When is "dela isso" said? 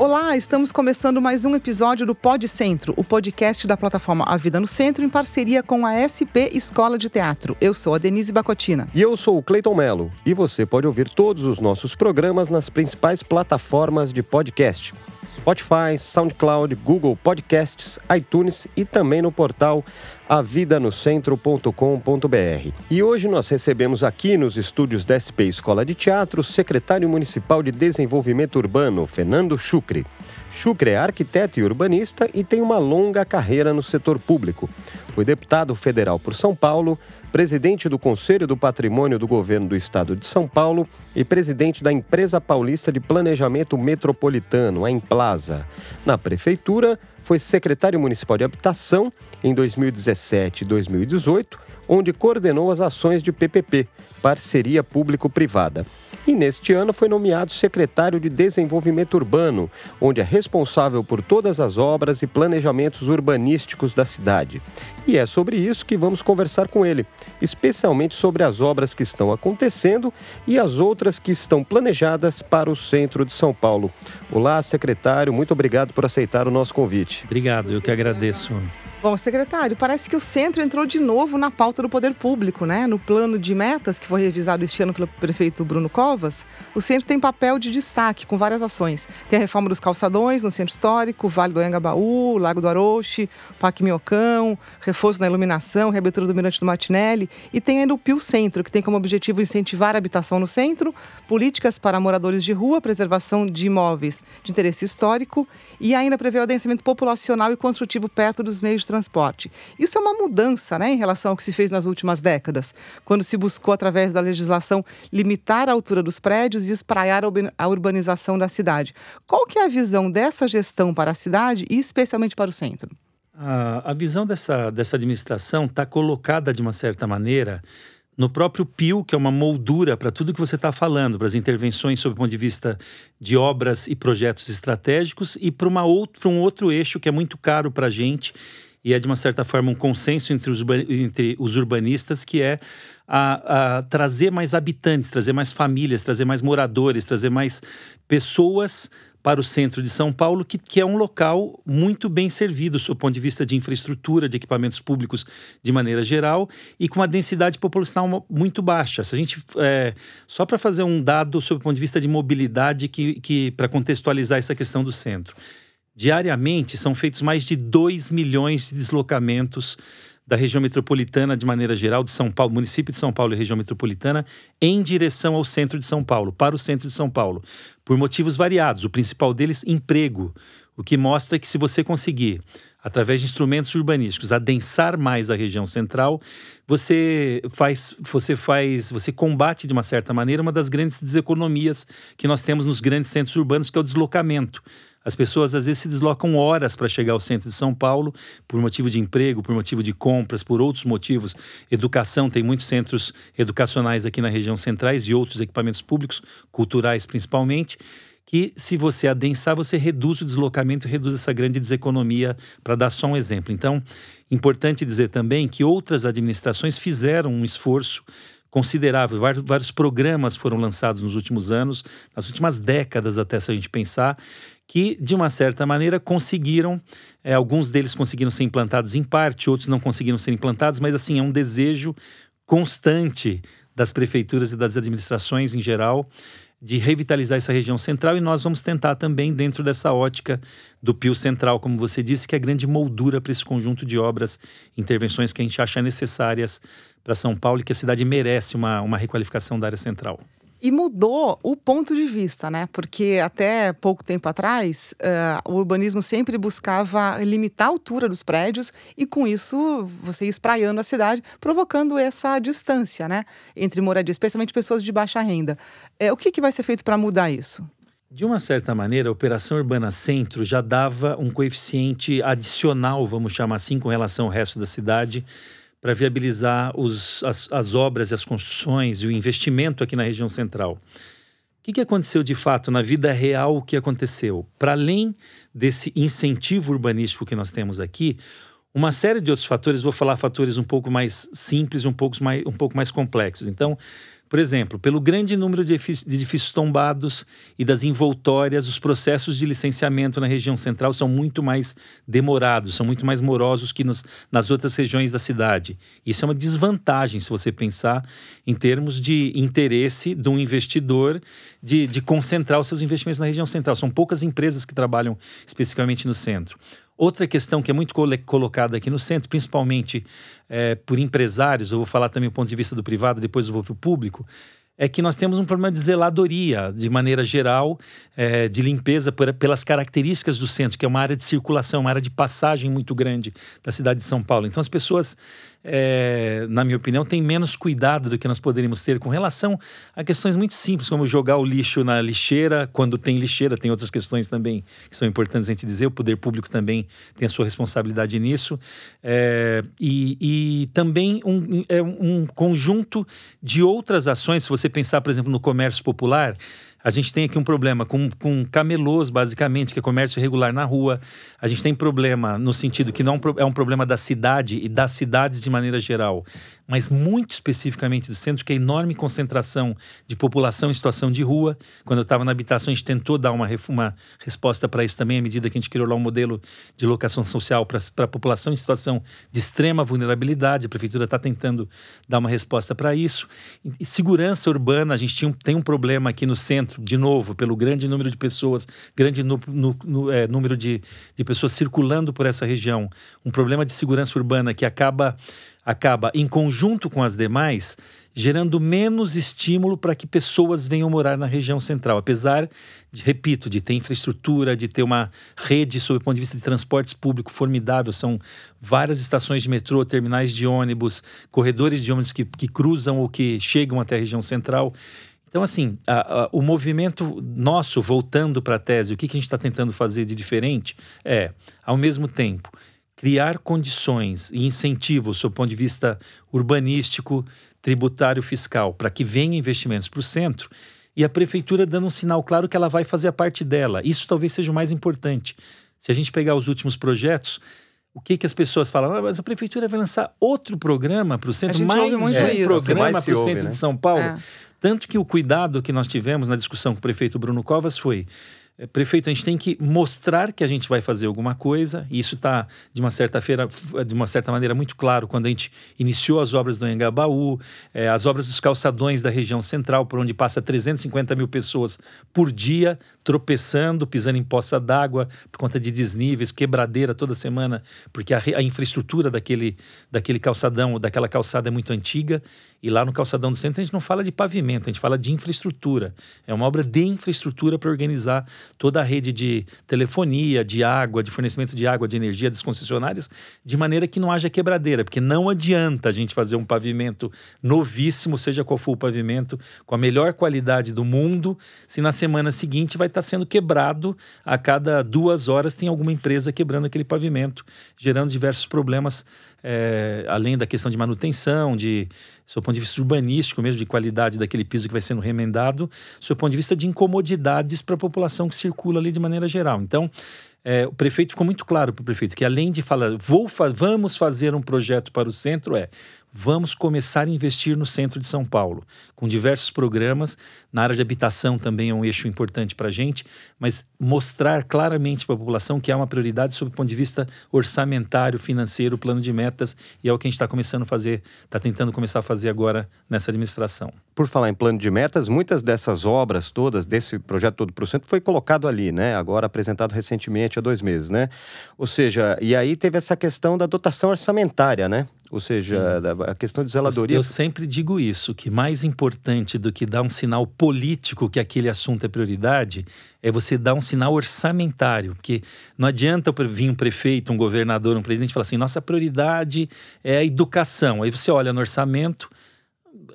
433.42-434.06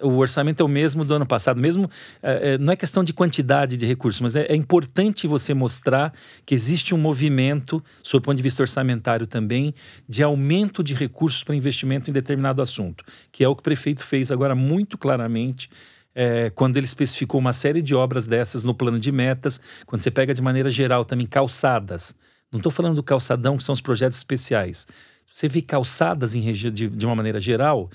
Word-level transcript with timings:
o 0.01 0.17
orçamento 0.17 0.61
é 0.61 0.65
o 0.65 0.67
mesmo 0.67 1.03
do 1.03 1.13
ano 1.13 1.25
passado, 1.25 1.59
mesmo 1.59 1.89
é, 2.21 2.53
é, 2.53 2.57
não 2.57 2.73
é 2.73 2.75
questão 2.75 3.03
de 3.03 3.13
quantidade 3.13 3.77
de 3.77 3.85
recursos, 3.85 4.21
mas 4.21 4.35
é, 4.35 4.45
é, 4.45 4.55
importante 4.55 5.27
você 5.27 5.53
mostrar 5.53 6.13
que 6.45 6.53
existe 6.53 6.93
um 6.93 6.97
movimento, 6.97 7.83
sob 8.03 8.21
o 8.21 8.25
ponto 8.25 8.37
de 8.37 8.43
vista 8.43 8.63
orçamentário 8.63 9.27
também, 9.27 9.73
de 10.07 10.23
aumento 10.23 10.83
de 10.83 10.93
recursos 10.93 11.43
para 11.43 11.55
investimento 11.55 12.09
em 12.09 12.13
determinado 12.13 12.61
assunto, 12.61 13.03
que 13.31 13.43
é 13.43 13.47
o 13.47 13.55
que 13.55 13.61
o 13.61 13.63
prefeito 13.63 14.03
fez 14.03 14.31
agora 14.31 14.55
muito 14.55 14.97
claramente. 14.97 15.69
É, 16.17 16.49
quando 16.51 16.77
ele 16.77 16.85
especificou 16.85 17.41
uma 17.41 17.51
série 17.51 17.81
de 17.81 17.93
obras 17.93 18.25
dessas 18.25 18.63
no 18.63 18.73
plano 18.73 18.97
de 18.97 19.11
metas, 19.11 19.59
quando 19.85 20.01
você 20.01 20.09
pega 20.09 20.33
de 20.33 20.41
maneira 20.41 20.69
geral 20.69 21.03
também 21.03 21.27
calçadas, 21.27 22.15
não 22.49 22.59
estou 22.59 22.71
falando 22.71 22.95
do 22.95 23.03
calçadão, 23.03 23.57
que 23.57 23.63
são 23.65 23.73
os 23.73 23.81
projetos 23.81 24.17
especiais. 24.17 24.87
Você 25.35 25.49
vê 25.49 25.61
calçadas 25.61 26.33
em 26.33 26.49
de, 26.53 26.71
de 26.87 27.05
uma 27.05 27.13
maneira 27.13 27.41
geral, 27.41 27.89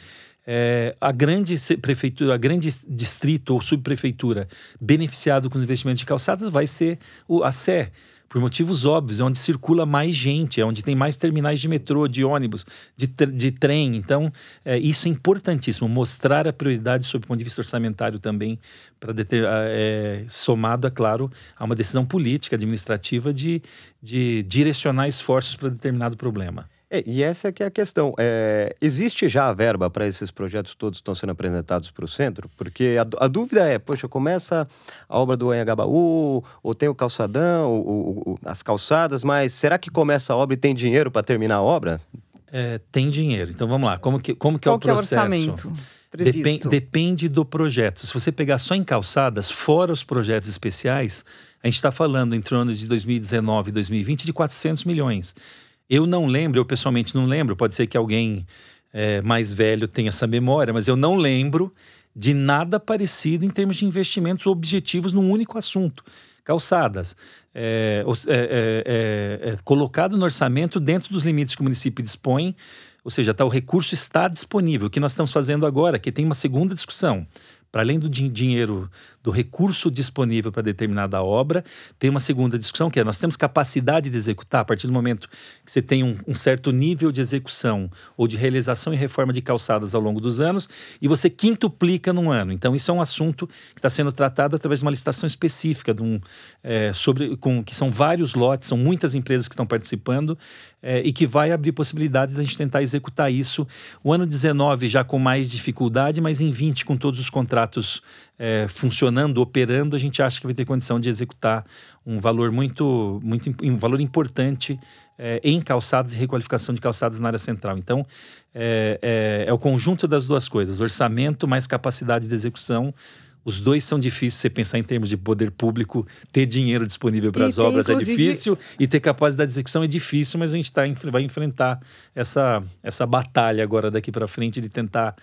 é, 0.47 0.97
a 1.01 1.13
grande 1.13 1.55
prefeitura, 1.81 2.35
a 2.35 2.39
grande 2.39 2.71
distrito 2.89 3.55
ou 3.55 3.61
subprefeitura 3.61 4.49
beneficiado 4.81 5.49
com 5.49 5.57
os 5.57 5.65
investimentos 5.65 6.01
de 6.01 6.07
calçadas 6.07 6.53
vai 6.53 6.67
ser 6.67 6.99
o, 7.29 7.43
a 7.43 7.53
Sé 7.53 7.91
por 8.31 8.41
motivos 8.41 8.85
óbvios, 8.85 9.19
é 9.19 9.25
onde 9.25 9.37
circula 9.37 9.85
mais 9.85 10.15
gente, 10.15 10.61
é 10.61 10.65
onde 10.65 10.85
tem 10.85 10.95
mais 10.95 11.17
terminais 11.17 11.59
de 11.59 11.67
metrô, 11.67 12.07
de 12.07 12.25
ônibus, 12.25 12.65
de, 12.97 13.09
de 13.09 13.51
trem. 13.51 13.97
Então, 13.97 14.33
é, 14.65 14.79
isso 14.79 15.09
é 15.09 15.11
importantíssimo, 15.11 15.89
mostrar 15.89 16.47
a 16.47 16.53
prioridade 16.53 17.05
sob 17.05 17.25
o 17.25 17.27
ponto 17.27 17.39
de 17.39 17.43
vista 17.43 17.61
orçamentário 17.61 18.21
também, 18.21 18.57
para 19.01 19.13
é, 19.33 20.25
somado, 20.29 20.87
é 20.87 20.91
claro, 20.91 21.29
a 21.59 21.65
uma 21.65 21.75
decisão 21.75 22.07
política, 22.07 22.55
administrativa 22.55 23.35
de, 23.35 23.61
de 24.01 24.45
direcionar 24.45 25.09
esforços 25.09 25.57
para 25.57 25.69
determinado 25.69 26.17
problema. 26.17 26.69
É, 26.91 27.05
e 27.07 27.23
essa 27.23 27.49
é 27.49 27.53
que 27.53 27.63
é 27.63 27.67
a 27.67 27.71
questão. 27.71 28.13
É, 28.19 28.75
existe 28.81 29.29
já 29.29 29.49
a 29.49 29.53
verba 29.53 29.89
para 29.89 30.09
esses 30.09 30.33
projetos 30.33 30.75
todos 30.75 30.99
que 30.99 31.03
estão 31.03 31.15
sendo 31.15 31.31
apresentados 31.31 31.91
para 31.93 32.05
o 32.05 32.09
centro? 32.09 32.51
Porque 32.57 32.97
a, 32.99 33.25
a, 33.25 33.29
dúvida 33.29 33.65
é, 33.65 33.79
poxa, 33.79 34.09
começa 34.09 34.67
a 35.09 35.19
obra 35.19 35.37
do 35.37 35.53
Anhangabaú, 35.53 36.43
ou 36.63 36.75
tem 36.75 36.89
o 36.89 36.95
calçadão, 36.95 37.73
o, 37.73 38.33
o, 38.33 38.39
as 38.45 38.61
calçadas, 38.61 39.23
mas 39.23 39.53
será 39.53 39.79
que 39.79 39.89
começa 39.89 40.33
a 40.33 40.37
obra 40.37 40.55
e 40.55 40.57
tem 40.57 40.75
dinheiro 40.75 41.13
para 41.13 41.23
terminar 41.23 41.57
a 41.57 41.63
obra? 41.63 42.01
É, 42.53 42.81
tem 42.91 43.09
dinheiro. 43.09 43.53
Então 43.53 43.69
vamos 43.69 43.89
lá. 43.89 43.97
Como 43.97 44.19
que, 44.19 44.35
como 44.35 44.59
que 44.59 44.67
é 44.67 44.73
o 44.73 44.79
processo? 44.79 45.15
Qual 45.15 45.27
é 45.27 45.29
o 45.29 45.33
orçamento? 45.33 45.73
Depende, 46.13 46.69
depende 46.69 47.29
do 47.29 47.45
projeto. 47.45 48.05
Se 48.05 48.13
você 48.13 48.33
pegar 48.33 48.59
só 48.59 48.75
em 48.75 48.83
calçadas, 48.83 49.49
fora 49.49 49.93
os 49.93 50.03
projetos 50.03 50.49
especiais, 50.49 51.25
a 51.63 51.69
gente 51.69 51.77
está 51.77 51.93
falando 51.93 52.35
entre 52.35 52.53
o 52.53 52.59
ano 52.59 52.75
de 52.75 52.85
2019 52.89 53.69
e 53.69 53.73
2020 53.73 54.27
de 54.27 54.33
400 54.33 54.85
milhões. 54.85 55.37
Eu 55.91 56.07
não 56.07 56.25
lembro, 56.27 56.61
eu 56.61 56.65
pessoalmente 56.65 57.17
não 57.17 57.27
lembro, 57.27 57.57
pode 57.57 57.75
ser 57.75 57.89
que 57.89 57.97
alguém 57.97 58.47
é, 58.93 59.21
mais 59.23 59.53
velho 59.53 59.89
tenha 59.89 60.09
essa 60.09 60.25
memória, 60.25 60.73
mas 60.73 60.87
eu 60.87 60.95
não 60.95 61.17
lembro 61.17 61.75
de 62.15 62.33
nada 62.33 62.79
parecido 62.79 63.45
em 63.45 63.51
termos 63.51 63.77
de 63.77 63.85
investimentos 63.85 64.47
objetivos 64.47 65.13
num 65.13 65.29
único 65.29 65.59
assunto. 65.59 66.05
Calçadas, 66.45 67.17
é, 67.53 68.05
é, 68.29 68.33
é, 68.33 69.49
é, 69.49 69.51
é 69.51 69.57
colocado 69.65 70.17
no 70.17 70.25
orçamento 70.25 70.79
dentro 70.79 71.13
dos 71.13 71.25
limites 71.25 71.57
que 71.57 71.61
o 71.61 71.65
município 71.65 72.05
dispõe, 72.05 72.55
ou 73.05 73.11
seja, 73.11 73.35
tá, 73.35 73.45
o 73.45 73.49
recurso 73.49 73.93
está 73.93 74.29
disponível. 74.29 74.87
O 74.87 74.91
que 74.91 75.01
nós 75.01 75.11
estamos 75.13 75.33
fazendo 75.33 75.67
agora, 75.67 75.99
que 75.99 76.13
tem 76.13 76.25
uma 76.25 76.35
segunda 76.37 76.73
discussão, 76.73 77.27
para 77.73 77.83
além 77.83 77.99
do 77.99 78.09
dinheiro 78.09 78.91
do 79.23 79.31
recurso 79.31 79.91
disponível 79.91 80.51
para 80.51 80.63
determinada 80.63 81.23
obra, 81.23 81.65
tem 81.99 82.09
uma 82.09 82.21
segunda 82.21 82.59
discussão 82.59 82.91
que 82.91 82.99
é 82.99 83.05
nós 83.05 83.19
temos 83.19 83.37
capacidade 83.37 84.09
de 84.09 84.17
executar 84.17 84.63
a 84.63 84.65
partir 84.65 84.87
do 84.87 84.93
momento 84.93 85.29
que 85.65 85.71
você 85.71 85.83
tem 85.83 86.03
um, 86.03 86.17
um, 86.27 86.35
certo 86.35 86.73
nível 86.73 87.13
de 87.13 87.21
execução 87.21 87.91
ou 88.17 88.27
de 88.27 88.37
realização 88.37 88.95
e 88.95 88.97
reforma 88.97 89.33
de 89.33 89.43
calçadas 89.43 89.95
ao 89.95 90.01
longo 90.01 90.21
dos 90.21 90.41
anos 90.41 90.69
e 91.01 91.09
você 91.09 91.29
quintuplica 91.29 92.13
num 92.13 92.31
ano. 92.31 92.53
Então 92.53 92.75
isso 92.75 92.91
é 92.91 92.95
um 92.95 93.01
assunto 93.01 93.47
que 93.47 93.79
está 93.79 93.91
sendo 93.91 94.11
tratado 94.11 94.57
através 94.57 94.81
de 94.81 94.85
uma 94.85 94.91
licitação 94.91 95.27
específica 95.27 95.93
de 95.93 96.03
um, 96.03 96.21
é, 96.63 96.93
sobre 96.93 97.37
com 97.37 97.63
que 97.63 97.77
são 97.77 97.91
vários 97.91 98.35
lotes, 98.35 98.69
são 98.69 98.79
muitas 98.79 99.15
empresas 99.15 99.49
que 99.49 99.55
estão 99.55 99.67
participando 99.67 100.39
é, 100.83 101.01
e 101.01 101.13
que 101.13 101.27
vai 101.27 101.53
abrir 101.53 101.73
possibilidade 101.73 102.35
de 102.35 102.41
a 102.41 102.43
gente 102.43 102.57
tentar 102.57 102.83
executar 102.83 103.31
isso. 103.31 103.67
O 104.03 104.13
ano 104.13 104.27
19 104.27 104.89
já 104.89 105.05
com 105.05 105.19
mais 105.19 105.51
dificuldade, 105.51 106.21
mas 106.21 106.41
em 106.41 106.51
20 106.51 106.85
com 106.85 106.97
todos 106.97 107.21
os 107.21 107.29
contratos 107.29 108.03
é, 108.43 108.67
funcionando, 108.69 109.37
operando, 109.43 109.95
a 109.95 109.99
gente 109.99 110.23
acha 110.23 110.41
que 110.41 110.47
vai 110.47 110.55
ter 110.55 110.65
condição 110.65 110.99
de 110.99 111.11
executar 111.11 111.63
um 112.07 112.19
valor 112.19 112.51
muito, 112.51 113.21
muito 113.23 113.51
um 113.63 113.77
valor 113.77 114.01
importante 114.01 114.81
é, 115.19 115.39
em 115.45 115.61
calçados 115.61 116.15
e 116.15 116.19
requalificação 116.19 116.75
de 116.75 116.81
calçados 116.81 117.19
na 117.19 117.29
área 117.29 117.39
central. 117.39 117.77
Então, 117.77 118.07
é, 118.55 118.99
é, 119.03 119.45
é, 119.47 119.53
o 119.53 119.59
conjunto 119.59 120.09
das 120.09 120.27
duas 120.27 120.49
coisas: 120.49 120.81
orçamento 120.81 121.47
mais 121.47 121.67
capacidade 121.67 122.27
de 122.27 122.35
execução. 122.35 122.95
Os 123.43 123.59
dois 123.59 123.85
são 123.85 123.99
difíceis. 123.99 124.35
Você 124.35 124.51
pensar 124.51 124.79
em 124.79 124.83
termos 124.83 125.09
de 125.09 125.17
poder 125.17 125.51
público, 125.51 126.07
ter 126.31 126.45
dinheiro 126.45 126.87
disponível 126.87 127.33
para 127.33 127.47
as 127.47 127.59
obras 127.59 127.89
é 127.89 127.93
inclusive... 127.93 128.13
é 128.13 128.27
difícil 128.27 128.59
e 128.79 128.87
ter 128.87 129.01
capacidade 129.01 129.49
de 129.49 129.55
execução 129.55 129.83
é 129.83 129.87
difícil, 129.87 130.39
mas 130.39 130.53
a 130.53 130.57
gente 130.57 130.71
tá, 130.71 130.83
vai 131.11 131.23
enfrentar 131.23 131.81
essa, 132.15 132.63
essa 132.83 133.07
batalha 133.07 133.65
agora 133.65 133.91
daqui 133.91 134.13
para 134.13 134.29
frente 134.29 134.61
de 134.61 134.69
tentar 134.69 135.17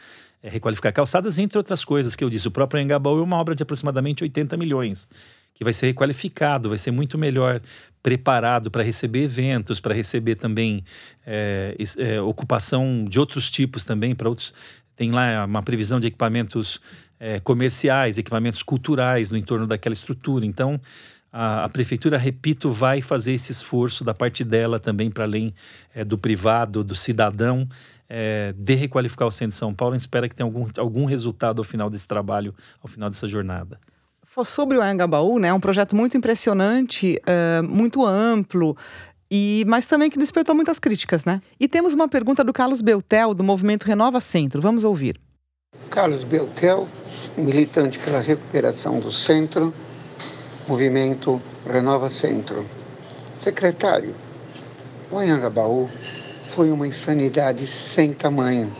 requalificar 0.43 0.93
calçadas, 0.93 1.39
entre 1.39 1.57
outras 1.57 1.83
coisas 1.83 2.15
que 2.15 2.23
eu 2.23 2.29
disse. 2.29 2.47
O 2.47 2.51
próprio 2.51 2.81
Engabaú 2.81 3.19
é 3.19 3.23
uma 3.23 3.37
obra 3.37 3.55
de 3.55 3.63
aproximadamente 3.63 4.23
80 4.23 4.55
milhões, 4.57 5.07
que 5.53 5.63
vai 5.63 5.73
ser 5.73 5.87
requalificado, 5.87 6.69
vai 6.69 6.77
ser 6.77 6.91
muito 6.91 7.17
melhor 7.17 7.61
preparado 8.03 8.69
para 8.69 8.83
receber 8.83 9.23
eventos, 9.23 9.79
para 9.79 9.93
receber 9.93 10.35
também 10.35 10.83
é, 11.25 11.75
é, 11.97 12.21
ocupação 12.21 13.05
de 13.05 13.19
outros 13.19 13.49
tipos 13.49 13.83
também, 13.83 14.15
para 14.15 14.29
outros. 14.29 14.53
Tem 14.95 15.11
lá 15.11 15.45
uma 15.45 15.61
previsão 15.61 15.99
de 15.99 16.07
equipamentos 16.07 16.79
é, 17.19 17.39
comerciais, 17.39 18.17
equipamentos 18.17 18.63
culturais 18.63 19.31
no 19.31 19.37
entorno 19.37 19.67
daquela 19.67 19.93
estrutura. 19.93 20.45
Então, 20.45 20.79
a, 21.31 21.65
a, 21.65 21.69
prefeitura, 21.69 22.17
repito, 22.17 22.71
vai 22.71 23.01
fazer 23.01 23.33
esse 23.33 23.51
esforço 23.51 24.03
da 24.03 24.13
parte 24.13 24.43
dela 24.43 24.79
também, 24.79 25.09
para 25.09 25.23
além 25.23 25.53
é, 25.93 26.03
do 26.03 26.17
privado, 26.17 26.83
do 26.83 26.95
cidadão, 26.95 27.67
é, 28.09 28.53
de 28.57 28.75
requalificar 28.75 29.27
o 29.27 29.31
centro 29.31 29.51
de 29.51 29.55
São 29.55 29.73
Paulo. 29.73 29.93
A 29.93 29.97
gente 29.97 30.01
espera 30.01 30.27
que 30.27 30.35
tenha 30.35 30.47
algum, 30.47 30.65
algum 30.77 31.05
resultado 31.05 31.59
ao 31.59 31.63
final 31.63 31.89
desse 31.89 32.07
trabalho, 32.07 32.53
ao 32.81 32.87
final 32.89 33.09
dessa 33.09 33.27
jornada. 33.27 33.79
Sobre 34.45 34.77
o 34.77 34.81
Anhangabaú, 34.81 35.39
né, 35.39 35.47
é 35.47 35.53
um 35.53 35.59
projeto 35.59 35.95
muito 35.95 36.15
impressionante, 36.15 37.19
é, 37.25 37.59
muito 37.63 38.05
amplo, 38.05 38.77
e, 39.31 39.65
mas 39.67 39.87
também 39.87 40.11
que 40.11 40.19
despertou 40.19 40.53
muitas 40.53 40.77
críticas, 40.77 41.25
né? 41.25 41.41
E 41.59 41.67
temos 41.67 41.95
uma 41.95 42.07
pergunta 42.07 42.43
do 42.43 42.53
Carlos 42.53 42.81
Beltel, 42.81 43.33
do 43.33 43.43
movimento 43.43 43.85
Renova 43.85 44.21
Centro. 44.21 44.61
Vamos 44.61 44.83
ouvir. 44.83 45.19
Carlos 45.89 46.23
Beltel, 46.23 46.87
militante 47.35 47.97
pela 47.99 48.19
recuperação 48.19 48.99
do 48.99 49.11
centro, 49.11 49.73
movimento 50.67 51.41
Renova 51.65 52.09
Centro. 52.09 52.63
Secretário, 53.39 54.15
o 55.11 55.17
Anhangabaú 55.17 55.89
foi 56.57 56.71
uma 56.71 56.87
insanidade 56.87 57.67
sem 57.67 58.11
tamanho. 58.13 58.75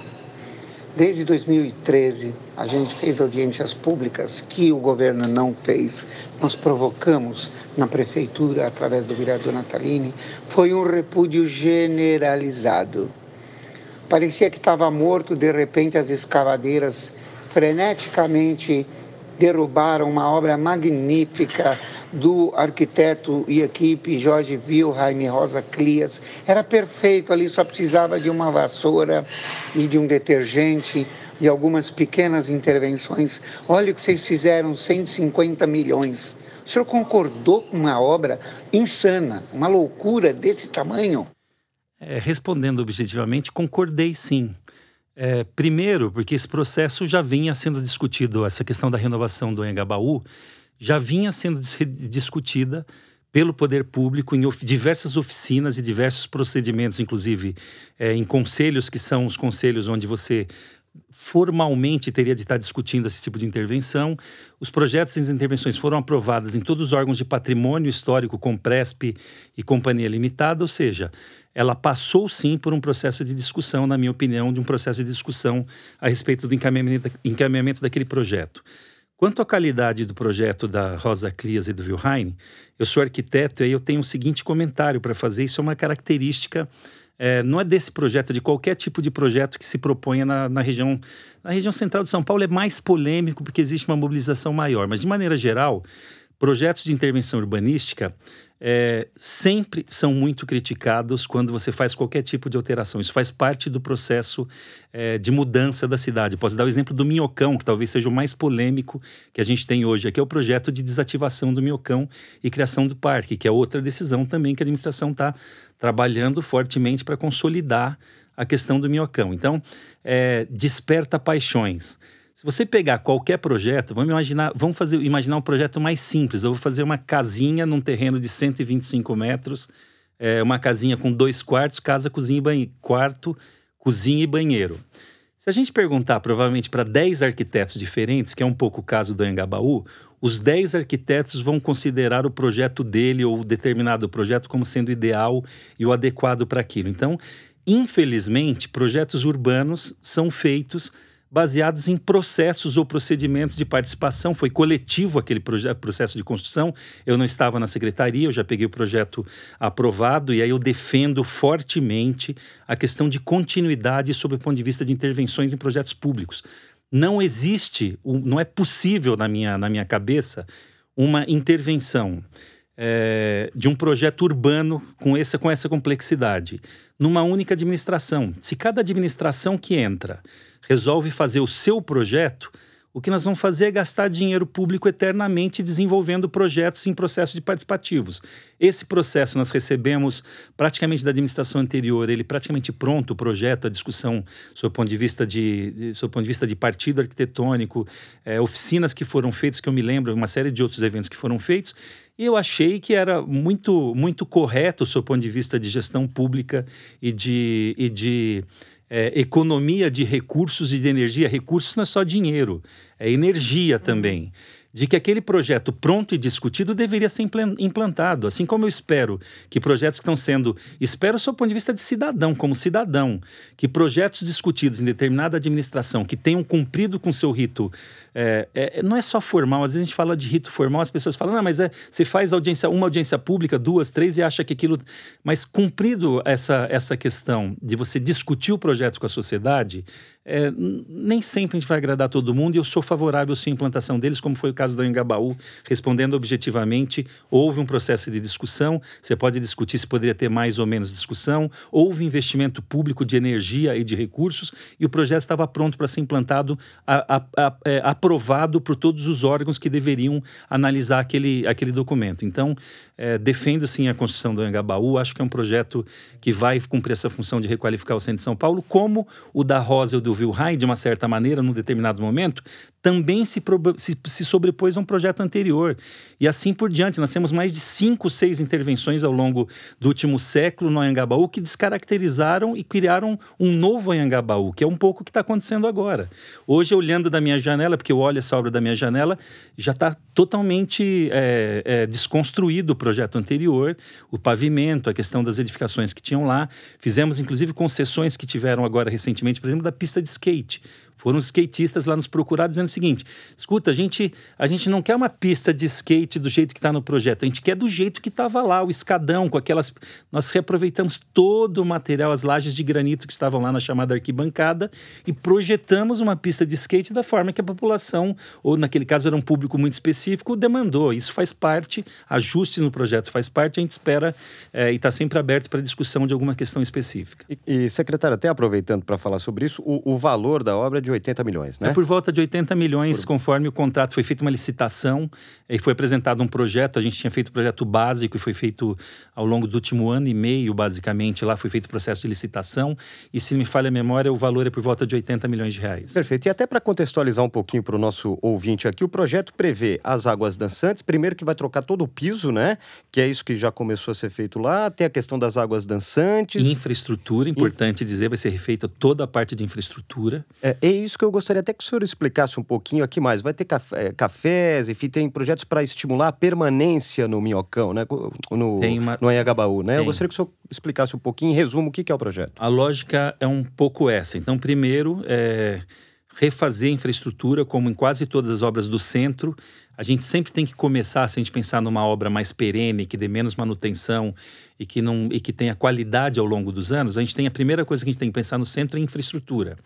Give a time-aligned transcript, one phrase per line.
[0.96, 6.08] Desde 2013, a gente fez audiências públicas que o governo não fez.
[6.42, 10.12] Nós provocamos na prefeitura, através do vereador Natalini.
[10.48, 13.12] Foi um repúdio generalizado.
[14.10, 17.14] Parecia que estava morto, de repente as escavadeiras
[17.48, 18.88] freneticamente
[19.40, 21.78] derrubaram uma obra magnífica
[22.12, 26.22] do arquiteto e equipe Jorge Wilhelm Rosa Clias.
[26.46, 29.26] Era perfeito ali, só precisava de uma vassoura
[29.76, 31.06] e de um detergente
[31.40, 33.42] e algumas pequenas intervenções.
[33.68, 36.36] Olha o que vocês fizeram, 150 milhões.
[36.66, 38.40] O senhor concordou com uma obra
[38.74, 41.28] insana, uma loucura desse tamanho?
[42.00, 44.54] É, respondendo objetivamente, concordei sim.
[45.20, 50.24] É, primeiro, porque esse processo já vinha sendo discutido, essa questão da renovação do Engabaú
[50.78, 52.86] já vinha sendo discutida
[53.32, 57.56] pelo poder público em of diversas oficinas e diversos procedimentos, inclusive
[57.98, 60.46] é, em conselhos que são os conselhos onde você
[61.10, 64.16] formalmente teria de estar discutindo esse tipo de intervenção.
[64.60, 68.56] Os projetos e as intervenções foram aprovados em todos os órgãos de patrimônio histórico, com
[68.56, 69.16] Presp
[69.58, 71.12] e Companhia Limitada, ou seja,
[71.58, 75.10] ela passou sim por um processo de discussão, na minha opinião, de um processo de
[75.10, 75.66] discussão
[76.00, 78.64] a respeito do encaminhamento, encaminhamento daquele projeto.
[79.16, 82.34] Quanto à qualidade do projeto da Rosa Clias e do Wilhelm,
[82.78, 85.46] eu sou arquiteto e eu tenho o seguinte comentário para fazer.
[85.46, 86.70] Isso é uma característica,
[87.18, 90.48] é, não é desse projeto, é de qualquer tipo de projeto que se proponha na,
[90.48, 91.00] na, região.
[91.44, 95.02] Na região central de São Paulo é mais polêmico porque existe uma mobilização maior, mas
[95.02, 95.84] de maneira geral,
[96.38, 98.14] projetos de intervenção urbanística
[98.60, 103.00] é, sempre são muito criticados quando você faz qualquer tipo de alteração.
[103.00, 104.48] Isso faz parte do processo
[104.92, 106.36] é, de mudança da cidade.
[106.36, 109.68] Posso dar o exemplo do Minhocão, que talvez seja o mais polêmico que a gente
[109.68, 112.10] tem hoje, que é o projeto de desativação do Minhocão
[112.44, 115.36] e criação do parque, que é outra decisão também que a administração está
[115.78, 117.98] trabalhando fortemente para consolidar
[118.36, 119.34] a questão do Minhocão.
[119.34, 119.62] Então,
[120.04, 121.98] é, desperta paixões.
[122.38, 126.44] Se você pegar qualquer projeto, vamos imaginar, vamos fazer, imaginar um projeto mais simples.
[126.44, 129.68] Eu vou fazer uma casinha num terreno de 125 metros,
[130.20, 133.36] é, uma casinha com dois quartos, casa, cozinha e banheiro, quarto,
[133.80, 134.80] cozinha e banheiro.
[135.36, 139.16] Se a gente perguntar provavelmente para 10 arquitetos diferentes, que é um pouco o caso
[139.16, 139.84] do Angabaú,
[140.22, 145.44] os 10 arquitetos vão considerar o projeto dele ou determinado projeto como sendo ideal
[145.80, 146.88] e o adequado para aquilo.
[146.88, 147.18] Então,
[147.66, 150.92] infelizmente, projetos urbanos são feitos
[151.30, 154.34] baseados em processos ou procedimentos de participação.
[154.34, 156.74] Foi coletivo aquele processo de construção.
[157.06, 159.26] Eu não estava na secretaria, eu já peguei o projeto
[159.60, 162.36] aprovado e aí eu defendo fortemente
[162.68, 166.44] a questão de continuidade sob o ponto de vista de intervenções em projetos públicos.
[166.92, 170.48] Não existe, não é possível na minha, na minha cabeça
[170.96, 172.24] uma intervenção
[172.78, 176.62] é, de um projeto urbano com essa, com essa complexidade
[176.98, 178.34] numa única administração.
[178.40, 180.22] Se cada administração que entra
[180.68, 182.52] resolve fazer o seu projeto,
[182.98, 187.42] o que nós vamos fazer é gastar dinheiro público eternamente desenvolvendo projetos em processos de
[187.42, 188.24] participativos.
[188.60, 190.24] Esse processo nós recebemos
[190.56, 195.28] praticamente da administração anterior, ele praticamente pronto, o projeto, a discussão sob ponto de vista
[195.28, 197.88] de, sob o ponto de, vista de partido arquitetônico,
[198.26, 201.16] é, oficinas que foram feitas, que eu me lembro, uma série de outros eventos que
[201.16, 201.76] foram feitos,
[202.18, 206.66] e eu achei que era muito, muito correto sob ponto de vista de gestão pública
[207.00, 208.44] e de, e de
[208.90, 211.28] é, economia de recursos e de energia.
[211.28, 212.62] Recursos não é só dinheiro,
[213.00, 214.32] é energia também
[214.78, 218.28] de que aquele projeto pronto e discutido deveria ser implantado.
[218.28, 219.20] Assim como eu espero
[219.50, 220.56] que projetos que estão sendo.
[220.80, 223.20] Espero, do ponto de vista de cidadão, como cidadão,
[223.56, 227.72] que projetos discutidos em determinada administração que tenham cumprido com seu rito.
[228.14, 230.92] É, é, não é só formal, às vezes a gente fala de rito formal, as
[230.92, 234.44] pessoas falam, não, mas é, você faz audiência, uma audiência pública, duas, três, e acha
[234.44, 234.78] que aquilo.
[235.24, 239.84] Mas cumprido essa, essa questão de você discutir o projeto com a sociedade,
[240.28, 240.52] é,
[240.90, 243.98] nem sempre a gente vai agradar todo mundo e eu sou favorável sim à implantação
[243.98, 249.16] deles, como foi o caso do Engabaú, respondendo objetivamente, houve um processo de discussão, você
[249.16, 253.86] pode discutir se poderia ter mais ou menos discussão, houve investimento público de energia e
[253.86, 258.60] de recursos e o projeto estava pronto para ser implantado, a, a, a, é, aprovado
[258.60, 262.26] por todos os órgãos que deveriam analisar aquele, aquele documento.
[262.26, 262.54] Então,
[262.98, 265.86] é, defendo sim a construção do Engabaú, acho que é um projeto
[266.20, 269.60] que vai cumprir essa função de requalificar o centro de São Paulo, como o da
[269.60, 272.42] Rosa e o do Wilhelm, de uma certa maneira, num determinado momento,
[272.82, 273.44] também se,
[273.76, 275.78] se, se, sobrepôs a um projeto anterior.
[276.20, 277.00] E assim por diante.
[277.00, 279.50] Nós temos mais de cinco, seis intervenções ao longo
[279.80, 284.76] do último século no Anhangabaú que descaracterizaram e criaram um novo Anhangabaú, que é um
[284.76, 286.10] pouco o que está acontecendo agora.
[286.46, 289.18] Hoje, olhando da minha janela, porque eu olho essa obra da minha janela,
[289.58, 293.78] já está totalmente é, é, desconstruído o projeto anterior,
[294.10, 296.50] o pavimento, a questão das edificações que tinham lá.
[296.80, 300.60] Fizemos, inclusive, concessões que tiveram agora recentemente, por exemplo, da pista de skate.
[300.98, 303.06] Foram os skatistas lá nos procurar dizendo o seguinte:
[303.36, 306.74] escuta, a gente, a gente não quer uma pista de skate do jeito que está
[306.74, 309.74] no projeto, a gente quer do jeito que estava lá, o escadão, com aquelas.
[310.12, 314.70] Nós reaproveitamos todo o material, as lajes de granito que estavam lá na chamada arquibancada
[315.06, 319.16] e projetamos uma pista de skate da forma que a população, ou naquele caso era
[319.16, 320.92] um público muito específico, demandou.
[320.92, 324.16] Isso faz parte, ajuste no projeto faz parte, a gente espera
[324.52, 327.26] é, e está sempre aberto para discussão de alguma questão específica.
[327.30, 330.82] E, e secretário, até aproveitando para falar sobre isso, o, o valor da obra é
[330.82, 331.70] de 80 milhões, né?
[331.70, 333.08] É por volta de 80 milhões, por...
[333.08, 333.94] conforme o contrato.
[333.94, 335.10] Foi feita uma licitação
[335.50, 336.80] e foi apresentado um projeto.
[336.80, 338.78] A gente tinha feito o projeto básico e foi feito
[339.16, 341.24] ao longo do último ano e meio, basicamente.
[341.24, 342.78] Lá foi feito o processo de licitação.
[343.14, 345.62] E se me falha a memória, o valor é por volta de 80 milhões de
[345.62, 345.94] reais.
[345.94, 346.26] Perfeito.
[346.28, 350.06] E até para contextualizar um pouquinho para o nosso ouvinte aqui, o projeto prevê as
[350.06, 350.82] águas dançantes.
[350.82, 352.58] Primeiro que vai trocar todo o piso, né?
[352.92, 354.70] Que é isso que já começou a ser feito lá.
[354.70, 356.46] Tem a questão das águas dançantes.
[356.46, 360.26] Infraestrutura, importante dizer, vai ser refeita toda a parte de infraestrutura.
[360.42, 363.22] É, é isso que eu gostaria até que o senhor explicasse um pouquinho aqui mais.
[363.22, 367.86] Vai ter café, cafés, enfim, tem projetos para estimular a permanência no Minhocão, né?
[368.32, 368.98] No, tem uma...
[369.00, 369.74] no Anhangabaú, né?
[369.74, 369.82] Tem.
[369.82, 372.34] Eu gostaria que o senhor explicasse um pouquinho, em resumo, o que é o projeto.
[372.38, 374.18] A lógica é um pouco essa.
[374.18, 375.62] Então, primeiro, é
[376.18, 379.36] refazer a infraestrutura, como em quase todas as obras do centro.
[379.78, 382.98] A gente sempre tem que começar, se a gente pensar numa obra mais perene, que
[382.98, 384.14] dê menos manutenção
[384.60, 387.32] e que, não, e que tenha qualidade ao longo dos anos, a gente tem a
[387.32, 389.58] primeira coisa que a gente tem que pensar no centro é infraestrutura.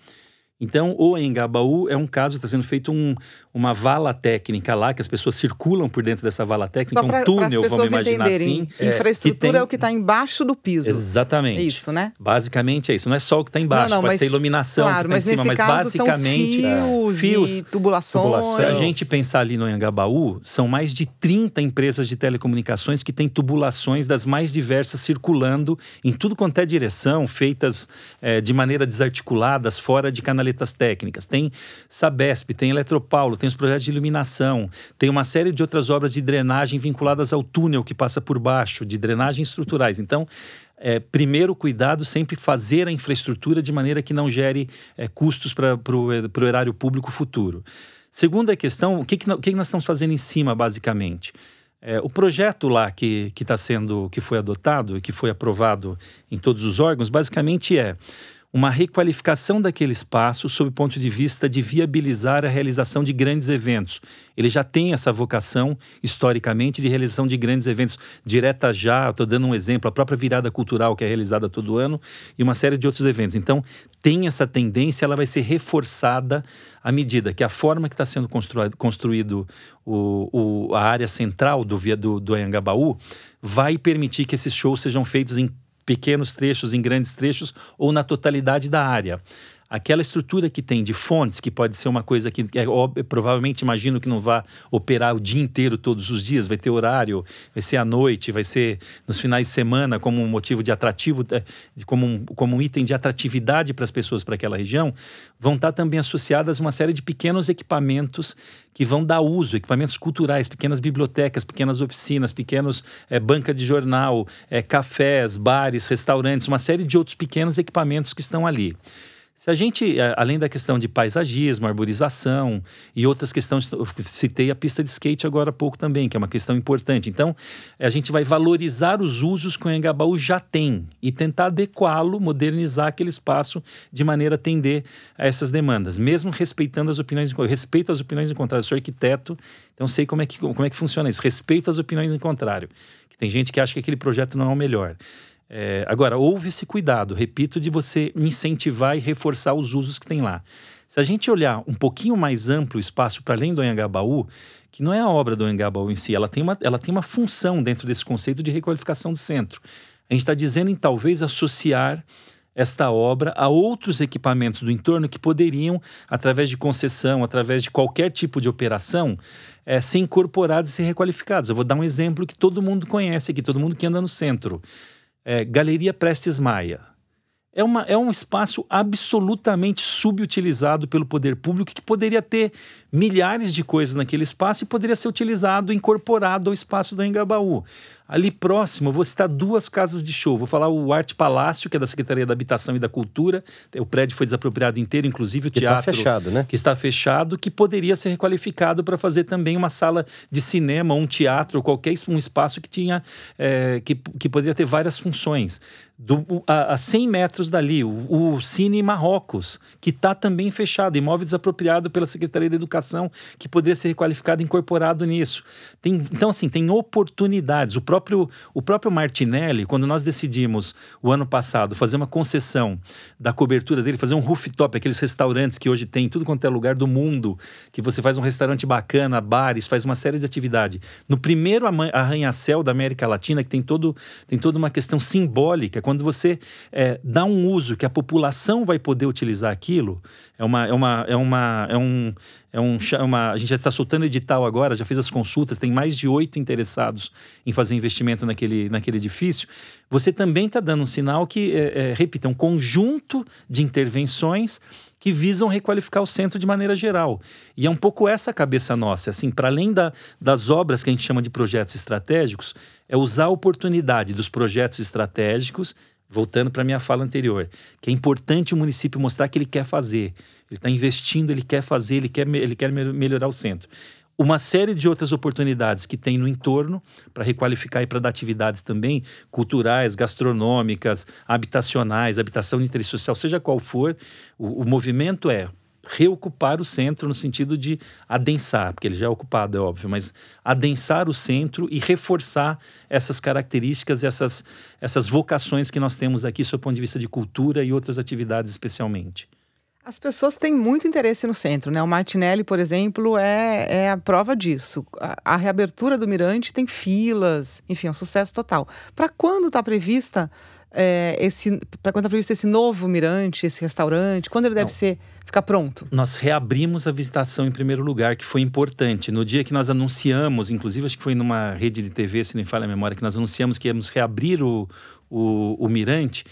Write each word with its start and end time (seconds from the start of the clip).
Então, 0.62 0.96
o 0.96 1.18
Engabaú 1.18 1.90
é 1.90 1.98
um 1.98 2.06
caso 2.06 2.36
que 2.36 2.38
está 2.46 2.48
sendo 2.48 2.64
feito 2.64 2.92
um, 2.92 3.16
uma 3.52 3.74
vala 3.74 4.14
técnica 4.14 4.76
lá, 4.76 4.94
que 4.94 5.02
as 5.02 5.08
pessoas 5.08 5.34
circulam 5.34 5.90
por 5.90 6.04
dentro 6.04 6.24
dessa 6.24 6.46
vala 6.46 6.68
técnica, 6.68 7.04
pra, 7.04 7.22
um 7.22 7.24
túnel, 7.24 7.68
vamos 7.68 7.92
imaginar 7.92 8.28
assim. 8.28 8.68
Infraestrutura 8.80 9.50
é, 9.50 9.52
tem... 9.54 9.60
é 9.60 9.64
o 9.64 9.68
que 9.68 9.76
está 9.76 9.92
embaixo 9.92 10.46
do 10.46 10.56
piso. 10.56 10.88
Exatamente. 10.90 11.60
É 11.60 11.64
isso, 11.64 11.92
né? 11.92 12.14
Basicamente 12.20 12.92
é 12.92 12.96
isso. 12.96 13.10
Não 13.10 13.16
é 13.16 13.20
só 13.20 13.40
o 13.40 13.44
que 13.44 13.50
está 13.50 13.60
embaixo, 13.60 13.90
não, 13.90 13.98
não, 13.98 14.02
pode 14.04 14.14
mas, 14.14 14.20
ser 14.20 14.28
iluminação 14.28 14.86
claro, 14.86 15.10
que 15.10 15.16
está 15.16 15.34
em 15.34 15.38
cima, 15.38 15.46
mas 15.46 15.58
basicamente. 15.58 16.62
São 16.62 17.14
fios, 17.14 17.20
fios 17.20 17.58
e 17.58 17.64
tubulações. 17.64 18.46
Se 18.46 18.64
a 18.64 18.74
gente 18.74 19.04
pensar 19.04 19.40
ali 19.40 19.58
no 19.58 19.68
Engabaú, 19.68 20.40
são 20.44 20.68
mais 20.68 20.94
de 20.94 21.08
30 21.08 21.60
empresas 21.60 22.08
de 22.08 22.16
telecomunicações 22.16 23.02
que 23.02 23.12
têm 23.12 23.28
tubulações 23.28 24.06
das 24.06 24.28
mais 24.28 24.52
diversas 24.52 25.02
circulando 25.02 25.78
em 26.04 26.14
tudo 26.14 26.36
quanto 26.36 26.60
é 26.60 26.66
direção, 26.66 27.26
feitas 27.28 27.90
é, 28.22 28.40
de 28.40 28.54
maneira 28.54 28.86
desarticuladas, 28.86 29.80
fora 29.80 30.12
de 30.12 30.22
técnicas. 30.74 31.26
Tem 31.26 31.52
Sabesp, 31.88 32.54
tem 32.54 32.70
Eletropaulo, 32.70 33.38
tem 33.38 33.48
os 33.48 33.56
projetos 33.56 33.84
de 33.84 33.92
iluminação, 33.92 34.70
tem 34.98 35.10
uma 35.10 35.24
série 35.24 35.52
de 35.52 35.62
outras 35.62 35.90
obras 35.90 36.14
de 36.14 36.22
drenagem 36.22 36.80
vinculadas 36.80 37.34
ao 37.34 37.44
túnel 37.44 37.84
que 37.84 37.94
passa 37.94 38.20
por 38.20 38.38
baixo, 38.38 38.86
de 38.86 38.98
drenagem 38.98 39.44
estruturais. 39.44 40.00
Então, 40.00 40.28
é, 40.78 41.00
primeiro 41.00 41.56
cuidado 41.56 42.04
sempre 42.04 42.36
fazer 42.36 42.88
a 42.88 42.92
infraestrutura 42.92 43.62
de 43.62 43.72
maneira 43.72 44.02
que 44.02 44.14
não 44.14 44.30
gere 44.30 44.68
é, 44.98 45.08
custos 45.08 45.54
para 45.54 45.78
o 45.96 46.48
erário 46.48 46.74
público 46.74 47.12
futuro. 47.12 47.64
Segunda 48.10 48.56
questão, 48.56 49.00
o 49.00 49.06
que, 49.06 49.16
que, 49.16 49.32
o 49.32 49.38
que, 49.38 49.52
que 49.52 49.56
nós 49.56 49.68
estamos 49.68 49.86
fazendo 49.86 50.12
em 50.12 50.18
cima, 50.18 50.54
basicamente? 50.54 51.32
É, 51.82 52.00
o 52.00 52.10
projeto 52.10 52.68
lá 52.68 52.92
que 52.92 53.32
está 53.40 53.58
sendo, 53.58 54.10
que 54.12 54.20
foi 54.22 54.38
adotado 54.38 54.98
e 54.98 55.02
que 55.02 55.12
foi 55.12 55.30
aprovado 55.30 55.98
em 56.30 56.38
todos 56.38 56.64
os 56.64 56.80
órgãos, 56.80 57.10
basicamente 57.10 57.78
é 57.78 57.96
uma 58.54 58.70
requalificação 58.70 59.62
daquele 59.62 59.94
espaço 59.94 60.50
sob 60.50 60.70
o 60.70 60.74
ponto 60.74 61.00
de 61.00 61.10
vista 61.10 61.48
de 61.48 61.62
viabilizar 61.62 62.44
a 62.44 62.50
realização 62.50 63.02
de 63.02 63.14
grandes 63.14 63.48
eventos. 63.48 64.02
Ele 64.36 64.50
já 64.50 64.64
tem 64.64 64.92
essa 64.92 65.12
vocação, 65.12 65.78
historicamente, 66.04 66.82
de 66.82 66.90
realização 66.90 67.26
de 67.26 67.38
grandes 67.38 67.68
eventos. 67.68 67.98
Direta 68.26 68.74
já, 68.74 69.10
estou 69.10 69.26
dando 69.26 69.48
um 69.48 69.56
exemplo, 69.56 69.88
a 69.88 69.92
própria 69.92 70.18
virada 70.18 70.52
cultural 70.52 70.96
que 70.98 71.04
é 71.04 71.08
realizada 71.08 71.48
todo 71.48 71.78
ano 71.78 72.00
e 72.38 72.44
uma 72.44 72.54
série 72.54 72.78
de 72.78 72.86
outros 72.86 73.06
eventos. 73.06 73.36
Então, 73.38 73.64
tem 74.02 74.28
essa 74.28 74.46
tendência, 74.46 75.06
ela 75.06 75.16
vai 75.16 75.26
ser 75.26 75.42
reforçada 75.42 76.44
à 76.84 76.92
medida 76.92 77.32
que 77.32 77.44
a 77.44 77.50
forma 77.50 77.88
que 77.88 77.94
está 77.94 78.04
sendo 78.04 78.28
construído, 78.28 78.76
construído 78.76 79.48
o, 79.86 80.68
o, 80.70 80.76
a 80.76 80.82
área 80.82 81.08
central 81.08 81.64
do, 81.64 81.78
do, 81.96 82.20
do 82.20 82.34
Anhangabaú 82.34 82.98
vai 83.42 83.78
permitir 83.78 84.26
que 84.26 84.36
esses 84.36 84.54
shows 84.54 84.82
sejam 84.82 85.06
feitos 85.06 85.38
em 85.38 85.50
pequenos 85.86 86.34
trechos, 86.34 86.74
em 86.74 86.82
grandes 86.82 87.14
trechos 87.14 87.54
ou 87.78 87.92
na 87.92 88.04
totalidade 88.04 88.70
da 88.70 88.86
área 88.86 89.22
aquela 89.72 90.02
estrutura 90.02 90.50
que 90.50 90.62
tem 90.62 90.84
de 90.84 90.92
fontes, 90.92 91.40
que 91.40 91.50
pode 91.50 91.78
ser 91.78 91.88
uma 91.88 92.04
coisa 92.04 92.30
que 92.30 92.42
é, 92.42 93.04
provavelmente 93.04 93.62
imagino 93.62 94.02
que 94.02 94.10
não 94.10 94.20
vá 94.20 94.44
operar 94.70 95.16
o 95.16 95.20
dia 95.20 95.42
inteiro 95.42 95.78
todos 95.78 96.10
os 96.10 96.26
dias, 96.26 96.46
vai 96.46 96.58
ter 96.58 96.70
horário, 96.70 97.24
vai 97.56 97.62
ser 97.62 97.78
à 97.78 97.86
noite, 97.86 98.34
vai 98.34 98.44
ser 98.44 98.80
nos 99.08 99.18
finais 99.18 99.48
de 99.48 99.54
semana 99.54 99.98
como 99.98 100.22
um 100.22 100.28
motivo 100.28 100.62
de 100.62 100.74
atrativo, 100.74 101.26
é, 101.32 101.42
como 101.86 102.06
um, 102.06 102.26
como 102.26 102.58
um 102.58 102.62
item 102.62 102.84
de 102.84 102.94
atratividade 102.94 103.74
para 103.74 103.86
as 103.86 103.92
pessoas 103.92 104.26
para 104.26 104.36
aquela 104.36 104.58
região, 104.58 104.94
vão 105.40 105.56
estar 105.56 105.72
também 105.72 106.02
associadas 106.02 106.60
uma 106.60 106.74
série 106.74 106.92
de 106.92 107.02
pequenos 107.02 107.48
equipamentos 107.48 108.36
que 108.74 108.84
vão 108.84 109.06
dar 109.06 109.22
uso, 109.22 109.56
equipamentos 109.56 109.98
culturais, 109.98 110.50
pequenas 110.50 110.82
bibliotecas, 110.82 111.46
pequenas 111.46 111.80
oficinas, 111.80 112.34
pequenos 112.34 112.84
é, 113.10 113.22
banca 113.22 113.54
de 113.54 113.66
jornal, 113.66 114.28
é, 114.50 114.62
cafés, 114.62 115.38
bares, 115.38 115.88
restaurantes, 115.88 116.46
uma 116.50 116.60
série 116.60 116.84
de 116.84 116.98
outros 116.98 117.16
pequenos 117.16 117.58
equipamentos 117.58 118.14
que 118.14 118.20
estão 118.20 118.46
ali. 118.46 118.76
Se 119.34 119.50
a 119.50 119.54
gente, 119.56 120.00
é, 120.00 120.14
além 120.18 120.38
da 120.38 120.48
questão 120.48 120.78
de 120.78 120.88
paisagismo, 120.88 121.66
arborização 121.66 122.62
e 122.96 123.08
outras 123.08 123.34
questões, 123.34 123.72
citei 124.06 124.52
a 124.52 124.56
pista 124.56 124.84
de 124.84 124.90
skate 124.90 125.26
agora 125.26 125.50
há 125.50 125.54
pouco 125.54 125.78
também, 125.78 126.08
que 126.08 126.16
é 126.16 126.20
uma 126.20 126.28
questão 126.28 126.56
importante. 126.56 127.10
Então, 127.10 127.36
a 127.80 127.90
gente 127.90 128.12
vai 128.12 128.24
valorizar 128.24 129.02
os 129.02 129.24
usos 129.24 129.58
que 129.58 129.66
o 129.66 129.72
Engabaú 129.72 130.16
já 130.16 130.40
tem 130.40 130.88
e 131.02 131.12
tentar 131.12 131.48
adequá-lo, 131.48 132.20
modernizar 132.20 132.88
aquele 132.88 133.10
espaço 133.10 133.64
de 133.92 134.04
maneira 134.04 134.36
a 134.36 134.38
atender 134.38 134.84
a 135.18 135.26
essas 135.26 135.50
demandas, 135.50 135.98
mesmo 135.98 136.30
respeitando 136.30 136.92
as 136.92 137.00
opiniões. 137.00 137.32
Respeito 137.32 137.92
as 137.92 138.00
opiniões 138.00 138.30
em 138.30 138.36
contrário, 138.36 138.62
eu 138.62 138.68
sou 138.68 138.76
arquiteto, 138.76 139.36
então 139.74 139.88
sei 139.88 140.06
como 140.06 140.22
é 140.22 140.26
que, 140.28 140.38
como 140.38 140.66
é 140.66 140.70
que 140.70 140.76
funciona 140.76 141.10
isso. 141.10 141.22
Respeito 141.22 141.70
as 141.70 141.80
opiniões 141.80 142.14
em 142.14 142.20
contrário. 142.20 142.70
Que 143.10 143.18
tem 143.18 143.30
gente 143.30 143.52
que 143.52 143.60
acha 143.60 143.74
que 143.74 143.80
aquele 143.80 143.98
projeto 143.98 144.38
não 144.38 144.52
é 144.52 144.54
o 144.54 144.56
melhor. 144.56 144.96
É, 145.54 145.84
agora, 145.86 146.18
houve 146.18 146.48
esse 146.48 146.66
cuidado, 146.66 147.14
repito, 147.14 147.60
de 147.60 147.70
você 147.70 148.14
incentivar 148.16 148.96
e 148.96 149.02
reforçar 149.02 149.54
os 149.54 149.74
usos 149.74 150.00
que 150.00 150.06
tem 150.06 150.22
lá. 150.22 150.42
Se 150.88 150.98
a 150.98 151.04
gente 151.04 151.30
olhar 151.30 151.62
um 151.68 151.74
pouquinho 151.74 152.16
mais 152.16 152.50
amplo 152.50 152.78
o 152.78 152.80
espaço 152.80 153.22
para 153.22 153.36
além 153.36 153.54
do 153.54 153.62
Anhangabaú, 153.62 154.26
que 154.72 154.82
não 154.82 154.94
é 154.94 155.02
a 155.02 155.10
obra 155.10 155.36
do 155.36 155.44
Anhangabaú 155.44 155.92
em 155.92 155.96
si, 155.96 156.16
ela 156.16 156.30
tem, 156.30 156.42
uma, 156.42 156.58
ela 156.62 156.80
tem 156.80 156.94
uma 156.94 157.02
função 157.02 157.62
dentro 157.62 157.86
desse 157.86 158.06
conceito 158.06 158.42
de 158.42 158.50
requalificação 158.50 159.12
do 159.12 159.20
centro. 159.20 159.60
A 160.10 160.14
gente 160.14 160.22
está 160.22 160.34
dizendo 160.34 160.72
em 160.72 160.76
talvez 160.76 161.22
associar 161.22 162.02
esta 162.56 162.90
obra 162.90 163.34
a 163.36 163.50
outros 163.50 164.00
equipamentos 164.00 164.62
do 164.62 164.72
entorno 164.72 165.10
que 165.10 165.20
poderiam, 165.20 165.82
através 166.08 166.48
de 166.48 166.56
concessão, 166.56 167.26
através 167.26 167.62
de 167.62 167.70
qualquer 167.70 168.10
tipo 168.10 168.40
de 168.40 168.48
operação, 168.48 169.18
é, 169.66 169.82
ser 169.82 170.00
incorporados 170.00 170.72
e 170.72 170.74
ser 170.74 170.84
requalificados. 170.84 171.50
Eu 171.50 171.56
vou 171.56 171.66
dar 171.66 171.76
um 171.76 171.84
exemplo 171.84 172.26
que 172.26 172.38
todo 172.38 172.62
mundo 172.62 172.88
conhece 172.88 173.32
aqui, 173.32 173.42
todo 173.42 173.60
mundo 173.60 173.76
que 173.76 173.86
anda 173.86 174.00
no 174.00 174.08
centro 174.08 174.62
é, 175.24 175.46
Galeria 175.46 175.94
Prestes 175.94 176.40
Maia. 176.40 176.82
É, 177.54 177.64
uma, 177.64 177.82
é 177.84 177.98
um 177.98 178.10
espaço 178.10 178.66
absolutamente 178.70 179.82
subutilizado 179.82 180.88
pelo 180.88 181.06
poder 181.06 181.36
público 181.36 181.74
que 181.74 181.82
poderia 181.82 182.22
ter 182.22 182.54
milhares 182.92 183.54
de 183.54 183.64
coisas 183.64 183.96
naquele 183.96 184.24
espaço 184.24 184.64
e 184.64 184.68
poderia 184.68 184.96
ser 184.96 185.08
utilizado, 185.08 185.72
incorporado 185.72 186.50
ao 186.50 186.54
espaço 186.54 186.96
do 186.96 187.04
Engabaú. 187.04 187.64
Ali 188.12 188.30
próximo, 188.30 188.90
eu 188.90 188.92
vou 188.92 189.06
citar 189.06 189.26
duas 189.30 189.70
casas 189.70 190.04
de 190.04 190.12
show. 190.12 190.38
Vou 190.38 190.46
falar 190.46 190.68
o 190.68 190.92
Arte 190.92 191.16
Palácio, 191.16 191.70
que 191.70 191.78
é 191.78 191.80
da 191.80 191.88
Secretaria 191.88 192.26
da 192.26 192.34
Habitação 192.34 192.76
e 192.76 192.80
da 192.80 192.90
Cultura. 192.90 193.42
O 193.78 193.86
prédio 193.86 194.18
foi 194.18 194.26
desapropriado 194.26 194.82
inteiro, 194.82 195.08
inclusive 195.08 195.48
o 195.48 195.52
que 195.52 195.62
tá 195.62 195.68
teatro. 195.68 195.92
Está 195.92 195.94
fechado, 195.94 196.30
né? 196.30 196.46
Que 196.46 196.56
está 196.58 196.76
fechado, 196.76 197.38
que 197.38 197.50
poderia 197.50 197.96
ser 197.96 198.10
requalificado 198.10 198.84
para 198.84 198.98
fazer 198.98 199.24
também 199.24 199.56
uma 199.56 199.70
sala 199.70 200.06
de 200.30 200.42
cinema, 200.42 200.94
um 200.94 201.08
teatro, 201.08 201.64
qualquer 201.64 201.94
um 202.10 202.18
espaço 202.18 202.60
que 202.60 202.70
tinha. 202.70 203.02
É, 203.40 203.80
que, 203.80 203.96
que 203.96 204.28
poderia 204.28 204.54
ter 204.54 204.66
várias 204.66 205.00
funções. 205.00 205.62
Do, 205.98 206.44
a, 206.48 206.74
a 206.74 206.78
100 206.78 207.08
metros 207.08 207.48
dali, 207.48 207.84
o, 207.84 208.08
o 208.10 208.42
Cine 208.42 208.82
Marrocos, 208.82 209.60
que 209.80 209.92
está 209.92 210.16
também 210.16 210.50
fechado, 210.50 210.98
imóvel 210.98 211.24
desapropriado 211.24 211.92
pela 211.92 212.08
Secretaria 212.08 212.50
da 212.50 212.56
Educação, 212.56 212.81
que 213.40 213.48
poderia 213.48 213.76
ser 213.76 213.88
requalificado 213.88 214.42
e 214.42 214.46
incorporado 214.46 215.06
nisso. 215.06 215.44
Tem, 215.82 215.94
então, 215.94 216.30
assim, 216.30 216.50
tem 216.50 216.70
oportunidades. 216.70 217.76
O 217.76 217.82
próprio 217.82 218.02
próprio, 218.02 218.30
o 218.54 218.62
próprio 218.62 218.92
Martinelli, 218.92 219.66
quando 219.66 219.88
nós 219.88 220.04
decidimos 220.04 220.76
o 221.02 221.12
ano 221.12 221.26
passado 221.26 221.76
fazer 221.76 221.98
uma 221.98 222.08
concessão 222.08 222.80
da 223.20 223.32
cobertura 223.32 223.82
dele, 223.82 223.98
fazer 223.98 224.16
um 224.16 224.20
rooftop, 224.20 224.78
aqueles 224.78 225.00
restaurantes 225.00 225.58
que 225.58 225.70
hoje 225.70 225.86
tem 225.86 226.06
em 226.06 226.10
tudo 226.10 226.26
quanto 226.26 226.46
é 226.46 226.50
lugar 226.50 226.76
do 226.76 226.88
mundo, 226.88 227.38
que 227.72 227.82
você 227.82 228.02
faz 228.02 228.18
um 228.18 228.22
restaurante 228.22 228.66
bacana, 228.66 229.22
bares, 229.22 229.68
faz 229.68 229.86
uma 229.86 229.96
série 229.96 230.20
de 230.20 230.26
atividade. 230.26 230.82
No 231.08 231.18
primeiro 231.18 231.66
arranha-céu 231.94 232.64
da 232.64 232.72
América 232.72 233.08
Latina, 233.08 233.44
que 233.44 233.50
tem, 233.50 233.62
todo, 233.62 233.96
tem 234.28 234.38
toda 234.38 234.58
uma 234.58 234.70
questão 234.70 235.00
simbólica, 235.00 235.82
quando 235.82 236.04
você 236.04 236.40
é, 236.72 237.00
dá 237.04 237.24
um 237.24 237.48
uso 237.48 237.78
que 237.78 237.86
a 237.86 237.90
população 237.90 238.66
vai 238.66 238.80
poder 238.80 239.06
utilizar 239.06 239.52
aquilo, 239.52 240.02
é 240.38 240.44
uma, 240.44 240.66
é 240.66 240.74
uma, 240.74 241.06
é 241.08 241.16
uma, 241.16 241.68
é 241.70 241.78
um, 241.78 242.14
é 242.54 242.60
um, 242.60 242.78
uma, 243.02 243.32
a 243.32 243.38
gente 243.38 243.50
já 243.50 243.56
está 243.56 243.72
soltando 243.72 244.06
edital 244.06 244.46
agora, 244.46 244.76
já 244.76 244.84
fez 244.84 244.98
as 244.98 245.10
consultas, 245.10 245.58
tem 245.58 245.72
mais 245.72 245.96
de 245.96 246.08
oito 246.08 246.38
interessados 246.38 247.12
em 247.46 247.52
fazer 247.52 247.76
investimento 247.76 248.26
naquele, 248.26 248.70
naquele 248.70 248.98
edifício. 248.98 249.48
Você 249.90 250.12
também 250.12 250.48
está 250.48 250.60
dando 250.60 250.84
um 250.84 250.86
sinal 250.86 251.26
que, 251.26 251.56
é, 251.56 251.92
é, 251.92 251.94
repita, 251.94 252.28
um 252.28 252.34
conjunto 252.34 253.26
de 253.50 253.64
intervenções 253.64 254.60
que 255.00 255.12
visam 255.12 255.48
requalificar 255.48 256.04
o 256.04 256.08
centro 256.08 256.38
de 256.38 256.46
maneira 256.46 256.76
geral. 256.76 257.22
E 257.56 257.66
é 257.66 257.70
um 257.70 257.76
pouco 257.76 258.08
essa 258.08 258.32
a 258.32 258.34
cabeça 258.34 258.76
nossa, 258.76 259.10
assim, 259.10 259.32
para 259.32 259.48
além 259.48 259.72
da, 259.74 259.94
das 260.20 260.50
obras 260.50 260.84
que 260.84 260.90
a 260.90 260.94
gente 260.94 261.04
chama 261.04 261.22
de 261.22 261.30
projetos 261.30 261.74
estratégicos, 261.74 262.54
é 262.88 262.98
usar 262.98 263.26
a 263.26 263.30
oportunidade 263.30 264.14
dos 264.14 264.30
projetos 264.30 264.80
estratégicos 264.80 265.74
voltando 266.12 266.52
para 266.52 266.62
a 266.62 266.66
minha 266.66 266.80
fala 266.80 267.06
anterior, 267.06 267.50
que 267.80 267.90
é 267.90 267.94
importante 267.94 268.54
o 268.54 268.58
município 268.58 269.00
mostrar 269.00 269.30
que 269.30 269.38
ele 269.38 269.46
quer 269.46 269.64
fazer, 269.64 270.14
ele 270.52 270.58
está 270.58 270.70
investindo, 270.70 271.30
ele 271.30 271.42
quer 271.42 271.62
fazer, 271.62 271.96
ele 271.96 272.10
quer, 272.10 272.28
ele 272.28 272.56
quer 272.56 272.72
melhorar 272.72 273.28
o 273.28 273.32
centro. 273.32 273.70
Uma 274.18 274.38
série 274.38 274.76
de 274.76 274.88
outras 274.88 275.14
oportunidades 275.14 275.86
que 275.86 275.98
tem 275.98 276.18
no 276.18 276.28
entorno 276.28 276.84
para 277.14 277.24
requalificar 277.24 277.82
e 277.82 277.88
para 277.88 278.00
dar 278.00 278.10
atividades 278.10 278.62
também 278.62 279.02
culturais, 279.32 279.96
gastronômicas, 279.96 281.08
habitacionais, 281.26 282.20
habitação 282.20 282.62
intersocial, 282.62 283.16
seja 283.16 283.40
qual 283.40 283.60
for, 283.60 283.96
o, 284.38 284.62
o 284.62 284.68
movimento 284.68 285.30
é 285.30 285.50
reocupar 285.88 286.62
o 286.62 286.66
centro 286.66 287.08
no 287.08 287.14
sentido 287.14 287.58
de 287.58 287.80
adensar, 288.08 288.74
porque 288.74 288.88
ele 288.88 288.96
já 288.96 289.08
é 289.08 289.10
ocupado, 289.10 289.58
é 289.58 289.62
óbvio, 289.62 289.90
mas 289.90 290.14
adensar 290.44 291.10
o 291.10 291.14
centro 291.14 291.68
e 291.72 291.80
reforçar 291.80 292.60
essas 292.90 293.20
características, 293.20 294.04
essas, 294.04 294.44
essas 294.80 295.08
vocações 295.08 295.72
que 295.72 295.80
nós 295.80 295.96
temos 295.96 296.26
aqui, 296.26 296.44
sob 296.44 296.62
o 296.62 296.64
ponto 296.64 296.76
de 296.76 296.82
vista 296.82 297.00
de 297.00 297.08
cultura 297.08 297.64
e 297.64 297.74
outras 297.74 297.98
atividades 297.98 298.52
especialmente. 298.52 299.28
As 299.84 299.98
pessoas 299.98 300.36
têm 300.36 300.54
muito 300.54 300.88
interesse 300.88 301.26
no 301.26 301.34
centro, 301.34 301.72
né? 301.72 301.82
O 301.82 301.88
Martinelli, 301.88 302.44
por 302.44 302.60
exemplo, 302.60 303.18
é, 303.18 303.68
é 303.70 303.92
a 303.92 303.98
prova 303.98 304.36
disso. 304.36 304.86
A, 305.00 305.34
a 305.34 305.38
reabertura 305.38 305.98
do 305.98 306.08
Mirante 306.08 306.54
tem 306.54 306.68
filas, 306.68 307.64
enfim, 307.68 307.88
é 307.88 307.90
um 307.90 307.94
sucesso 307.94 308.32
total. 308.34 308.68
Para 308.96 309.10
quando 309.10 309.48
está 309.48 309.64
prevista 309.64 310.30
é, 310.74 311.18
esse, 311.20 311.60
para 311.82 311.92
quando 311.92 312.04
está 312.04 312.10
previsto 312.10 312.32
esse 312.32 312.48
novo 312.48 312.88
Mirante, 312.88 313.46
esse 313.46 313.62
restaurante? 313.62 314.30
Quando 314.30 314.46
ele 314.46 314.56
deve 314.56 314.66
Não. 314.66 314.70
ser 314.70 314.98
ficar 315.26 315.42
pronto? 315.42 315.88
Nós 315.92 316.16
reabrimos 316.16 316.88
a 316.88 316.92
visitação 316.92 317.46
em 317.46 317.52
primeiro 317.52 317.84
lugar, 317.84 318.16
que 318.16 318.24
foi 318.24 318.42
importante. 318.42 319.12
No 319.12 319.26
dia 319.26 319.44
que 319.44 319.52
nós 319.52 319.70
anunciamos, 319.70 320.50
inclusive 320.52 320.86
acho 320.86 320.98
que 320.98 321.04
foi 321.04 321.16
numa 321.16 321.54
rede 321.54 321.82
de 321.82 321.90
TV, 321.90 322.24
se 322.24 322.36
não 322.36 322.42
me 322.42 322.46
falha 322.46 322.66
a 322.66 322.68
memória, 322.68 322.96
que 322.96 323.04
nós 323.04 323.18
anunciamos 323.18 323.58
que 323.58 323.68
íamos 323.68 323.90
reabrir 323.90 324.42
o, 324.42 324.70
o, 325.10 325.58
o 325.60 325.68
Mirante 325.68 326.24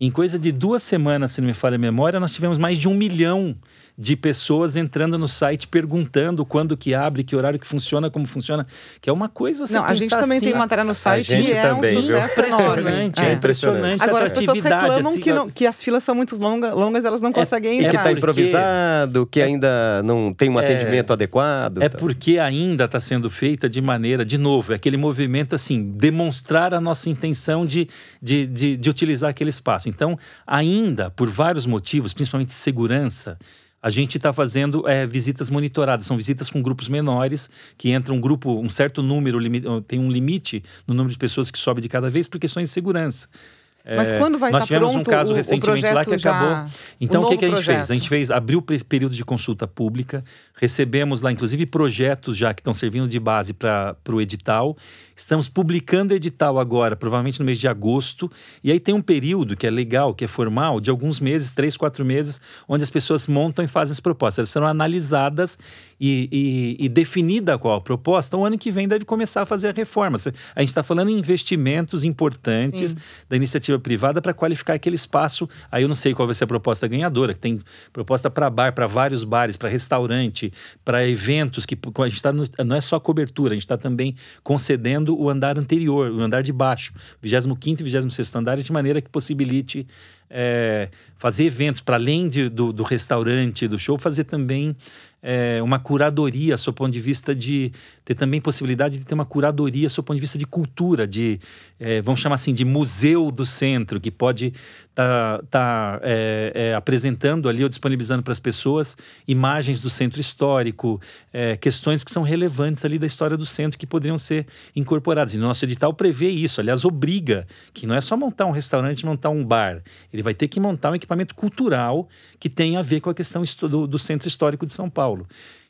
em 0.00 0.10
coisa 0.10 0.38
de 0.38 0.52
duas 0.52 0.82
semanas, 0.82 1.32
se 1.32 1.40
não 1.40 1.48
me 1.48 1.54
falha 1.54 1.76
a 1.76 1.78
memória, 1.78 2.20
nós 2.20 2.34
tivemos 2.34 2.58
mais 2.58 2.78
de 2.78 2.88
um 2.88 2.94
milhão 2.94 3.56
de 3.98 4.14
pessoas 4.14 4.76
entrando 4.76 5.16
no 5.16 5.26
site 5.26 5.66
perguntando 5.66 6.44
quando 6.44 6.76
que 6.76 6.94
abre, 6.94 7.24
que 7.24 7.34
horário 7.34 7.58
que 7.58 7.66
funciona, 7.66 8.10
como 8.10 8.26
funciona, 8.26 8.66
que 9.00 9.08
é 9.08 9.12
uma 9.12 9.28
coisa 9.28 9.64
Não, 9.70 9.84
a 9.84 9.94
gente 9.94 10.10
também 10.10 10.36
assim, 10.36 10.46
tem 10.46 10.54
matéria 10.54 10.84
no 10.84 10.94
site 10.94 11.32
e 11.32 11.52
é 11.52 11.62
também, 11.62 11.96
um 11.96 12.02
sucesso 12.02 12.40
impressionante, 12.40 13.20
é, 13.20 13.28
é 13.28 13.32
impressionante. 13.32 14.02
Agora 14.02 14.26
as 14.26 14.32
pessoas 14.32 14.62
reclamam 14.62 14.98
assim, 14.98 15.20
que, 15.20 15.32
não, 15.32 15.50
que 15.50 15.66
as 15.66 15.82
filas 15.82 16.04
são 16.04 16.14
muito 16.14 16.36
longas, 16.38 16.74
longas 16.74 17.04
elas 17.04 17.20
não 17.22 17.30
é, 17.30 17.32
conseguem 17.32 17.78
entrar. 17.78 17.88
E 17.88 17.90
que 17.90 17.96
está 17.96 18.12
improvisado, 18.12 19.26
que 19.26 19.40
ainda 19.40 20.02
não 20.02 20.32
tem 20.32 20.50
um 20.50 20.60
é. 20.60 20.64
atendimento 20.64 21.12
adequado. 21.12 21.82
É 21.82 21.88
porque 21.88 22.38
ainda 22.38 22.84
está 22.84 23.00
sendo 23.00 23.30
feita 23.30 23.68
de 23.68 23.80
maneira, 23.80 24.24
de 24.24 24.36
novo, 24.36 24.72
é 24.72 24.76
aquele 24.76 24.98
movimento 24.98 25.54
assim, 25.54 25.82
demonstrar 25.82 26.74
a 26.74 26.80
nossa 26.80 27.08
intenção 27.08 27.64
de, 27.64 27.88
de, 28.20 28.46
de, 28.46 28.76
de 28.76 28.90
utilizar 28.90 29.30
aquele 29.30 29.50
espaço. 29.50 29.88
Então, 29.88 30.18
ainda, 30.46 31.10
por 31.10 31.30
vários 31.30 31.64
motivos, 31.64 32.12
principalmente 32.12 32.52
segurança, 32.52 33.38
a 33.86 33.90
gente 33.90 34.16
está 34.16 34.32
fazendo 34.32 34.82
é, 34.88 35.06
visitas 35.06 35.48
monitoradas. 35.48 36.06
São 36.06 36.16
visitas 36.16 36.50
com 36.50 36.60
grupos 36.60 36.88
menores, 36.88 37.48
que 37.78 37.90
entra 37.90 38.12
um 38.12 38.20
grupo, 38.20 38.58
um 38.60 38.68
certo 38.68 39.00
número, 39.00 39.38
tem 39.82 40.00
um 40.00 40.10
limite 40.10 40.60
no 40.88 40.92
número 40.92 41.12
de 41.12 41.18
pessoas 41.18 41.52
que 41.52 41.58
sobe 41.58 41.80
de 41.80 41.88
cada 41.88 42.10
vez 42.10 42.26
por 42.26 42.40
questões 42.40 42.66
de 42.66 42.74
segurança. 42.74 43.28
Mas 43.84 44.10
é, 44.10 44.18
quando 44.18 44.40
vai 44.40 44.50
Nós 44.50 44.64
estar 44.64 44.74
tivemos 44.74 44.92
pronto 44.92 45.08
um 45.08 45.12
caso 45.12 45.32
o, 45.32 45.36
recentemente 45.36 45.88
o 45.88 45.94
lá 45.94 46.04
que 46.04 46.18
já... 46.18 46.30
acabou. 46.32 46.72
Então, 47.00 47.22
o, 47.22 47.26
o 47.26 47.28
que, 47.28 47.36
que, 47.36 47.44
a 47.44 47.48
gente 47.48 47.58
projeto. 47.58 47.76
fez? 47.76 47.90
A 47.92 47.94
gente 47.94 48.08
fez, 48.08 48.30
abriu 48.32 48.58
o 48.58 48.84
período 48.84 49.14
de 49.14 49.24
consulta 49.24 49.68
pública, 49.68 50.24
recebemos 50.56 51.22
lá, 51.22 51.30
inclusive, 51.30 51.64
projetos 51.64 52.36
já 52.36 52.52
que 52.52 52.62
estão 52.62 52.74
servindo 52.74 53.06
de 53.06 53.20
base 53.20 53.52
para 53.52 53.96
o 54.10 54.20
edital. 54.20 54.76
Estamos 55.16 55.48
publicando 55.48 56.12
o 56.12 56.16
edital 56.16 56.58
agora, 56.58 56.94
provavelmente 56.94 57.40
no 57.40 57.46
mês 57.46 57.58
de 57.58 57.66
agosto. 57.66 58.30
E 58.62 58.70
aí 58.70 58.78
tem 58.78 58.94
um 58.94 59.00
período 59.00 59.56
que 59.56 59.66
é 59.66 59.70
legal, 59.70 60.14
que 60.14 60.24
é 60.24 60.28
formal, 60.28 60.78
de 60.78 60.90
alguns 60.90 61.18
meses, 61.18 61.52
três, 61.52 61.74
quatro 61.74 62.04
meses, 62.04 62.38
onde 62.68 62.84
as 62.84 62.90
pessoas 62.90 63.26
montam 63.26 63.64
e 63.64 63.68
fazem 63.68 63.92
as 63.92 64.00
propostas. 64.00 64.40
Elas 64.40 64.50
serão 64.50 64.66
analisadas 64.66 65.58
e, 65.98 66.28
e, 66.78 66.84
e 66.84 66.88
definida 66.90 67.56
qual 67.56 67.78
a 67.78 67.80
proposta. 67.80 68.36
O 68.36 68.44
ano 68.44 68.58
que 68.58 68.70
vem 68.70 68.86
deve 68.86 69.06
começar 69.06 69.40
a 69.40 69.46
fazer 69.46 69.68
a 69.68 69.72
reforma. 69.72 70.18
A 70.54 70.60
gente 70.60 70.68
está 70.68 70.82
falando 70.82 71.08
em 71.08 71.18
investimentos 71.18 72.04
importantes 72.04 72.90
Sim. 72.90 72.98
da 73.26 73.36
iniciativa 73.36 73.78
privada 73.78 74.20
para 74.20 74.34
qualificar 74.34 74.74
aquele 74.74 74.96
espaço. 74.96 75.48
Aí 75.72 75.82
eu 75.82 75.88
não 75.88 75.96
sei 75.96 76.12
qual 76.12 76.26
vai 76.26 76.34
ser 76.34 76.44
a 76.44 76.46
proposta 76.46 76.86
ganhadora, 76.86 77.32
que 77.32 77.40
tem 77.40 77.58
proposta 77.90 78.28
para 78.28 78.50
bar, 78.50 78.74
para 78.74 78.86
vários 78.86 79.24
bares, 79.24 79.56
para 79.56 79.70
restaurante, 79.70 80.52
para 80.84 81.08
eventos, 81.08 81.64
que 81.64 81.74
a 81.74 82.08
gente 82.08 82.16
está 82.16 82.32
não 82.32 82.76
é 82.76 82.80
só 82.82 83.00
cobertura, 83.00 83.52
a 83.52 83.54
gente 83.54 83.62
está 83.64 83.78
também 83.78 84.14
concedendo 84.42 85.05
o 85.14 85.28
andar 85.28 85.58
anterior, 85.58 86.10
o 86.10 86.20
andar 86.20 86.42
de 86.42 86.52
baixo, 86.52 86.92
25 87.22 87.80
e 87.80 87.84
26 87.84 88.34
andares, 88.34 88.64
de 88.64 88.72
maneira 88.72 89.00
que 89.00 89.08
possibilite 89.08 89.86
é, 90.30 90.88
fazer 91.16 91.44
eventos 91.44 91.80
para 91.80 91.96
além 91.96 92.28
de, 92.28 92.48
do, 92.48 92.72
do 92.72 92.82
restaurante, 92.82 93.68
do 93.68 93.78
show, 93.78 93.98
fazer 93.98 94.24
também 94.24 94.76
é, 95.22 95.60
uma 95.60 95.80
curadoria, 95.80 96.56
sob 96.56 96.76
ponto 96.76 96.92
de 96.92 97.00
vista 97.00 97.34
de 97.34 97.72
ter 98.04 98.14
também 98.14 98.40
possibilidade 98.40 98.96
de 98.96 99.04
ter 99.04 99.14
uma 99.14 99.26
curadoria, 99.26 99.88
sob 99.88 100.06
ponto 100.06 100.16
de 100.16 100.20
vista 100.20 100.38
de 100.38 100.46
cultura, 100.46 101.04
de 101.04 101.40
é, 101.80 102.00
vamos 102.00 102.20
chamar 102.20 102.36
assim 102.36 102.54
de 102.54 102.64
museu 102.64 103.32
do 103.32 103.44
centro, 103.44 104.00
que 104.00 104.10
pode 104.10 104.52
estar 104.88 105.38
tá, 105.38 105.42
tá, 105.50 106.00
é, 106.04 106.52
é, 106.54 106.74
apresentando 106.74 107.48
ali 107.48 107.64
ou 107.64 107.68
disponibilizando 107.68 108.22
para 108.22 108.30
as 108.30 108.38
pessoas 108.38 108.96
imagens 109.26 109.80
do 109.80 109.90
centro 109.90 110.20
histórico, 110.20 111.00
é, 111.32 111.56
questões 111.56 112.04
que 112.04 112.10
são 112.12 112.22
relevantes 112.22 112.84
ali 112.84 112.96
da 112.96 113.06
história 113.06 113.36
do 113.36 113.44
centro 113.44 113.76
que 113.76 113.86
poderiam 113.86 114.16
ser 114.16 114.46
incorporadas. 114.76 115.34
E 115.34 115.38
no 115.38 115.48
nosso 115.48 115.64
edital 115.64 115.92
prevê 115.92 116.28
isso, 116.28 116.60
aliás, 116.60 116.84
obriga 116.84 117.48
que 117.74 117.84
não 117.84 117.96
é 117.96 118.00
só 118.00 118.16
montar 118.16 118.46
um 118.46 118.52
restaurante, 118.52 119.04
montar 119.04 119.30
um 119.30 119.44
bar, 119.44 119.82
ele 120.16 120.22
vai 120.22 120.34
ter 120.34 120.48
que 120.48 120.58
montar 120.58 120.90
um 120.90 120.94
equipamento 120.94 121.34
cultural 121.34 122.08
que 122.40 122.48
tenha 122.48 122.78
a 122.78 122.82
ver 122.82 123.00
com 123.00 123.10
a 123.10 123.14
questão 123.14 123.42
do, 123.68 123.86
do 123.86 123.98
centro 123.98 124.26
histórico 124.26 124.64
de 124.64 124.72
São 124.72 124.88
Paulo. 124.88 125.26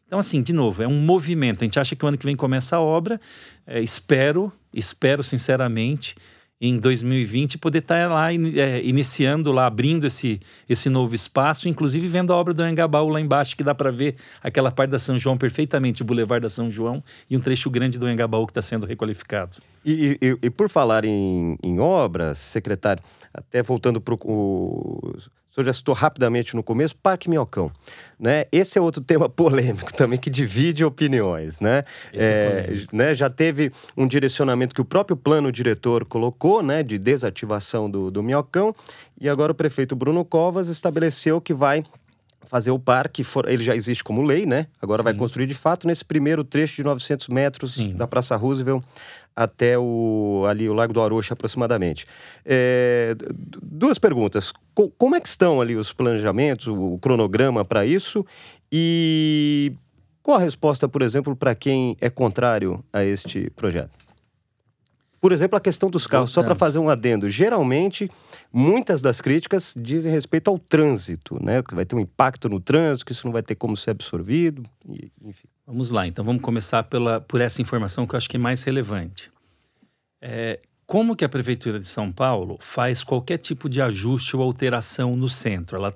Então, 0.07 0.21
assim, 0.21 0.41
de 0.41 0.53
novo, 0.53 0.83
é 0.83 0.87
um 0.87 1.01
movimento. 1.01 1.63
A 1.63 1.65
gente 1.65 1.81
acha 1.81 1.97
que 1.97 2.05
o 2.05 2.09
ano 2.09 2.17
que 2.17 2.25
vem 2.25 2.37
começa 2.37 2.77
a 2.77 2.81
obra. 2.81 3.21
É, 3.67 3.81
espero, 3.83 4.53
espero 4.73 5.23
sinceramente, 5.23 6.15
em 6.61 6.79
2020 6.79 7.59
poder 7.59 7.79
estar 7.79 8.09
tá 8.09 8.15
lá 8.15 8.33
é, 8.33 8.83
iniciando 8.83 9.53
lá, 9.53 9.67
abrindo 9.67 10.07
esse, 10.07 10.41
esse 10.69 10.89
novo 10.89 11.15
espaço, 11.15 11.69
inclusive 11.69 12.07
vendo 12.09 12.33
a 12.33 12.37
obra 12.37 12.55
do 12.55 12.63
Angabaú 12.63 13.09
lá 13.09 13.21
embaixo, 13.21 13.57
que 13.57 13.63
dá 13.63 13.75
para 13.75 13.91
ver 13.91 14.17
aquela 14.43 14.71
parte 14.71 14.91
da 14.91 14.99
São 14.99 15.19
João 15.19 15.37
perfeitamente, 15.37 16.03
o 16.03 16.05
Boulevard 16.05 16.43
da 16.43 16.51
São 16.51 16.71
João 16.71 17.03
e 17.29 17.37
um 17.37 17.41
trecho 17.41 17.69
grande 17.69 17.99
do 17.99 18.07
Angabaú 18.07 18.47
que 18.47 18.53
está 18.53 18.63
sendo 18.63 18.87
requalificado. 18.87 19.59
E, 19.85 20.19
e, 20.21 20.39
e, 20.43 20.51
por 20.51 20.69
falar 20.69 21.05
em, 21.05 21.57
em 21.63 21.79
obras, 21.79 22.39
secretário, 22.39 23.03
até 23.33 23.63
voltando 23.63 24.01
para 24.01 24.15
o 24.15 25.15
senhor 25.57 25.67
já 25.67 25.73
citou 25.73 25.95
rapidamente 25.95 26.55
no 26.55 26.63
começo, 26.63 26.95
Parque 26.97 27.29
Minhocão. 27.31 27.71
Né? 28.21 28.45
Esse 28.53 28.79
é 28.79 28.81
outro 28.81 29.03
tema 29.05 29.29
polêmico 29.29 29.93
também, 29.93 30.19
que 30.19 30.29
divide 30.31 30.85
opiniões. 30.85 31.59
Né? 31.61 31.83
É, 32.13 32.23
é 32.23 32.87
né? 32.93 33.15
Já 33.15 33.31
teve 33.31 33.73
um 33.97 34.07
direcionamento 34.07 34.75
que 34.75 34.81
o 34.81 34.85
próprio 34.85 35.17
plano 35.17 35.51
diretor 35.51 36.05
colocou, 36.05 36.63
né, 36.63 36.83
de 36.83 36.99
desativação 36.99 37.91
do, 37.91 38.11
do 38.11 38.23
Minhocão, 38.23 38.75
e 39.21 39.29
agora 39.29 39.53
o 39.53 39.55
prefeito 39.55 39.97
Bruno 39.97 40.25
Covas 40.25 40.69
estabeleceu 40.69 41.41
que 41.41 41.55
vai 41.55 41.83
fazer 42.47 42.71
o 42.71 42.79
parque, 42.79 43.23
for, 43.23 43.49
ele 43.49 43.63
já 43.63 43.75
existe 43.75 44.03
como 44.03 44.23
lei, 44.23 44.47
né? 44.47 44.67
Agora 44.81 44.99
Sim. 44.99 45.05
vai 45.05 45.15
construir 45.15 45.47
de 45.47 45.55
fato 45.55 45.87
nesse 45.87 46.05
primeiro 46.05 46.45
trecho 46.45 46.77
de 46.77 46.85
900 46.85 47.29
metros 47.29 47.75
Sim. 47.75 47.95
da 47.95 48.07
Praça 48.07 48.37
Roosevelt 48.37 48.83
até 49.35 49.79
o, 49.79 50.45
ali 50.49 50.69
o 50.69 50.73
Lago 50.73 50.93
do 50.95 51.03
Arocha 51.03 51.35
aproximadamente. 51.35 52.07
É, 52.45 53.15
duas 53.63 53.99
perguntas. 53.99 54.51
Co 54.75 54.91
como 54.97 55.15
é 55.15 55.21
que 55.21 55.29
estão 55.29 55.61
ali 55.61 55.77
os 55.77 55.93
planejamentos, 55.93 56.69
o 56.69 56.99
cronograma 57.03 57.65
para 57.65 57.85
isso? 57.85 58.25
E 58.73 59.73
qual 60.23 60.39
a 60.39 60.41
resposta, 60.41 60.89
por 60.89 61.03
exemplo, 61.03 61.37
para 61.37 61.55
quem 61.55 61.97
é 62.01 62.09
contrário 62.09 62.83
a 62.93 63.05
este 63.05 63.51
projeto? 63.51 64.06
Por 65.21 65.33
exemplo, 65.33 65.57
a 65.57 65.61
questão 65.61 65.91
dos 65.91 66.07
carros, 66.07 66.31
só 66.31 66.43
para 66.43 66.55
fazer 66.55 66.79
um 66.79 66.89
adendo. 66.89 67.29
Geralmente, 67.29 68.11
muitas 68.53 69.01
das 69.01 69.21
críticas 69.21 69.75
dizem 69.77 70.13
respeito 70.13 70.49
ao 70.49 70.59
trânsito, 70.59 71.43
né? 71.43 71.63
Que 71.63 71.75
vai 71.75 71.85
ter 71.85 71.97
um 71.97 72.01
impacto 72.01 72.49
no 72.49 72.61
trânsito, 72.61 73.07
que 73.07 73.13
isso 73.13 73.27
não 73.27 73.33
vai 73.33 73.43
ter 73.43 73.55
como 73.55 73.77
ser 73.77 73.91
absorvido, 73.91 74.63
enfim. 75.23 75.49
Vamos 75.67 75.91
lá, 75.91 76.07
então 76.07 76.25
vamos 76.25 76.43
começar 76.43 76.85
pela, 76.85 77.21
por 77.21 77.41
essa 77.41 77.61
informação 77.61 78.07
que 78.07 78.15
eu 78.15 78.19
acho 78.19 78.31
que 78.31 78.37
é 78.37 78.41
mais 78.41 78.63
relevante. 78.63 79.33
É, 80.21 80.61
como 80.87 81.17
que 81.17 81.25
a 81.25 81.29
Prefeitura 81.29 81.81
de 81.81 81.89
São 81.89 82.13
Paulo 82.13 82.57
faz 82.61 83.03
qualquer 83.03 83.39
tipo 83.39 83.69
de 83.69 83.83
ajuste 83.83 84.37
ou 84.37 84.43
alteração 84.43 85.17
no 85.17 85.29
centro? 85.29 85.77
Ela 85.77 85.93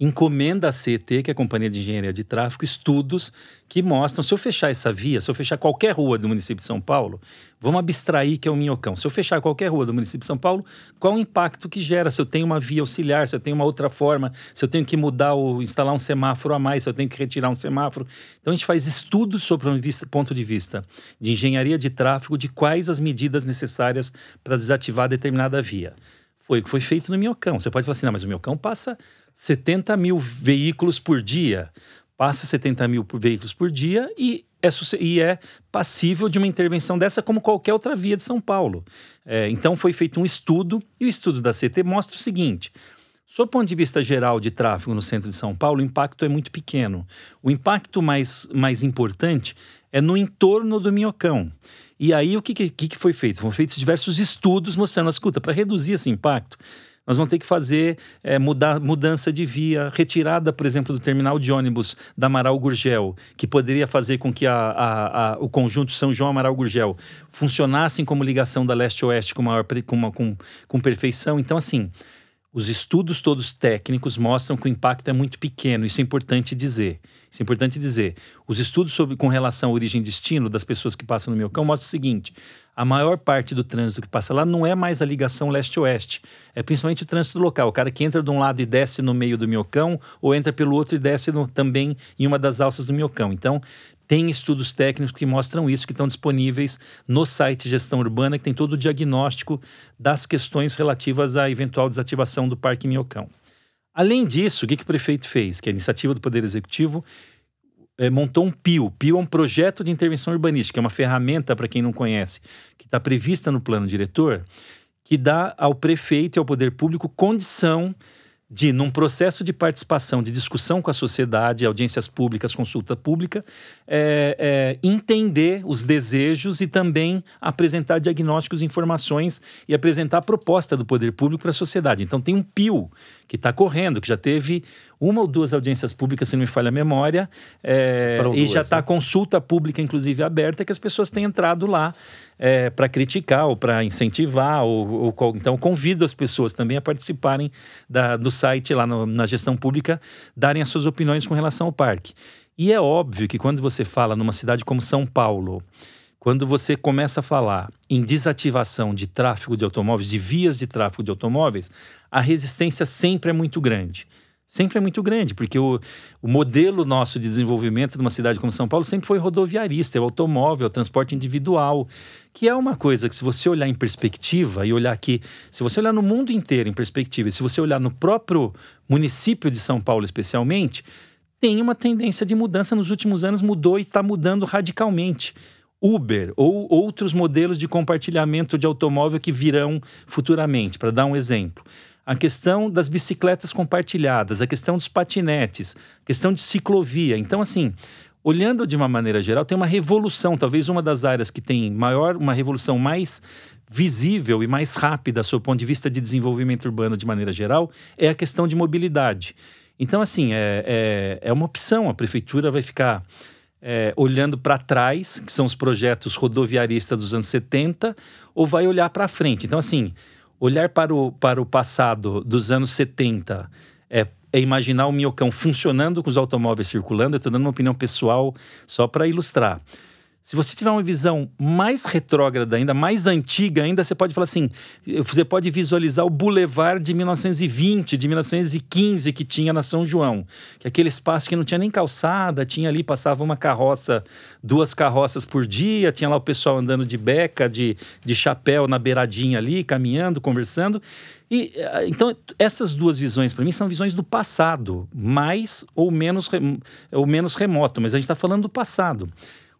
encomenda 0.00 0.68
à 0.68 0.72
CET, 0.72 1.22
que 1.22 1.30
é 1.30 1.32
a 1.32 1.34
Companhia 1.34 1.68
de 1.68 1.80
Engenharia 1.80 2.12
de 2.12 2.22
Tráfego, 2.22 2.64
estudos 2.64 3.32
que 3.68 3.82
mostram, 3.82 4.22
se 4.22 4.32
eu 4.32 4.38
fechar 4.38 4.70
essa 4.70 4.92
via, 4.92 5.20
se 5.20 5.28
eu 5.30 5.34
fechar 5.34 5.58
qualquer 5.58 5.90
rua 5.90 6.16
do 6.16 6.28
município 6.28 6.60
de 6.60 6.66
São 6.66 6.80
Paulo, 6.80 7.20
vamos 7.60 7.80
abstrair 7.80 8.38
que 8.38 8.48
é 8.48 8.50
o 8.50 8.56
Minhocão. 8.56 8.94
Se 8.94 9.06
eu 9.06 9.10
fechar 9.10 9.40
qualquer 9.40 9.68
rua 9.68 9.84
do 9.84 9.92
município 9.92 10.20
de 10.20 10.26
São 10.26 10.38
Paulo, 10.38 10.64
qual 11.00 11.14
o 11.14 11.18
impacto 11.18 11.68
que 11.68 11.80
gera? 11.80 12.10
Se 12.10 12.20
eu 12.20 12.26
tenho 12.26 12.46
uma 12.46 12.60
via 12.60 12.80
auxiliar, 12.80 13.28
se 13.28 13.34
eu 13.34 13.40
tenho 13.40 13.56
uma 13.56 13.64
outra 13.64 13.90
forma, 13.90 14.32
se 14.54 14.64
eu 14.64 14.68
tenho 14.68 14.84
que 14.84 14.96
mudar 14.96 15.34
ou 15.34 15.60
instalar 15.60 15.92
um 15.92 15.98
semáforo 15.98 16.54
a 16.54 16.58
mais, 16.58 16.84
se 16.84 16.88
eu 16.88 16.94
tenho 16.94 17.08
que 17.08 17.18
retirar 17.18 17.50
um 17.50 17.54
semáforo. 17.54 18.06
Então 18.40 18.52
a 18.52 18.54
gente 18.54 18.64
faz 18.64 18.86
estudos 18.86 19.42
sobre 19.42 19.68
um 19.68 19.80
ponto 20.10 20.32
de 20.32 20.44
vista 20.44 20.82
de 21.20 21.32
engenharia 21.32 21.76
de 21.76 21.90
tráfego 21.90 22.38
de 22.38 22.48
quais 22.48 22.88
as 22.88 23.00
medidas 23.00 23.44
necessárias 23.44 24.12
para 24.44 24.56
desativar 24.56 25.08
determinada 25.08 25.60
via. 25.60 25.94
Foi 26.38 26.60
o 26.60 26.62
que 26.62 26.70
foi 26.70 26.80
feito 26.80 27.12
no 27.12 27.18
Minhocão. 27.18 27.58
Você 27.58 27.70
pode 27.70 27.84
falar 27.84 27.92
assim, 27.92 28.06
não, 28.06 28.12
mas 28.12 28.22
o 28.22 28.26
Minhocão 28.26 28.56
passa 28.56 28.96
70 29.38 29.96
mil 29.96 30.18
veículos 30.18 30.98
por 30.98 31.22
dia. 31.22 31.70
Passa 32.16 32.44
70 32.44 32.88
mil 32.88 33.06
veículos 33.14 33.52
por 33.52 33.70
dia 33.70 34.12
e 34.18 34.44
é, 34.60 34.68
e 34.98 35.20
é 35.20 35.38
passível 35.70 36.28
de 36.28 36.38
uma 36.38 36.46
intervenção 36.48 36.98
dessa 36.98 37.22
como 37.22 37.40
qualquer 37.40 37.72
outra 37.72 37.94
via 37.94 38.16
de 38.16 38.24
São 38.24 38.40
Paulo. 38.40 38.84
É, 39.24 39.48
então 39.48 39.76
foi 39.76 39.92
feito 39.92 40.20
um 40.20 40.24
estudo 40.24 40.82
e 40.98 41.04
o 41.04 41.08
estudo 41.08 41.40
da 41.40 41.52
CT 41.52 41.84
mostra 41.84 42.16
o 42.16 42.18
seguinte: 42.18 42.72
Sob 43.24 43.48
ponto 43.48 43.68
de 43.68 43.76
vista 43.76 44.02
geral 44.02 44.40
de 44.40 44.50
tráfego 44.50 44.92
no 44.92 45.00
centro 45.00 45.30
de 45.30 45.36
São 45.36 45.54
Paulo, 45.54 45.80
o 45.80 45.84
impacto 45.84 46.24
é 46.24 46.28
muito 46.28 46.50
pequeno. 46.50 47.06
O 47.40 47.48
impacto 47.48 48.02
mais, 48.02 48.48
mais 48.52 48.82
importante 48.82 49.54
é 49.92 50.00
no 50.00 50.16
entorno 50.16 50.80
do 50.80 50.92
Minhocão. 50.92 51.52
E 52.00 52.12
aí 52.12 52.36
o 52.36 52.42
que, 52.42 52.54
que, 52.54 52.88
que 52.88 52.98
foi 52.98 53.12
feito? 53.12 53.38
Foram 53.38 53.52
feitos 53.52 53.76
diversos 53.76 54.18
estudos 54.18 54.74
mostrando, 54.74 55.10
escuta, 55.10 55.40
para 55.40 55.52
reduzir 55.52 55.92
esse 55.92 56.10
impacto, 56.10 56.56
Nós 57.08 57.16
vamos 57.16 57.30
ter 57.30 57.38
que 57.38 57.46
fazer 57.46 57.96
é, 58.22 58.38
mudar, 58.38 58.78
mudança 58.78 59.32
de 59.32 59.46
via, 59.46 59.90
retirada, 59.94 60.52
por 60.52 60.66
exemplo, 60.66 60.94
do 60.94 61.00
terminal 61.00 61.38
de 61.38 61.50
ônibus 61.50 61.96
da 62.14 62.26
Amaral 62.26 62.58
Gurgel, 62.58 63.16
que 63.34 63.46
poderia 63.46 63.86
fazer 63.86 64.18
com 64.18 64.30
que 64.30 64.46
a, 64.46 64.52
a, 64.54 65.32
a, 65.32 65.38
o 65.38 65.48
conjunto 65.48 65.92
São 65.92 66.12
João 66.12 66.28
Amaral 66.28 66.54
Gurgel 66.54 66.98
funcionassem 67.32 68.04
como 68.04 68.22
ligação 68.22 68.66
da 68.66 68.74
leste-oeste 68.74 69.34
com, 69.34 69.40
maior, 69.40 69.64
com, 69.86 70.12
com, 70.12 70.36
com 70.68 70.80
perfeição. 70.80 71.40
Então, 71.40 71.56
assim, 71.56 71.90
os 72.52 72.68
estudos 72.68 73.20
todos 73.20 73.52
técnicos 73.52 74.16
mostram 74.16 74.56
que 74.56 74.66
o 74.66 74.68
impacto 74.68 75.08
é 75.08 75.12
muito 75.12 75.38
pequeno, 75.38 75.84
isso 75.84 76.00
é 76.00 76.04
importante 76.04 76.54
dizer. 76.54 76.98
Isso 77.30 77.42
é 77.42 77.44
importante 77.44 77.78
dizer. 77.78 78.14
Os 78.46 78.58
estudos 78.58 78.94
sobre, 78.94 79.14
com 79.14 79.28
relação 79.28 79.70
à 79.70 79.72
origem 79.72 80.00
e 80.00 80.04
destino 80.04 80.48
das 80.48 80.64
pessoas 80.64 80.96
que 80.96 81.04
passam 81.04 81.30
no 81.30 81.36
Miocão 81.36 81.62
mostram 81.62 81.86
o 81.86 81.90
seguinte: 81.90 82.32
a 82.74 82.84
maior 82.84 83.18
parte 83.18 83.54
do 83.54 83.62
trânsito 83.62 84.00
que 84.00 84.08
passa 84.08 84.32
lá 84.32 84.46
não 84.46 84.64
é 84.64 84.74
mais 84.74 85.02
a 85.02 85.04
ligação 85.04 85.50
leste-oeste, 85.50 86.22
é 86.54 86.62
principalmente 86.62 87.02
o 87.02 87.06
trânsito 87.06 87.38
local. 87.38 87.68
O 87.68 87.72
cara 87.72 87.90
que 87.90 88.02
entra 88.02 88.22
de 88.22 88.30
um 88.30 88.38
lado 88.38 88.60
e 88.60 88.66
desce 88.66 89.02
no 89.02 89.12
meio 89.12 89.36
do 89.36 89.46
Miocão, 89.46 90.00
ou 90.22 90.34
entra 90.34 90.52
pelo 90.52 90.74
outro 90.74 90.96
e 90.96 90.98
desce 90.98 91.30
no, 91.30 91.46
também 91.46 91.96
em 92.18 92.26
uma 92.26 92.38
das 92.38 92.62
alças 92.62 92.86
do 92.86 92.94
Miocão. 92.94 93.30
Então, 93.30 93.60
tem 94.08 94.30
estudos 94.30 94.72
técnicos 94.72 95.12
que 95.12 95.26
mostram 95.26 95.68
isso, 95.68 95.86
que 95.86 95.92
estão 95.92 96.06
disponíveis 96.06 96.80
no 97.06 97.26
site 97.26 97.68
Gestão 97.68 97.98
Urbana, 97.98 98.38
que 98.38 98.44
tem 98.44 98.54
todo 98.54 98.72
o 98.72 98.76
diagnóstico 98.76 99.60
das 100.00 100.24
questões 100.24 100.74
relativas 100.74 101.36
à 101.36 101.50
eventual 101.50 101.90
desativação 101.90 102.48
do 102.48 102.56
Parque 102.56 102.88
Miocão. 102.88 103.28
Além 103.92 104.26
disso, 104.26 104.64
o 104.64 104.68
que, 104.68 104.76
que 104.76 104.82
o 104.82 104.86
prefeito 104.86 105.28
fez? 105.28 105.60
Que 105.60 105.68
a 105.68 105.72
iniciativa 105.72 106.14
do 106.14 106.22
Poder 106.22 106.42
Executivo 106.42 107.04
é, 107.98 108.08
montou 108.08 108.46
um 108.46 108.50
PIO. 108.50 108.90
PIO 108.92 109.18
é 109.18 109.20
um 109.20 109.26
projeto 109.26 109.84
de 109.84 109.90
intervenção 109.90 110.32
urbanística, 110.32 110.78
é 110.78 110.82
uma 110.82 110.88
ferramenta, 110.88 111.54
para 111.54 111.68
quem 111.68 111.82
não 111.82 111.92
conhece, 111.92 112.40
que 112.78 112.86
está 112.86 112.98
prevista 112.98 113.52
no 113.52 113.60
plano 113.60 113.86
diretor, 113.86 114.42
que 115.04 115.18
dá 115.18 115.54
ao 115.58 115.74
prefeito 115.74 116.36
e 116.36 116.38
ao 116.38 116.46
poder 116.46 116.72
público 116.72 117.10
condição 117.10 117.94
de, 118.50 118.72
num 118.72 118.90
processo 118.90 119.44
de 119.44 119.52
participação, 119.52 120.22
de 120.22 120.30
discussão 120.30 120.80
com 120.80 120.90
a 120.90 120.94
sociedade, 120.94 121.66
audiências 121.66 122.08
públicas, 122.08 122.54
consulta 122.54 122.96
pública, 122.96 123.44
é, 123.86 124.36
é, 124.38 124.78
entender 124.82 125.62
os 125.66 125.84
desejos 125.84 126.62
e 126.62 126.66
também 126.66 127.22
apresentar 127.40 127.98
diagnósticos, 127.98 128.62
informações 128.62 129.42
e 129.68 129.74
apresentar 129.74 130.18
a 130.18 130.22
proposta 130.22 130.76
do 130.76 130.84
poder 130.84 131.12
público 131.12 131.42
para 131.42 131.50
a 131.50 131.54
sociedade. 131.54 132.02
Então, 132.02 132.22
tem 132.22 132.34
um 132.34 132.42
PIO 132.42 132.90
que 133.26 133.36
está 133.36 133.52
correndo, 133.52 134.00
que 134.00 134.08
já 134.08 134.16
teve 134.16 134.64
uma 134.98 135.20
ou 135.20 135.26
duas 135.26 135.52
audiências 135.52 135.92
públicas, 135.92 136.28
se 136.28 136.34
não 136.34 136.40
me 136.40 136.46
falha 136.46 136.68
a 136.68 136.72
memória, 136.72 137.28
é, 137.62 138.18
e 138.18 138.22
duas, 138.22 138.50
já 138.50 138.62
está 138.62 138.76
né? 138.76 138.82
consulta 138.82 139.40
pública, 139.40 139.82
inclusive, 139.82 140.22
aberta, 140.22 140.64
que 140.64 140.72
as 140.72 140.78
pessoas 140.78 141.10
têm 141.10 141.24
entrado 141.24 141.66
lá 141.66 141.94
é, 142.38 142.70
para 142.70 142.88
criticar 142.88 143.46
ou 143.46 143.56
para 143.56 143.82
incentivar. 143.82 144.62
Ou, 144.64 145.14
ou, 145.16 145.36
então, 145.36 145.56
convido 145.56 146.04
as 146.04 146.14
pessoas 146.14 146.52
também 146.52 146.76
a 146.76 146.80
participarem 146.80 147.50
da, 147.88 148.16
do 148.16 148.30
site 148.30 148.72
lá 148.72 148.86
no, 148.86 149.04
na 149.06 149.26
gestão 149.26 149.56
pública, 149.56 150.00
darem 150.36 150.62
as 150.62 150.68
suas 150.68 150.86
opiniões 150.86 151.26
com 151.26 151.34
relação 151.34 151.66
ao 151.66 151.72
parque. 151.72 152.14
E 152.56 152.72
é 152.72 152.80
óbvio 152.80 153.28
que 153.28 153.38
quando 153.38 153.62
você 153.62 153.84
fala 153.84 154.16
numa 154.16 154.32
cidade 154.32 154.64
como 154.64 154.80
São 154.80 155.06
Paulo, 155.06 155.62
quando 156.18 156.46
você 156.46 156.76
começa 156.76 157.20
a 157.20 157.22
falar 157.22 157.70
em 157.88 158.02
desativação 158.02 158.94
de 158.94 159.06
tráfego 159.06 159.56
de 159.56 159.64
automóveis, 159.64 160.10
de 160.10 160.18
vias 160.18 160.58
de 160.58 160.66
tráfego 160.66 161.02
de 161.02 161.10
automóveis, 161.10 161.70
a 162.10 162.20
resistência 162.20 162.84
sempre 162.84 163.30
é 163.30 163.32
muito 163.32 163.60
grande 163.60 164.06
sempre 164.48 164.78
é 164.78 164.80
muito 164.80 165.02
grande, 165.02 165.34
porque 165.34 165.58
o, 165.58 165.78
o 166.22 166.26
modelo 166.26 166.82
nosso 166.82 167.20
de 167.20 167.28
desenvolvimento 167.28 167.92
de 167.92 168.00
uma 168.00 168.08
cidade 168.08 168.40
como 168.40 168.50
São 168.50 168.66
Paulo 168.66 168.82
sempre 168.82 169.06
foi 169.06 169.18
rodoviarista, 169.18 169.98
é 169.98 170.00
o 170.00 170.04
automóvel, 170.04 170.64
é 170.64 170.68
o 170.68 170.72
transporte 170.72 171.14
individual, 171.14 171.86
que 172.32 172.48
é 172.48 172.54
uma 172.54 172.74
coisa 172.74 173.10
que 173.10 173.14
se 173.14 173.22
você 173.22 173.46
olhar 173.46 173.68
em 173.68 173.74
perspectiva 173.74 174.66
e 174.66 174.72
olhar 174.72 174.92
aqui, 174.92 175.20
se 175.50 175.62
você 175.62 175.80
olhar 175.80 175.92
no 175.92 176.00
mundo 176.00 176.32
inteiro 176.32 176.66
em 176.66 176.72
perspectiva, 176.72 177.28
e 177.28 177.32
se 177.32 177.42
você 177.42 177.60
olhar 177.60 177.78
no 177.78 177.90
próprio 177.90 178.54
município 178.88 179.50
de 179.50 179.58
São 179.58 179.82
Paulo 179.82 180.02
especialmente, 180.02 180.82
tem 181.38 181.60
uma 181.60 181.74
tendência 181.74 182.24
de 182.24 182.34
mudança 182.34 182.74
nos 182.74 182.90
últimos 182.90 183.24
anos, 183.24 183.42
mudou 183.42 183.78
e 183.78 183.82
está 183.82 184.02
mudando 184.02 184.46
radicalmente. 184.46 185.34
Uber 185.80 186.32
ou 186.36 186.66
outros 186.72 187.12
modelos 187.12 187.58
de 187.58 187.68
compartilhamento 187.68 188.56
de 188.56 188.66
automóvel 188.66 189.20
que 189.20 189.30
virão 189.30 189.80
futuramente, 190.06 190.78
para 190.78 190.90
dar 190.90 191.04
um 191.04 191.14
exemplo 191.14 191.62
a 192.08 192.14
questão 192.14 192.70
das 192.70 192.88
bicicletas 192.88 193.52
compartilhadas, 193.52 194.40
a 194.40 194.46
questão 194.46 194.78
dos 194.78 194.88
patinetes, 194.88 195.76
a 196.02 196.06
questão 196.06 196.32
de 196.32 196.40
ciclovia. 196.40 197.18
Então, 197.18 197.42
assim, 197.42 197.74
olhando 198.24 198.66
de 198.66 198.74
uma 198.74 198.88
maneira 198.88 199.20
geral, 199.20 199.44
tem 199.44 199.54
uma 199.54 199.66
revolução, 199.66 200.34
talvez 200.34 200.70
uma 200.70 200.80
das 200.80 201.04
áreas 201.04 201.30
que 201.30 201.42
tem 201.42 201.70
maior, 201.70 202.16
uma 202.16 202.32
revolução 202.32 202.78
mais 202.78 203.20
visível 203.70 204.42
e 204.42 204.46
mais 204.46 204.74
rápida, 204.74 205.22
sob 205.22 205.42
o 205.42 205.44
ponto 205.44 205.58
de 205.58 205.66
vista 205.66 205.90
de 205.90 206.00
desenvolvimento 206.00 206.64
urbano 206.64 206.96
de 206.96 207.04
maneira 207.04 207.30
geral, 207.30 207.70
é 207.98 208.08
a 208.08 208.14
questão 208.14 208.48
de 208.48 208.56
mobilidade. 208.56 209.36
Então, 209.78 210.00
assim, 210.00 210.32
é, 210.32 210.64
é, 210.66 211.28
é 211.28 211.30
uma 211.30 211.44
opção, 211.44 211.90
a 211.90 211.94
prefeitura 211.94 212.50
vai 212.50 212.62
ficar. 212.62 213.02
É, 213.60 213.92
olhando 213.96 214.38
para 214.38 214.56
trás, 214.56 215.18
que 215.18 215.32
são 215.32 215.44
os 215.44 215.52
projetos 215.52 216.14
rodoviaristas 216.14 217.00
dos 217.00 217.12
anos 217.12 217.26
70, 217.26 217.94
ou 218.32 218.46
vai 218.46 218.68
olhar 218.68 218.88
para 218.88 219.08
frente. 219.08 219.46
Então, 219.46 219.58
assim, 219.58 219.92
olhar 220.40 220.68
para 220.68 220.94
o, 220.94 221.12
para 221.12 221.40
o 221.40 221.46
passado 221.46 222.22
dos 222.22 222.50
anos 222.50 222.70
70 222.70 223.50
é, 223.90 224.06
é 224.32 224.40
imaginar 224.40 224.86
o 224.86 224.92
Miocão 224.92 225.30
funcionando 225.30 226.02
com 226.02 226.10
os 226.10 226.16
automóveis 226.16 226.68
circulando. 226.68 227.16
Eu 227.16 227.18
estou 227.18 227.32
dando 227.32 227.42
uma 227.42 227.50
opinião 227.50 227.74
pessoal 227.74 228.34
só 228.66 228.86
para 228.86 229.06
ilustrar. 229.06 229.60
Se 230.28 230.36
você 230.36 230.54
tiver 230.54 230.70
uma 230.70 230.82
visão 230.82 231.30
mais 231.38 231.86
retrógrada 231.86 232.54
ainda, 232.54 232.74
mais 232.74 233.06
antiga 233.06 233.62
ainda, 233.62 233.82
você 233.82 233.94
pode 233.94 234.12
falar 234.12 234.24
assim: 234.24 234.50
você 234.98 235.24
pode 235.24 235.50
visualizar 235.50 236.04
o 236.04 236.10
Boulevard 236.10 236.84
de 236.84 236.92
1920, 236.92 237.96
de 237.96 238.06
1915 238.06 239.10
que 239.10 239.24
tinha 239.24 239.54
na 239.54 239.62
São 239.62 239.86
João. 239.86 240.26
Que 240.58 240.66
é 240.66 240.68
aquele 240.68 240.90
espaço 240.90 241.30
que 241.30 241.34
não 241.34 241.44
tinha 241.44 241.56
nem 241.56 241.70
calçada, 241.70 242.44
tinha 242.44 242.68
ali, 242.68 242.82
passava 242.82 243.24
uma 243.24 243.38
carroça, 243.38 244.04
duas 244.44 244.74
carroças 244.74 245.24
por 245.24 245.46
dia, 245.46 245.90
tinha 245.92 246.10
lá 246.10 246.16
o 246.16 246.20
pessoal 246.20 246.58
andando 246.58 246.84
de 246.84 246.98
beca, 246.98 247.48
de, 247.48 247.74
de 248.04 248.14
chapéu 248.14 248.68
na 248.68 248.78
beiradinha 248.78 249.38
ali, 249.38 249.64
caminhando, 249.64 250.20
conversando. 250.20 250.82
E 251.30 251.52
eh, 251.56 251.88
então 251.88 252.14
essas 252.38 252.74
duas 252.74 252.98
visões 252.98 253.32
para 253.32 253.46
mim 253.46 253.52
são 253.52 253.66
visões 253.66 253.94
do 253.94 254.02
passado, 254.02 254.86
mais 254.94 255.64
ou 255.74 255.90
menos 255.90 256.28
ou 256.92 257.06
menos 257.06 257.34
remoto, 257.34 257.80
mas 257.80 257.94
a 257.94 257.96
gente 257.96 258.04
está 258.04 258.14
falando 258.14 258.42
do 258.42 258.48
passado. 258.50 259.10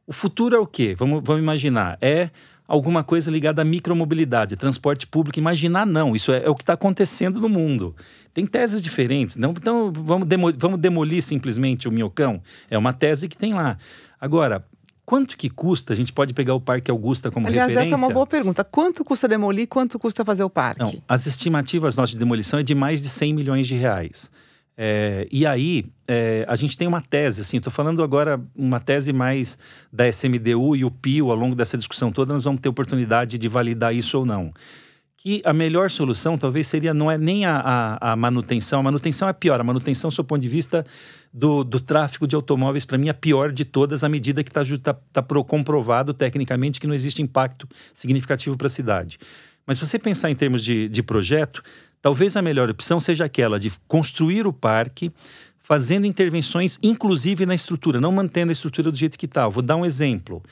O 0.09 0.13
futuro 0.15 0.57
é 0.57 0.59
o 0.59 0.67
quê? 0.67 0.95
Vamos, 0.97 1.23
vamos 1.23 1.43
imaginar. 1.43 1.99
É 2.01 2.31
alguma 2.67 3.05
coisa 3.05 3.31
ligada 3.31 3.61
à 3.61 3.65
micromobilidade, 3.65 4.57
transporte 4.57 5.07
público. 5.07 5.39
Imaginar, 5.39 5.85
não. 5.85 6.17
Isso 6.17 6.33
é, 6.33 6.45
é 6.47 6.49
o 6.49 6.55
que 6.55 6.63
está 6.63 6.73
acontecendo 6.73 7.39
no 7.39 7.49
mundo. 7.49 7.95
Tem 8.33 8.47
teses 8.47 8.83
diferentes. 8.83 9.37
Não, 9.37 9.51
então, 9.51 9.93
vamos, 9.93 10.27
demo, 10.27 10.51
vamos 10.57 10.81
demolir 10.81 11.23
simplesmente 11.23 11.87
o 11.87 11.93
Miocão? 11.93 12.41
É 12.71 12.79
uma 12.79 12.95
tese 12.95 13.29
que 13.29 13.37
tem 13.37 13.53
lá. 13.53 13.77
Agora, 14.19 14.65
quanto 15.05 15.37
que 15.37 15.51
custa? 15.51 15.93
A 15.93 15.97
gente 15.97 16.11
pode 16.11 16.33
pegar 16.33 16.55
o 16.55 16.61
Parque 16.61 16.91
Augusta 16.91 17.31
como 17.31 17.47
Aliás, 17.47 17.69
referência. 17.69 17.95
essa 17.95 18.03
é 18.03 18.07
uma 18.07 18.15
boa 18.15 18.27
pergunta. 18.27 18.65
Quanto 18.65 19.05
custa 19.05 19.29
demolir 19.29 19.69
quanto 19.69 19.99
custa 19.99 20.25
fazer 20.25 20.43
o 20.43 20.49
parque? 20.49 20.81
Não, 20.81 20.95
as 21.07 21.27
estimativas 21.27 21.97
nossas 21.97 22.13
de 22.13 22.19
demolição 22.19 22.59
é 22.59 22.63
de 22.63 22.75
mais 22.75 23.03
de 23.03 23.11
100 23.11 23.35
milhões 23.35 23.67
de 23.67 23.75
reais. 23.75 24.31
É, 24.81 25.27
e 25.33 25.45
aí, 25.45 25.87
é, 26.07 26.45
a 26.47 26.55
gente 26.55 26.79
tem 26.79 26.87
uma 26.87 27.01
tese, 27.01 27.41
assim, 27.41 27.57
estou 27.57 27.73
falando 27.73 28.01
agora 28.01 28.41
uma 28.55 28.79
tese 28.79 29.13
mais 29.13 29.59
da 29.93 30.09
SMDU 30.09 30.77
e 30.77 30.85
o 30.85 30.91
PIO, 30.91 31.33
ao 31.33 31.37
longo 31.37 31.57
dessa 31.57 31.77
discussão 31.77 32.13
toda, 32.13 32.33
nós 32.33 32.45
vamos 32.45 32.61
ter 32.61 32.69
oportunidade 32.69 33.39
de 33.39 33.49
validar 33.49 33.93
isso 33.93 34.17
ou 34.17 34.25
não. 34.25 34.53
Que 35.17 35.43
a 35.45 35.53
melhor 35.53 35.91
solução 35.91 36.39
talvez 36.39 36.69
seria, 36.69 36.95
não 36.95 37.11
é 37.11 37.19
nem 37.19 37.45
a, 37.45 37.57
a, 37.57 38.13
a 38.13 38.17
manutenção, 38.17 38.79
a 38.79 38.83
manutenção 38.85 39.29
é 39.29 39.33
pior, 39.33 39.61
a 39.61 39.65
manutenção, 39.65 40.11
do 40.11 40.25
ponto 40.25 40.41
de 40.41 40.49
vista 40.49 40.87
do, 41.35 41.65
do 41.65 41.81
tráfego 41.81 42.25
de 42.25 42.37
automóveis, 42.37 42.85
para 42.85 42.97
mim, 42.97 43.09
é 43.09 43.11
a 43.11 43.15
pior 43.15 43.51
de 43.51 43.65
todas, 43.65 44.05
à 44.05 44.09
medida 44.09 44.45
que 44.45 44.51
está 44.51 44.95
tá, 44.95 45.23
tá 45.23 45.23
comprovado 45.43 46.15
tecnicamente 46.15 46.81
que 46.81 46.87
não 46.87 46.95
existe 46.95 47.21
impacto 47.21 47.69
significativo 47.93 48.57
para 48.57 48.69
a 48.69 48.71
cidade. 48.71 49.19
Mas 49.69 49.77
se 49.77 49.87
você 49.87 50.01
pensar 50.01 50.33
em 50.33 50.35
termos 50.35 50.65
de, 50.65 50.89
de 50.89 51.03
projeto, 51.03 51.63
Talvez 52.01 52.37
a 52.37 52.43
melhor 52.43 52.71
opção 52.71 53.01
seja 53.01 53.25
aquela 53.25 53.59
de 53.59 53.73
construir 53.87 54.47
o 54.47 54.53
parque 54.53 55.13
fazendo 55.59 56.07
intervenções, 56.07 56.79
inclusive 56.83 57.45
na 57.45 57.55
estrutura, 57.55 58.01
não 58.01 58.13
mantendo 58.13 58.51
a 58.51 58.53
estrutura 58.53 58.91
do 58.91 58.97
jeito 58.97 59.19
que 59.19 59.27
está. 59.27 59.47
Vou 59.49 59.63
dar 59.63 59.77
um 59.77 59.85
exemplo. 59.85 60.43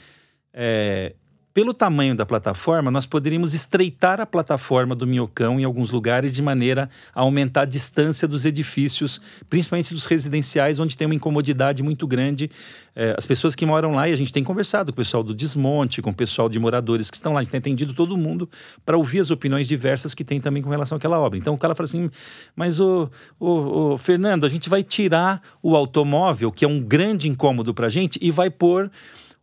É, 0.52 1.14
pelo 1.56 1.72
tamanho 1.72 2.14
da 2.14 2.26
plataforma, 2.26 2.90
nós 2.90 3.06
poderíamos 3.06 3.54
estreitar 3.54 4.20
a 4.20 4.26
plataforma 4.26 4.94
do 4.94 5.06
Minhocão 5.06 5.58
em 5.58 5.64
alguns 5.64 5.90
lugares 5.90 6.30
de 6.30 6.42
maneira 6.42 6.90
a 7.14 7.22
aumentar 7.22 7.62
a 7.62 7.64
distância 7.64 8.28
dos 8.28 8.44
edifícios, 8.44 9.22
principalmente 9.48 9.94
dos 9.94 10.04
residenciais, 10.04 10.78
onde 10.78 10.94
tem 10.94 11.06
uma 11.06 11.14
incomodidade 11.14 11.82
muito 11.82 12.06
grande. 12.06 12.50
É, 12.94 13.14
as 13.16 13.24
pessoas 13.24 13.54
que 13.54 13.64
moram 13.64 13.92
lá, 13.92 14.06
e 14.06 14.12
a 14.12 14.16
gente 14.16 14.34
tem 14.34 14.44
conversado 14.44 14.92
com 14.92 14.96
o 14.96 15.02
pessoal 15.02 15.22
do 15.22 15.32
desmonte, 15.32 16.02
com 16.02 16.10
o 16.10 16.14
pessoal 16.14 16.46
de 16.50 16.58
moradores 16.58 17.10
que 17.10 17.16
estão 17.16 17.32
lá, 17.32 17.40
a 17.40 17.42
gente 17.42 17.52
tem 17.52 17.58
atendido 17.58 17.94
todo 17.94 18.18
mundo 18.18 18.46
para 18.84 18.98
ouvir 18.98 19.20
as 19.20 19.30
opiniões 19.30 19.66
diversas 19.66 20.12
que 20.12 20.24
tem 20.24 20.38
também 20.38 20.62
com 20.62 20.68
relação 20.68 20.98
àquela 20.98 21.18
obra. 21.18 21.38
Então 21.38 21.54
o 21.54 21.58
cara 21.58 21.74
fala 21.74 21.86
assim: 21.86 22.10
mas 22.54 22.80
o, 22.80 23.10
o, 23.40 23.96
Fernando, 23.96 24.44
a 24.44 24.48
gente 24.50 24.68
vai 24.68 24.82
tirar 24.82 25.40
o 25.62 25.74
automóvel, 25.74 26.52
que 26.52 26.66
é 26.66 26.68
um 26.68 26.82
grande 26.82 27.30
incômodo 27.30 27.72
para 27.72 27.86
a 27.86 27.90
gente, 27.90 28.18
e 28.20 28.30
vai 28.30 28.50
pôr 28.50 28.90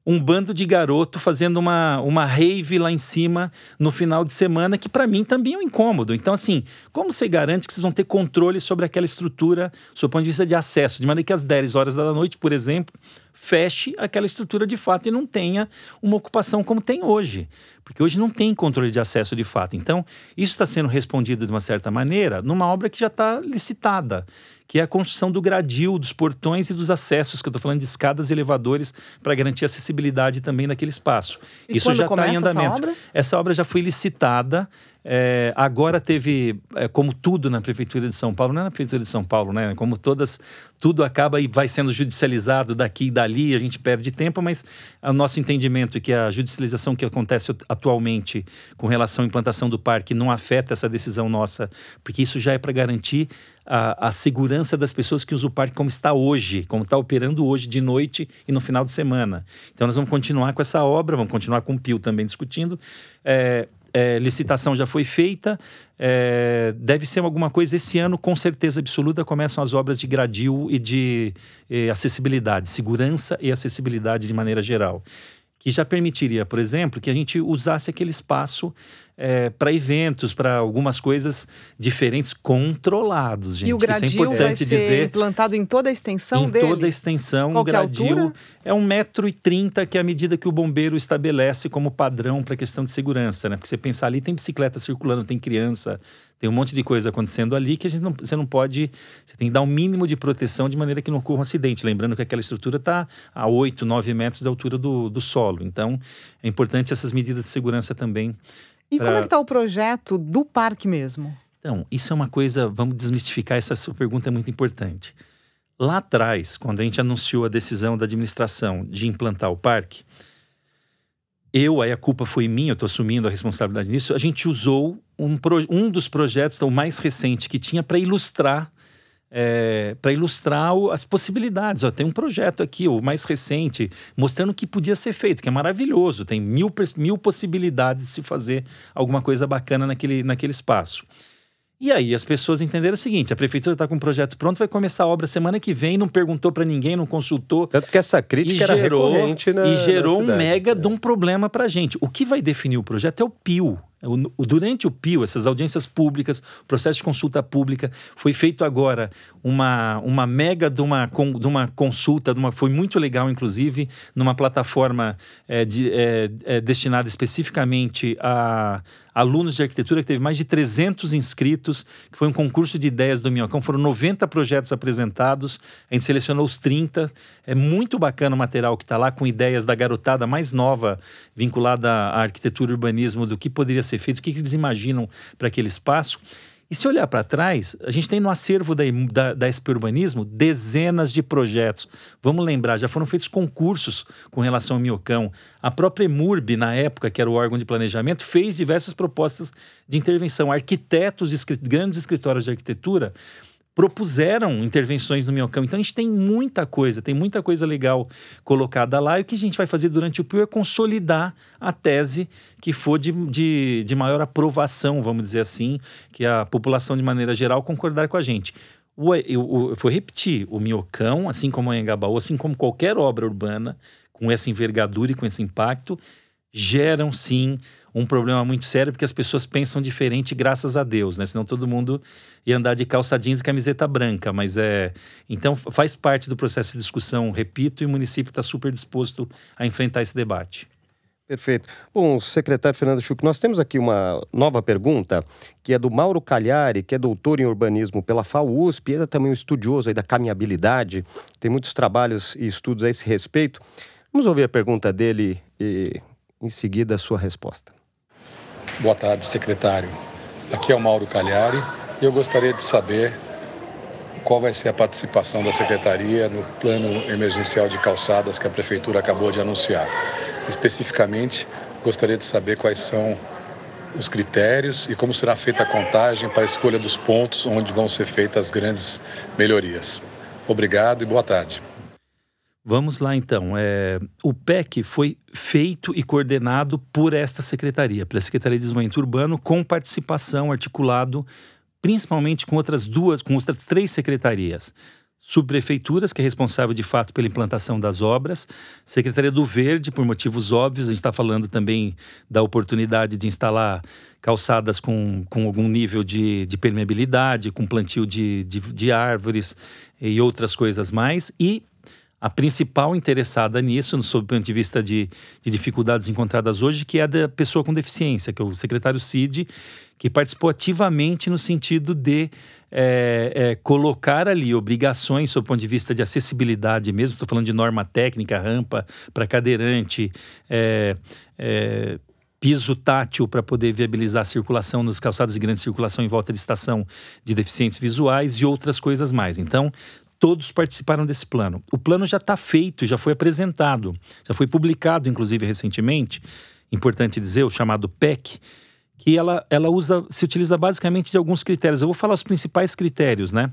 um 0.06 0.20
bando 0.20 0.54
de 0.54 0.66
garoto 0.66 1.20
fazendo 1.20 1.58
uma, 1.58 2.02
uma 2.02 2.26
rave 2.26 2.78
lá 2.78 2.92
em 2.92 2.98
cima 2.98 3.52
no 3.80 3.92
final 3.92 4.26
de 4.26 4.34
semana, 4.34 4.78
que 4.78 4.90
para 4.90 5.08
mim 5.08 5.24
também 5.24 5.54
é 5.54 5.58
um 5.58 5.62
incômodo. 5.62 6.14
Então, 6.14 6.34
assim, 6.34 6.64
como 6.92 7.12
você 7.12 7.28
garante 7.28 7.68
que 7.68 7.74
vocês 7.74 7.82
vão 7.82 7.92
ter 7.92 8.04
controle 8.04 8.60
sobre 8.60 8.86
aquela 8.86 9.06
estrutura, 9.06 9.72
do 10.00 10.10
ponto 10.10 10.24
de 10.24 10.30
vista 10.30 10.46
de 10.46 10.56
acesso? 10.56 11.00
De 11.00 11.08
maneira 11.08 11.26
que 11.26 11.34
às 11.34 11.44
10 11.44 11.76
horas 11.76 11.96
da 11.96 12.12
noite, 12.14 12.38
por 12.38 12.52
exemplo, 12.52 12.94
feche 13.34 13.94
aquela 13.98 14.26
estrutura 14.26 14.66
de 14.66 14.78
fato 14.78 15.08
e 15.08 15.12
não 15.12 15.26
tenha 15.26 15.68
uma 16.02 16.16
ocupação 16.16 16.64
como 16.64 16.82
tem 16.82 17.04
hoje. 17.04 17.50
Porque 17.84 18.02
hoje 18.02 18.18
não 18.18 18.30
tem 18.30 18.56
controle 18.56 18.90
de 18.90 19.00
acesso 19.00 19.36
de 19.36 19.44
fato. 19.44 19.76
Então, 19.76 20.06
isso 20.38 20.54
está 20.54 20.66
sendo 20.66 20.88
respondido 20.88 21.46
de 21.46 21.52
uma 21.52 21.60
certa 21.60 21.92
maneira 21.92 22.42
numa 22.42 22.66
obra 22.66 22.90
que 22.90 23.00
já 23.00 23.08
está 23.08 23.40
licitada 23.42 24.26
que 24.68 24.80
é 24.80 24.82
a 24.82 24.88
construção 24.88 25.32
do 25.32 25.42
gradil, 25.42 26.00
dos 26.00 26.14
portões 26.14 26.70
e 26.72 26.74
dos 26.74 26.90
acessos, 26.90 27.44
que 27.44 27.48
eu 27.48 27.52
estou 27.52 27.62
falando 27.62 27.80
de 27.80 27.86
escadas 27.86 28.30
e 28.30 28.34
elevadores, 28.34 28.92
para 29.22 29.36
garantir 29.36 29.66
acessibilidade 29.66 30.42
também 30.42 30.66
naquele 30.66 30.90
espaço. 30.90 31.40
E 31.70 31.78
Isso 31.78 31.94
já 31.94 32.06
está 32.06 32.28
em 32.28 32.38
andamento. 32.38 32.60
Essa 32.60 32.76
obra? 32.76 32.94
essa 33.14 33.40
obra 33.40 33.54
já 33.54 33.64
foi 33.64 33.82
licitada. 33.82 34.68
É, 35.06 35.52
agora 35.56 36.00
teve, 36.00 36.62
é, 36.76 36.88
como 36.88 37.14
tudo 37.14 37.50
na 37.50 37.60
Prefeitura 37.60 38.08
de 38.08 38.16
São 38.16 38.34
Paulo, 38.34 38.54
não 38.54 38.62
é 38.62 38.64
na 38.66 38.72
Prefeitura 38.72 39.02
de 39.02 39.10
São 39.10 39.24
Paulo, 39.24 39.52
né? 39.52 39.74
Como 39.76 39.98
todas, 39.98 40.40
tudo 40.80 41.04
acaba 41.04 41.42
e 41.42 41.48
vai 41.48 41.68
sendo 41.68 41.92
judicializado 41.92 42.74
daqui 42.74 43.08
e 43.08 43.12
dali, 43.12 43.54
a 43.54 43.60
gente 43.60 43.78
perde 43.78 44.12
tempo, 44.12 44.42
mas 44.42 44.64
o 45.02 45.12
nosso 45.12 45.40
entendimento 45.40 45.98
é 45.98 46.02
que 46.02 46.14
a 46.14 46.32
judicialização 46.32 46.96
que 46.96 47.04
acontece 47.04 47.54
atualmente 47.68 48.46
com 48.78 48.88
relação 48.88 49.26
à 49.26 49.28
implantação 49.28 49.70
do 49.70 49.78
parque 49.78 50.14
não 50.14 50.32
afeta 50.32 50.72
essa 50.72 50.88
decisão 50.88 51.28
nossa, 51.28 51.70
porque 52.02 52.22
isso 52.22 52.40
já 52.40 52.54
é 52.54 52.58
para 52.58 52.72
garantir 52.72 53.28
a, 53.66 54.08
a, 54.08 54.12
segurança 54.12 54.78
das 54.78 54.92
pessoas 54.94 55.24
que 55.24 55.34
usam 55.34 55.50
o 55.50 55.52
parque 55.52 55.74
como 55.74 55.88
está 55.88 56.14
hoje, 56.14 56.64
como 56.66 56.84
está 56.84 56.98
operando 56.98 57.46
hoje 57.46 57.68
de 57.68 57.82
noite 57.82 58.28
e 58.48 58.52
no 58.52 58.60
final 58.60 58.84
de 58.84 58.92
semana. 58.92 59.46
Então 59.74 59.88
nós 59.88 59.96
vamos 59.96 60.10
continuar 60.10 60.54
com 60.54 60.62
essa 60.62 60.84
obra, 60.84 61.16
vamos 61.16 61.32
continuar 61.32 61.62
com 61.62 61.76
o 61.76 61.80
Pio 61.80 62.00
também 62.00 62.26
discutindo. 62.26 62.80
É, 63.24 63.68
é, 63.94 64.18
licitação 64.18 64.76
já 64.76 64.86
foi 64.86 65.04
feita, 65.04 65.60
é, 66.00 66.74
deve 66.78 67.06
ser 67.06 67.20
alguma 67.20 67.50
coisa 67.50 67.76
esse 67.76 68.00
ano, 68.00 68.18
com 68.18 68.36
certeza 68.36 68.80
absoluta, 68.80 69.24
começam 69.24 69.64
as 69.64 69.74
obras 69.74 70.00
de 70.00 70.08
gradil 70.08 70.68
e 70.70 70.80
de 70.80 71.34
acessibilidade, 71.92 72.70
segurança 72.70 73.38
e 73.40 73.52
acessibilidade 73.52 74.28
de 74.28 74.34
maneira 74.34 74.62
geral. 74.62 75.04
Que 75.60 75.72
já 75.72 75.86
permitiria, 75.86 76.46
por 76.46 76.60
exemplo, 76.60 77.00
que 77.00 77.10
a 77.10 77.14
gente 77.14 77.40
usasse 77.40 77.90
aquele 77.90 78.12
espaço 78.12 78.74
é, 79.18 79.50
para 79.52 79.72
eventos, 79.72 80.34
para 80.34 80.56
algumas 80.56 81.00
coisas 81.00 81.48
diferentes, 81.78 82.34
controlados, 82.34 83.58
gente. 83.58 83.70
E 83.70 83.74
o 83.74 83.78
gradil 83.78 84.08
Isso 84.08 84.18
é 84.18 84.22
importante 84.22 84.40
vai 84.48 84.56
ser 84.56 84.66
dizer. 84.66 85.06
implantado 85.06 85.56
em 85.56 85.66
toda 85.66 85.90
a 85.90 85.92
extensão 85.92 86.46
em 86.46 86.50
dele? 86.50 86.66
Em 86.66 86.70
toda 86.70 86.86
a 86.86 86.90
extensão, 86.90 87.52
Qual 87.52 87.62
o 87.62 87.66
gradil 87.66 88.08
altura? 88.08 88.34
é 88.66 88.72
1,30m, 88.74 89.86
que 89.88 89.98
é 89.98 90.02
a 90.02 90.04
medida 90.04 90.38
que 90.38 90.48
o 90.48 90.52
bombeiro 90.52 90.98
estabelece 90.98 91.70
como 91.70 91.92
padrão 91.92 92.42
para 92.44 92.56
a 92.56 92.58
questão 92.58 92.84
de 92.84 92.92
segurança, 92.92 93.48
né? 93.50 93.56
Porque 93.56 93.68
você 93.68 93.78
pensar 93.78 94.08
ali, 94.08 94.20
tem 94.22 94.34
bicicleta 94.34 94.80
circulando, 94.80 95.24
tem 95.24 95.38
criança, 95.38 96.00
tem 96.44 96.50
um 96.50 96.54
monte 96.54 96.76
de 96.76 96.84
coisa 96.84 97.08
acontecendo 97.08 97.56
ali 97.56 97.78
que 97.78 97.88
a 97.88 97.90
gente 97.90 98.02
não, 98.02 98.12
você 98.12 98.36
não 98.36 98.46
pode. 98.46 98.92
Você 99.26 99.38
tem 99.38 99.48
que 99.48 99.54
dar 99.54 99.62
um 99.62 99.66
mínimo 99.66 100.06
de 100.06 100.18
proteção 100.18 100.68
de 100.68 100.76
maneira 100.76 101.02
que 101.02 101.10
não 101.10 101.20
ocorra 101.20 101.40
um 101.40 101.42
acidente. 101.42 101.86
Lembrando 101.86 102.18
que 102.18 102.22
aquela 102.22 102.42
estrutura 102.42 102.76
está 102.76 103.08
a 103.34 103.48
8, 103.48 103.86
9 103.86 104.14
metros 104.14 104.42
da 104.42 104.50
altura 104.50 104.78
do, 104.78 105.10
do 105.10 105.22
solo. 105.22 105.64
Então, 105.64 105.98
é 106.44 106.48
importante 106.50 106.92
essas 106.92 107.14
medidas 107.14 107.46
de 107.46 107.50
segurança 107.50 107.96
também 107.96 108.36
e 108.92 108.98
pra... 108.98 109.06
como 109.06 109.18
é 109.18 109.20
que 109.22 109.28
está 109.28 109.40
o 109.40 109.46
projeto 109.46 110.18
do 110.18 110.44
parque 110.44 110.86
mesmo? 110.86 111.34
Então, 111.62 111.86
isso 111.90 112.12
é 112.12 112.14
uma 112.14 112.28
coisa, 112.28 112.68
vamos 112.68 112.98
desmistificar, 112.98 113.58
essa 113.58 113.74
sua 113.74 113.94
pergunta 113.94 114.28
é 114.28 114.32
muito 114.32 114.52
importante. 114.52 115.16
Lá 115.80 116.00
atrás, 116.00 116.58
quando 116.58 116.82
a 116.82 116.84
gente 116.84 117.00
anunciou 117.00 117.46
a 117.46 117.48
decisão 117.48 117.98
da 117.98 118.04
administração 118.04 118.86
de 118.86 119.08
implantar 119.08 119.50
o 119.50 119.56
parque, 119.56 120.04
eu, 121.54 121.82
aí 121.82 121.92
a 121.92 121.98
culpa 121.98 122.26
foi 122.26 122.48
minha, 122.48 122.72
eu 122.72 122.74
estou 122.74 122.88
assumindo 122.88 123.28
a 123.28 123.32
responsabilidade 123.32 123.90
nisso, 123.90 124.14
a 124.14 124.18
gente 124.18 124.50
usou 124.50 124.98
um, 125.18 125.38
um 125.70 125.90
dos 125.90 126.08
projetos, 126.08 126.60
o 126.62 126.72
mais 126.72 126.98
recente 126.98 127.48
que 127.48 127.60
tinha, 127.60 127.84
para 127.84 128.00
ilustrar 128.00 128.72
é, 129.36 129.96
para 130.00 130.14
ilustrar 130.14 130.76
o, 130.76 130.92
as 130.92 131.04
possibilidades. 131.04 131.84
Ó, 131.84 131.90
tem 131.90 132.06
um 132.06 132.12
projeto 132.12 132.62
aqui, 132.62 132.88
o 132.88 133.02
mais 133.02 133.24
recente, 133.24 133.90
mostrando 134.16 134.52
o 134.52 134.54
que 134.54 134.68
podia 134.68 134.96
ser 134.96 135.12
feito, 135.12 135.42
que 135.42 135.50
é 135.50 135.52
maravilhoso. 135.52 136.24
Tem 136.24 136.40
mil, 136.40 136.72
mil 136.96 137.18
possibilidades 137.18 138.06
de 138.06 138.12
se 138.12 138.22
fazer 138.22 138.64
alguma 138.94 139.24
coisa 139.24 139.48
bacana 139.48 139.88
naquele, 139.88 140.22
naquele 140.22 140.52
espaço. 140.52 141.04
E 141.84 141.92
aí 141.92 142.16
as 142.16 142.24
pessoas 142.24 142.62
entenderam 142.62 142.94
o 142.94 142.98
seguinte: 142.98 143.34
a 143.34 143.36
prefeitura 143.36 143.74
está 143.74 143.86
com 143.86 143.96
um 143.96 144.00
projeto 144.00 144.38
pronto, 144.38 144.58
vai 144.58 144.70
começar 144.70 145.04
a 145.04 145.08
obra 145.08 145.28
semana 145.28 145.60
que 145.60 145.74
vem, 145.74 145.98
não 145.98 146.08
perguntou 146.08 146.50
para 146.50 146.64
ninguém, 146.64 146.96
não 146.96 147.06
consultou. 147.06 147.68
Tanto 147.68 147.92
que 147.92 147.98
essa 147.98 148.22
crítica 148.22 148.64
era 148.64 148.78
gerou, 148.78 149.12
recorrente 149.12 149.52
na 149.52 149.68
E 149.68 149.76
gerou 149.76 150.24
na 150.24 150.34
um 150.34 150.38
mega 150.38 150.72
é. 150.72 150.76
de 150.76 150.88
um 150.88 150.96
problema 150.96 151.50
para 151.50 151.66
a 151.66 151.68
gente. 151.68 151.98
O 152.00 152.08
que 152.08 152.24
vai 152.24 152.42
definir 152.42 152.78
o 152.78 152.84
projeto 152.84 153.20
é 153.20 153.26
o 153.26 153.30
PIO, 153.30 153.78
durante 154.38 154.86
o 154.86 154.92
PIO, 154.92 155.24
essas 155.24 155.48
audiências 155.48 155.86
públicas, 155.86 156.44
processo 156.68 156.98
de 156.98 157.04
consulta 157.04 157.42
pública, 157.42 157.90
foi 158.16 158.34
feito 158.34 158.66
agora 158.66 159.10
uma, 159.44 160.00
uma 160.00 160.28
mega 160.28 160.70
de 160.70 160.82
uma, 160.82 161.06
de 161.08 161.48
uma 161.48 161.68
consulta, 161.70 162.34
de 162.34 162.40
uma, 162.40 162.52
foi 162.52 162.70
muito 162.70 163.00
legal, 163.00 163.30
inclusive, 163.30 163.88
numa 164.14 164.36
plataforma 164.36 165.18
é, 165.48 165.64
de, 165.64 165.92
é, 165.92 166.30
é, 166.44 166.62
destinada 166.62 167.08
especificamente 167.08 168.18
a 168.20 168.82
alunos 169.14 169.56
de 169.56 169.62
arquitetura, 169.62 170.02
que 170.02 170.08
teve 170.08 170.20
mais 170.20 170.38
de 170.38 170.44
300 170.44 171.14
inscritos, 171.14 171.86
que 172.12 172.18
foi 172.18 172.28
um 172.28 172.34
concurso 172.34 172.80
de 172.80 172.88
ideias 172.88 173.22
do 173.22 173.32
Minhocão. 173.32 173.62
Foram 173.62 173.80
90 173.80 174.28
projetos 174.28 174.72
apresentados, 174.72 175.60
a 175.90 175.94
gente 175.94 176.04
selecionou 176.04 176.44
os 176.44 176.58
30. 176.58 177.12
É 177.46 177.54
muito 177.54 178.00
bacana 178.00 178.36
o 178.36 178.40
material 178.40 178.78
que 178.78 178.84
está 178.84 178.98
lá, 178.98 179.12
com 179.12 179.28
ideias 179.28 179.66
da 179.66 179.76
garotada 179.76 180.26
mais 180.26 180.52
nova, 180.52 181.00
vinculada 181.36 181.92
à 181.92 182.22
arquitetura 182.22 182.72
e 182.72 182.74
urbanismo, 182.74 183.26
do 183.26 183.38
que 183.38 183.50
poderia 183.50 183.84
ser 183.84 183.98
feito, 183.98 184.20
o 184.20 184.22
que, 184.22 184.32
que 184.32 184.40
eles 184.40 184.54
imaginam 184.54 185.10
para 185.38 185.50
aquele 185.50 185.68
espaço. 185.68 186.20
E 186.74 186.76
se 186.76 186.88
olhar 186.88 187.06
para 187.06 187.24
trás, 187.24 187.76
a 187.86 187.92
gente 187.92 188.10
tem 188.10 188.20
no 188.20 188.32
acervo 188.32 188.74
da, 188.74 188.84
da, 189.12 189.34
da 189.36 189.52
SP 189.52 189.70
Urbanismo 189.70 190.26
dezenas 190.26 191.14
de 191.14 191.22
projetos. 191.22 191.88
Vamos 192.20 192.44
lembrar, 192.44 192.78
já 192.78 192.88
foram 192.88 193.06
feitos 193.06 193.28
concursos 193.28 194.06
com 194.32 194.42
relação 194.42 194.78
ao 194.78 194.82
Miocão. 194.82 195.32
A 195.62 195.70
própria 195.70 196.06
EMURB, 196.06 196.58
na 196.58 196.74
época, 196.74 197.12
que 197.12 197.22
era 197.22 197.30
o 197.30 197.34
órgão 197.34 197.60
de 197.60 197.66
planejamento, 197.66 198.26
fez 198.26 198.58
diversas 198.58 198.92
propostas 198.92 199.52
de 199.88 200.00
intervenção. 200.00 200.52
Arquitetos, 200.52 201.32
grandes 201.62 202.00
escritórios 202.00 202.46
de 202.46 202.52
arquitetura 202.52 203.14
propuseram 203.76 204.64
intervenções 204.64 205.26
no 205.26 205.34
Minhocão. 205.34 205.64
Então 205.64 205.80
a 205.80 205.82
gente 205.82 205.94
tem 205.94 206.08
muita 206.08 206.66
coisa, 206.66 207.02
tem 207.02 207.14
muita 207.14 207.42
coisa 207.42 207.66
legal 207.66 208.08
colocada 208.44 209.00
lá. 209.00 209.20
E 209.20 209.24
o 209.24 209.26
que 209.26 209.36
a 209.36 209.38
gente 209.38 209.58
vai 209.58 209.66
fazer 209.66 209.90
durante 209.90 210.22
o 210.22 210.24
PIO 210.24 210.44
é 210.44 210.46
consolidar 210.46 211.34
a 211.60 211.74
tese 211.74 212.30
que 212.62 212.72
for 212.72 213.00
de, 213.00 213.12
de, 213.12 213.84
de 213.84 213.96
maior 213.96 214.22
aprovação, 214.22 215.02
vamos 215.02 215.24
dizer 215.24 215.40
assim, 215.40 215.80
que 216.12 216.26
a 216.26 216.46
população, 216.46 216.96
de 216.96 217.04
maneira 217.04 217.34
geral, 217.34 217.64
concordar 217.64 218.08
com 218.08 218.18
a 218.18 218.22
gente. 218.22 218.54
O, 218.96 219.16
eu, 219.16 219.24
eu, 219.28 219.76
vou 219.76 219.92
repetir, 219.92 220.48
o 220.50 220.60
Minhocão, 220.60 221.28
assim 221.28 221.50
como 221.50 221.72
o 221.72 221.74
Engabaú, 221.74 222.16
assim 222.16 222.38
como 222.38 222.56
qualquer 222.56 222.96
obra 222.96 223.26
urbana, 223.26 223.76
com 224.12 224.32
essa 224.32 224.52
envergadura 224.52 225.12
e 225.12 225.16
com 225.16 225.26
esse 225.26 225.42
impacto, 225.42 225.98
geram 226.52 227.12
sim 227.12 227.58
um 227.94 228.06
problema 228.06 228.44
muito 228.44 228.66
sério, 228.66 228.92
porque 228.92 229.06
as 229.06 229.14
pessoas 229.14 229.46
pensam 229.46 229.82
diferente, 229.82 230.34
graças 230.34 230.76
a 230.76 230.84
Deus, 230.84 231.18
né? 231.18 231.26
Senão 231.26 231.46
todo 231.46 231.68
mundo 231.68 232.02
ia 232.46 232.58
andar 232.58 232.74
de 232.74 232.86
calça 232.86 233.18
jeans 233.18 233.40
e 233.40 233.44
camiseta 233.44 233.88
branca. 233.88 234.34
Mas 234.34 234.58
é. 234.58 234.94
Então 235.30 235.56
faz 235.56 235.96
parte 235.96 236.30
do 236.30 236.36
processo 236.36 236.74
de 236.74 236.80
discussão, 236.80 237.32
repito, 237.32 237.84
e 237.84 237.86
o 237.86 237.90
município 237.90 238.32
está 238.32 238.42
super 238.42 238.72
disposto 238.72 239.30
a 239.56 239.66
enfrentar 239.66 240.02
esse 240.02 240.16
debate. 240.16 240.68
Perfeito. 241.26 241.70
Bom, 241.94 242.20
secretário 242.20 242.78
Fernando 242.78 243.02
Schuch, 243.02 243.24
nós 243.24 243.40
temos 243.40 243.58
aqui 243.58 243.80
uma 243.80 244.22
nova 244.32 244.62
pergunta, 244.62 245.24
que 245.64 245.74
é 245.74 245.80
do 245.80 245.90
Mauro 245.90 246.20
Calhari, 246.20 246.84
que 246.84 246.94
é 246.94 247.00
doutor 247.00 247.40
em 247.40 247.46
urbanismo 247.46 248.04
pela 248.04 248.26
FAUSP, 248.26 248.92
e 248.92 248.96
é 248.96 249.08
também 249.08 249.32
um 249.32 249.34
estudioso 249.34 249.90
aí 249.90 249.94
da 249.94 250.04
caminhabilidade, 250.04 251.04
tem 251.40 251.50
muitos 251.50 251.74
trabalhos 251.74 252.36
e 252.36 252.46
estudos 252.46 252.84
a 252.84 252.90
esse 252.90 253.06
respeito. 253.08 253.62
Vamos 254.12 254.28
ouvir 254.28 254.44
a 254.44 254.50
pergunta 254.50 254.92
dele 254.92 255.42
e, 255.58 256.02
em 256.42 256.50
seguida, 256.50 256.96
a 256.96 256.98
sua 256.98 257.18
resposta. 257.18 257.74
Boa 258.80 258.96
tarde, 258.96 259.26
secretário. 259.26 259.90
Aqui 260.52 260.72
é 260.72 260.76
o 260.76 260.80
Mauro 260.80 261.06
Calhari 261.06 261.62
e 262.02 262.06
eu 262.06 262.12
gostaria 262.12 262.54
de 262.54 262.64
saber 262.64 263.14
qual 264.24 264.42
vai 264.42 264.52
ser 264.52 264.70
a 264.70 264.74
participação 264.74 265.44
da 265.44 265.52
secretaria 265.52 266.28
no 266.28 266.44
plano 266.60 266.90
emergencial 267.10 267.70
de 267.70 267.78
calçadas 267.78 268.40
que 268.40 268.48
a 268.48 268.50
prefeitura 268.50 269.00
acabou 269.00 269.32
de 269.32 269.40
anunciar. 269.40 269.88
Especificamente, 270.50 271.48
gostaria 271.84 272.18
de 272.18 272.26
saber 272.26 272.58
quais 272.58 272.80
são 272.80 273.18
os 273.96 274.10
critérios 274.10 274.88
e 274.90 274.96
como 274.96 275.14
será 275.14 275.36
feita 275.36 275.64
a 275.64 275.66
contagem 275.66 276.28
para 276.28 276.42
a 276.42 276.46
escolha 276.46 276.80
dos 276.80 276.98
pontos 276.98 277.46
onde 277.46 277.72
vão 277.72 277.88
ser 277.88 278.06
feitas 278.06 278.48
as 278.48 278.52
grandes 278.52 279.00
melhorias. 279.38 280.02
Obrigado 280.48 281.04
e 281.04 281.06
boa 281.06 281.24
tarde. 281.24 281.62
Vamos 282.66 283.00
lá 283.00 283.16
então. 283.16 283.54
É, 283.58 284.00
o 284.24 284.34
PEC 284.34 284.84
foi 284.84 285.18
feito 285.34 285.94
e 285.96 286.02
coordenado 286.02 286.80
por 286.80 287.14
esta 287.14 287.42
secretaria, 287.42 288.06
pela 288.06 288.22
Secretaria 288.22 288.58
de 288.58 288.64
Desenvolvimento 288.64 288.98
Urbano, 288.98 289.38
com 289.38 289.64
participação 289.64 290.52
articulado 290.52 291.26
principalmente 291.84 292.46
com 292.46 292.56
outras 292.56 292.86
duas, 292.86 293.22
com 293.22 293.36
outras 293.36 293.66
três 293.66 293.92
secretarias. 293.92 294.74
subprefeituras, 295.26 296.12
que 296.12 296.22
é 296.22 296.24
responsável 296.24 296.74
de 296.74 296.84
fato 296.84 297.14
pela 297.14 297.28
implantação 297.28 297.80
das 297.80 298.02
obras, 298.02 298.46
Secretaria 298.84 299.32
do 299.32 299.46
Verde, 299.46 299.90
por 299.90 300.04
motivos 300.04 300.52
óbvios, 300.52 300.88
a 300.88 300.92
gente 300.92 301.00
está 301.00 301.14
falando 301.14 301.48
também 301.48 301.96
da 302.30 302.42
oportunidade 302.42 303.16
de 303.16 303.26
instalar 303.26 303.82
calçadas 304.22 304.82
com, 304.82 305.24
com 305.30 305.46
algum 305.46 305.70
nível 305.70 306.04
de, 306.04 306.46
de 306.46 306.58
permeabilidade, 306.58 307.52
com 307.52 307.66
plantio 307.66 308.06
de, 308.06 308.44
de, 308.44 308.60
de 308.60 308.92
árvores 308.92 309.56
e 310.00 310.20
outras 310.20 310.58
coisas 310.58 310.92
mais, 310.92 311.32
e 311.40 311.64
a 312.24 312.30
principal 312.30 312.96
interessada 312.96 313.62
nisso, 313.62 314.02
sob 314.02 314.24
o 314.24 314.28
ponto 314.28 314.46
de 314.46 314.54
vista 314.54 314.82
de, 314.82 315.10
de, 315.42 315.52
dificuldades 315.52 316.08
encontradas 316.08 316.62
hoje, 316.62 316.86
que 316.86 316.98
é 317.00 317.02
a 317.02 317.06
da 317.06 317.28
pessoa 317.28 317.66
com 317.66 317.74
deficiência, 317.74 318.32
que 318.32 318.42
é 318.42 318.46
o 318.46 318.56
secretário 318.56 318.98
Cid, 318.98 319.46
que 319.98 320.10
participou 320.10 320.50
ativamente 320.50 321.30
no 321.30 321.38
sentido 321.38 321.94
de 321.94 322.30
é, 322.72 323.34
é, 323.36 323.56
colocar 323.56 324.30
ali 324.30 324.56
obrigações 324.56 325.32
sob 325.32 325.44
o 325.44 325.48
ponto 325.50 325.60
de 325.60 325.68
vista 325.68 325.94
de 325.94 326.02
acessibilidade 326.02 326.94
mesmo, 326.94 327.16
estou 327.16 327.28
falando 327.28 327.46
de 327.46 327.52
norma 327.52 327.84
técnica, 327.84 328.40
rampa 328.40 328.88
para 329.14 329.28
cadeirante, 329.28 330.10
é, 330.50 330.96
piso 332.44 332.76
tátil 332.76 333.26
para 333.26 333.42
poder 333.42 333.72
viabilizar 333.72 334.20
a 334.20 334.26
circulação 334.26 334.84
nos 334.84 335.00
calçados 335.00 335.34
de 335.34 335.40
grande 335.40 335.62
circulação 335.62 336.04
em 336.04 336.10
volta 336.10 336.34
de 336.34 336.40
estação 336.40 336.86
de 337.24 337.34
deficientes 337.34 337.80
visuais 337.80 338.36
e 338.36 338.46
outras 338.46 338.82
coisas 338.82 339.14
mais. 339.14 339.38
Então, 339.38 339.72
todos 340.20 340.52
participaram 340.52 341.06
desse 341.06 341.26
plano. 341.26 341.64
O 341.72 341.78
plano 341.78 342.06
já 342.06 342.18
está 342.18 342.38
feito, 342.38 342.86
já 342.86 342.98
foi 342.98 343.14
apresentado, 343.14 343.94
já 344.28 344.34
foi 344.34 344.48
publicado, 344.48 345.10
inclusive, 345.10 345.46
recentemente. 345.46 346.22
Importante 346.72 347.20
dizer, 347.20 347.44
o 347.44 347.50
chamado 347.50 347.88
PEC, 347.88 348.40
que 348.98 349.18
ela, 349.18 349.46
ela 349.50 349.70
usa, 349.70 350.06
se 350.10 350.24
utiliza 350.24 350.58
basicamente 350.58 351.12
de 351.12 351.18
alguns 351.18 351.44
critérios. 351.44 351.82
Eu 351.82 351.88
vou 351.88 351.94
falar 351.94 352.14
os 352.14 352.24
principais 352.24 352.74
critérios, 352.74 353.32
né? 353.32 353.52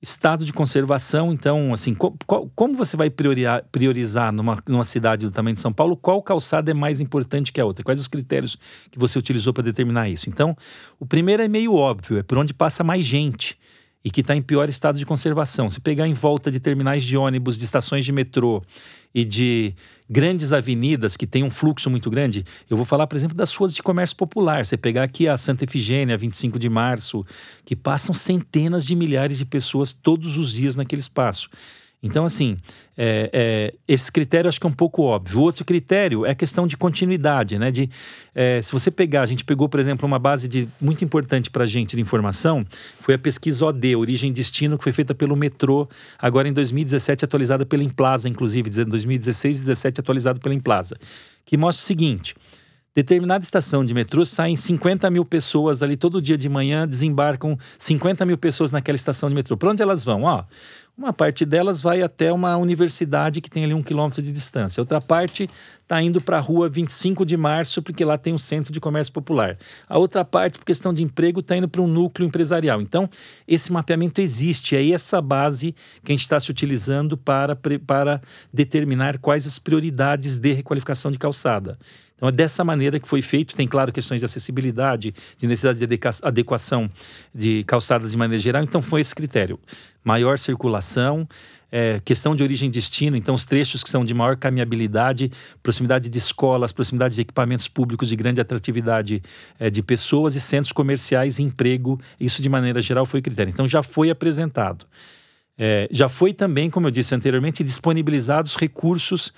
Estado 0.00 0.44
de 0.44 0.52
conservação, 0.52 1.32
então, 1.32 1.72
assim, 1.72 1.94
qual, 1.94 2.14
como 2.54 2.76
você 2.76 2.96
vai 2.96 3.10
priorizar, 3.10 3.64
priorizar 3.72 4.30
numa, 4.30 4.62
numa 4.68 4.84
cidade 4.84 5.26
do 5.26 5.32
tamanho 5.32 5.54
de 5.54 5.60
São 5.60 5.72
Paulo, 5.72 5.96
qual 5.96 6.22
calçada 6.22 6.70
é 6.70 6.74
mais 6.74 7.00
importante 7.00 7.50
que 7.50 7.60
a 7.60 7.64
outra? 7.64 7.82
Quais 7.82 8.00
os 8.00 8.06
critérios 8.06 8.56
que 8.90 8.98
você 8.98 9.18
utilizou 9.18 9.52
para 9.52 9.64
determinar 9.64 10.08
isso? 10.08 10.28
Então, 10.28 10.56
o 11.00 11.06
primeiro 11.06 11.42
é 11.42 11.48
meio 11.48 11.74
óbvio, 11.74 12.18
é 12.18 12.22
por 12.22 12.38
onde 12.38 12.52
passa 12.54 12.84
mais 12.84 13.04
gente 13.04 13.58
e 14.04 14.10
que 14.10 14.20
está 14.20 14.36
em 14.36 14.42
pior 14.42 14.68
estado 14.68 14.98
de 14.98 15.06
conservação. 15.06 15.68
Se 15.68 15.80
pegar 15.80 16.06
em 16.06 16.12
volta 16.12 16.50
de 16.50 16.60
terminais 16.60 17.02
de 17.02 17.16
ônibus, 17.16 17.58
de 17.58 17.64
estações 17.64 18.04
de 18.04 18.12
metrô 18.12 18.62
e 19.14 19.24
de 19.24 19.74
grandes 20.08 20.52
avenidas 20.52 21.16
que 21.16 21.26
têm 21.26 21.42
um 21.42 21.50
fluxo 21.50 21.90
muito 21.90 22.08
grande, 22.08 22.44
eu 22.70 22.76
vou 22.76 22.86
falar, 22.86 23.06
por 23.06 23.16
exemplo, 23.16 23.36
das 23.36 23.52
ruas 23.54 23.74
de 23.74 23.82
comércio 23.82 24.16
popular. 24.16 24.64
Você 24.64 24.76
pegar 24.76 25.02
aqui 25.02 25.26
a 25.26 25.36
Santa 25.36 25.64
Efigênia, 25.64 26.16
25 26.16 26.58
de 26.58 26.68
março, 26.68 27.24
que 27.64 27.74
passam 27.74 28.14
centenas 28.14 28.84
de 28.84 28.94
milhares 28.94 29.38
de 29.38 29.44
pessoas 29.44 29.92
todos 29.92 30.36
os 30.36 30.52
dias 30.52 30.76
naquele 30.76 31.00
espaço. 31.00 31.48
Então, 32.02 32.24
assim, 32.24 32.56
é, 32.96 33.30
é, 33.32 33.74
esse 33.88 34.12
critério 34.12 34.48
acho 34.48 34.60
que 34.60 34.66
é 34.66 34.70
um 34.70 34.72
pouco 34.72 35.02
óbvio. 35.02 35.40
O 35.40 35.42
outro 35.42 35.64
critério 35.64 36.24
é 36.26 36.30
a 36.30 36.34
questão 36.34 36.66
de 36.66 36.76
continuidade, 36.76 37.58
né? 37.58 37.70
De, 37.70 37.90
é, 38.34 38.60
se 38.60 38.70
você 38.70 38.90
pegar, 38.90 39.22
a 39.22 39.26
gente 39.26 39.44
pegou, 39.44 39.68
por 39.68 39.80
exemplo, 39.80 40.06
uma 40.06 40.18
base 40.18 40.46
de, 40.46 40.68
muito 40.80 41.04
importante 41.04 41.50
para 41.50 41.64
a 41.64 41.66
gente 41.66 41.96
de 41.96 42.02
informação, 42.02 42.64
foi 43.00 43.14
a 43.14 43.18
pesquisa 43.18 43.64
OD, 43.64 43.96
Origem 43.96 44.30
e 44.30 44.32
Destino, 44.32 44.76
que 44.76 44.84
foi 44.84 44.92
feita 44.92 45.14
pelo 45.14 45.34
Metrô, 45.34 45.88
agora 46.18 46.48
em 46.48 46.52
2017, 46.52 47.24
atualizada 47.24 47.64
pela 47.66 47.82
Implaza, 47.82 48.28
inclusive, 48.28 48.68
em 48.68 48.84
2016 48.84 49.56
e 49.56 49.58
2017, 49.60 50.00
atualizada 50.00 50.38
pela 50.38 50.54
Implaza, 50.54 50.96
que 51.44 51.56
mostra 51.56 51.82
o 51.82 51.86
seguinte 51.86 52.34
determinada 52.96 53.44
estação 53.44 53.84
de 53.84 53.92
metrô 53.92 54.24
saem 54.24 54.56
50 54.56 55.10
mil 55.10 55.22
pessoas 55.22 55.82
ali 55.82 55.98
todo 55.98 56.22
dia 56.22 56.38
de 56.38 56.48
manhã, 56.48 56.88
desembarcam 56.88 57.58
50 57.78 58.24
mil 58.24 58.38
pessoas 58.38 58.72
naquela 58.72 58.96
estação 58.96 59.28
de 59.28 59.34
metrô. 59.34 59.54
Para 59.54 59.70
onde 59.70 59.82
elas 59.82 60.02
vão? 60.02 60.22
Ó, 60.22 60.44
uma 60.96 61.12
parte 61.12 61.44
delas 61.44 61.82
vai 61.82 62.00
até 62.00 62.32
uma 62.32 62.56
universidade 62.56 63.42
que 63.42 63.50
tem 63.50 63.64
ali 63.64 63.74
um 63.74 63.82
quilômetro 63.82 64.22
de 64.22 64.32
distância. 64.32 64.80
Outra 64.80 64.98
parte 64.98 65.48
está 65.82 66.02
indo 66.02 66.22
para 66.22 66.38
a 66.38 66.40
rua 66.40 66.70
25 66.70 67.26
de 67.26 67.36
março, 67.36 67.82
porque 67.82 68.02
lá 68.02 68.16
tem 68.16 68.32
um 68.32 68.38
centro 68.38 68.72
de 68.72 68.80
comércio 68.80 69.12
popular. 69.12 69.58
A 69.86 69.98
outra 69.98 70.24
parte, 70.24 70.58
por 70.58 70.64
questão 70.64 70.94
de 70.94 71.04
emprego, 71.04 71.40
está 71.40 71.54
indo 71.54 71.68
para 71.68 71.82
um 71.82 71.86
núcleo 71.86 72.26
empresarial. 72.26 72.80
Então, 72.80 73.10
esse 73.46 73.70
mapeamento 73.70 74.22
existe. 74.22 74.74
É 74.74 74.90
essa 74.90 75.20
base 75.20 75.74
que 76.02 76.12
a 76.12 76.14
gente 76.14 76.22
está 76.22 76.40
se 76.40 76.50
utilizando 76.50 77.14
para, 77.16 77.54
para 77.54 78.20
determinar 78.50 79.18
quais 79.18 79.46
as 79.46 79.58
prioridades 79.58 80.38
de 80.38 80.54
requalificação 80.54 81.10
de 81.10 81.18
calçada. 81.18 81.78
Então 82.16 82.28
é 82.28 82.32
dessa 82.32 82.64
maneira 82.64 82.98
que 82.98 83.06
foi 83.06 83.22
feito. 83.22 83.54
Tem, 83.54 83.68
claro, 83.68 83.92
questões 83.92 84.20
de 84.20 84.24
acessibilidade, 84.24 85.14
de 85.36 85.46
necessidade 85.46 85.78
de 85.78 85.98
adequação 86.22 86.90
de 87.34 87.62
calçadas 87.64 88.12
de 88.12 88.16
maneira 88.16 88.42
geral. 88.42 88.62
Então 88.62 88.80
foi 88.80 89.00
esse 89.00 89.14
critério. 89.14 89.60
Maior 90.02 90.38
circulação, 90.38 91.28
é, 91.70 92.00
questão 92.04 92.34
de 92.34 92.42
origem 92.42 92.68
e 92.68 92.72
destino, 92.72 93.16
então 93.16 93.34
os 93.34 93.44
trechos 93.44 93.82
que 93.82 93.90
são 93.90 94.04
de 94.04 94.14
maior 94.14 94.36
caminhabilidade, 94.36 95.30
proximidade 95.62 96.08
de 96.08 96.16
escolas, 96.16 96.72
proximidade 96.72 97.16
de 97.16 97.20
equipamentos 97.20 97.66
públicos 97.68 98.08
de 98.08 98.16
grande 98.16 98.40
atratividade 98.40 99.22
é, 99.58 99.68
de 99.68 99.82
pessoas 99.82 100.34
e 100.36 100.40
centros 100.40 100.72
comerciais 100.72 101.38
emprego, 101.38 102.00
isso 102.20 102.40
de 102.40 102.48
maneira 102.48 102.80
geral 102.80 103.04
foi 103.04 103.20
o 103.20 103.22
critério. 103.22 103.50
Então 103.50 103.68
já 103.68 103.82
foi 103.82 104.10
apresentado. 104.10 104.86
É, 105.58 105.88
já 105.90 106.08
foi 106.08 106.32
também, 106.32 106.70
como 106.70 106.86
eu 106.86 106.90
disse 106.90 107.14
anteriormente, 107.14 107.64
disponibilizados 107.64 108.56
recursos 108.56 109.32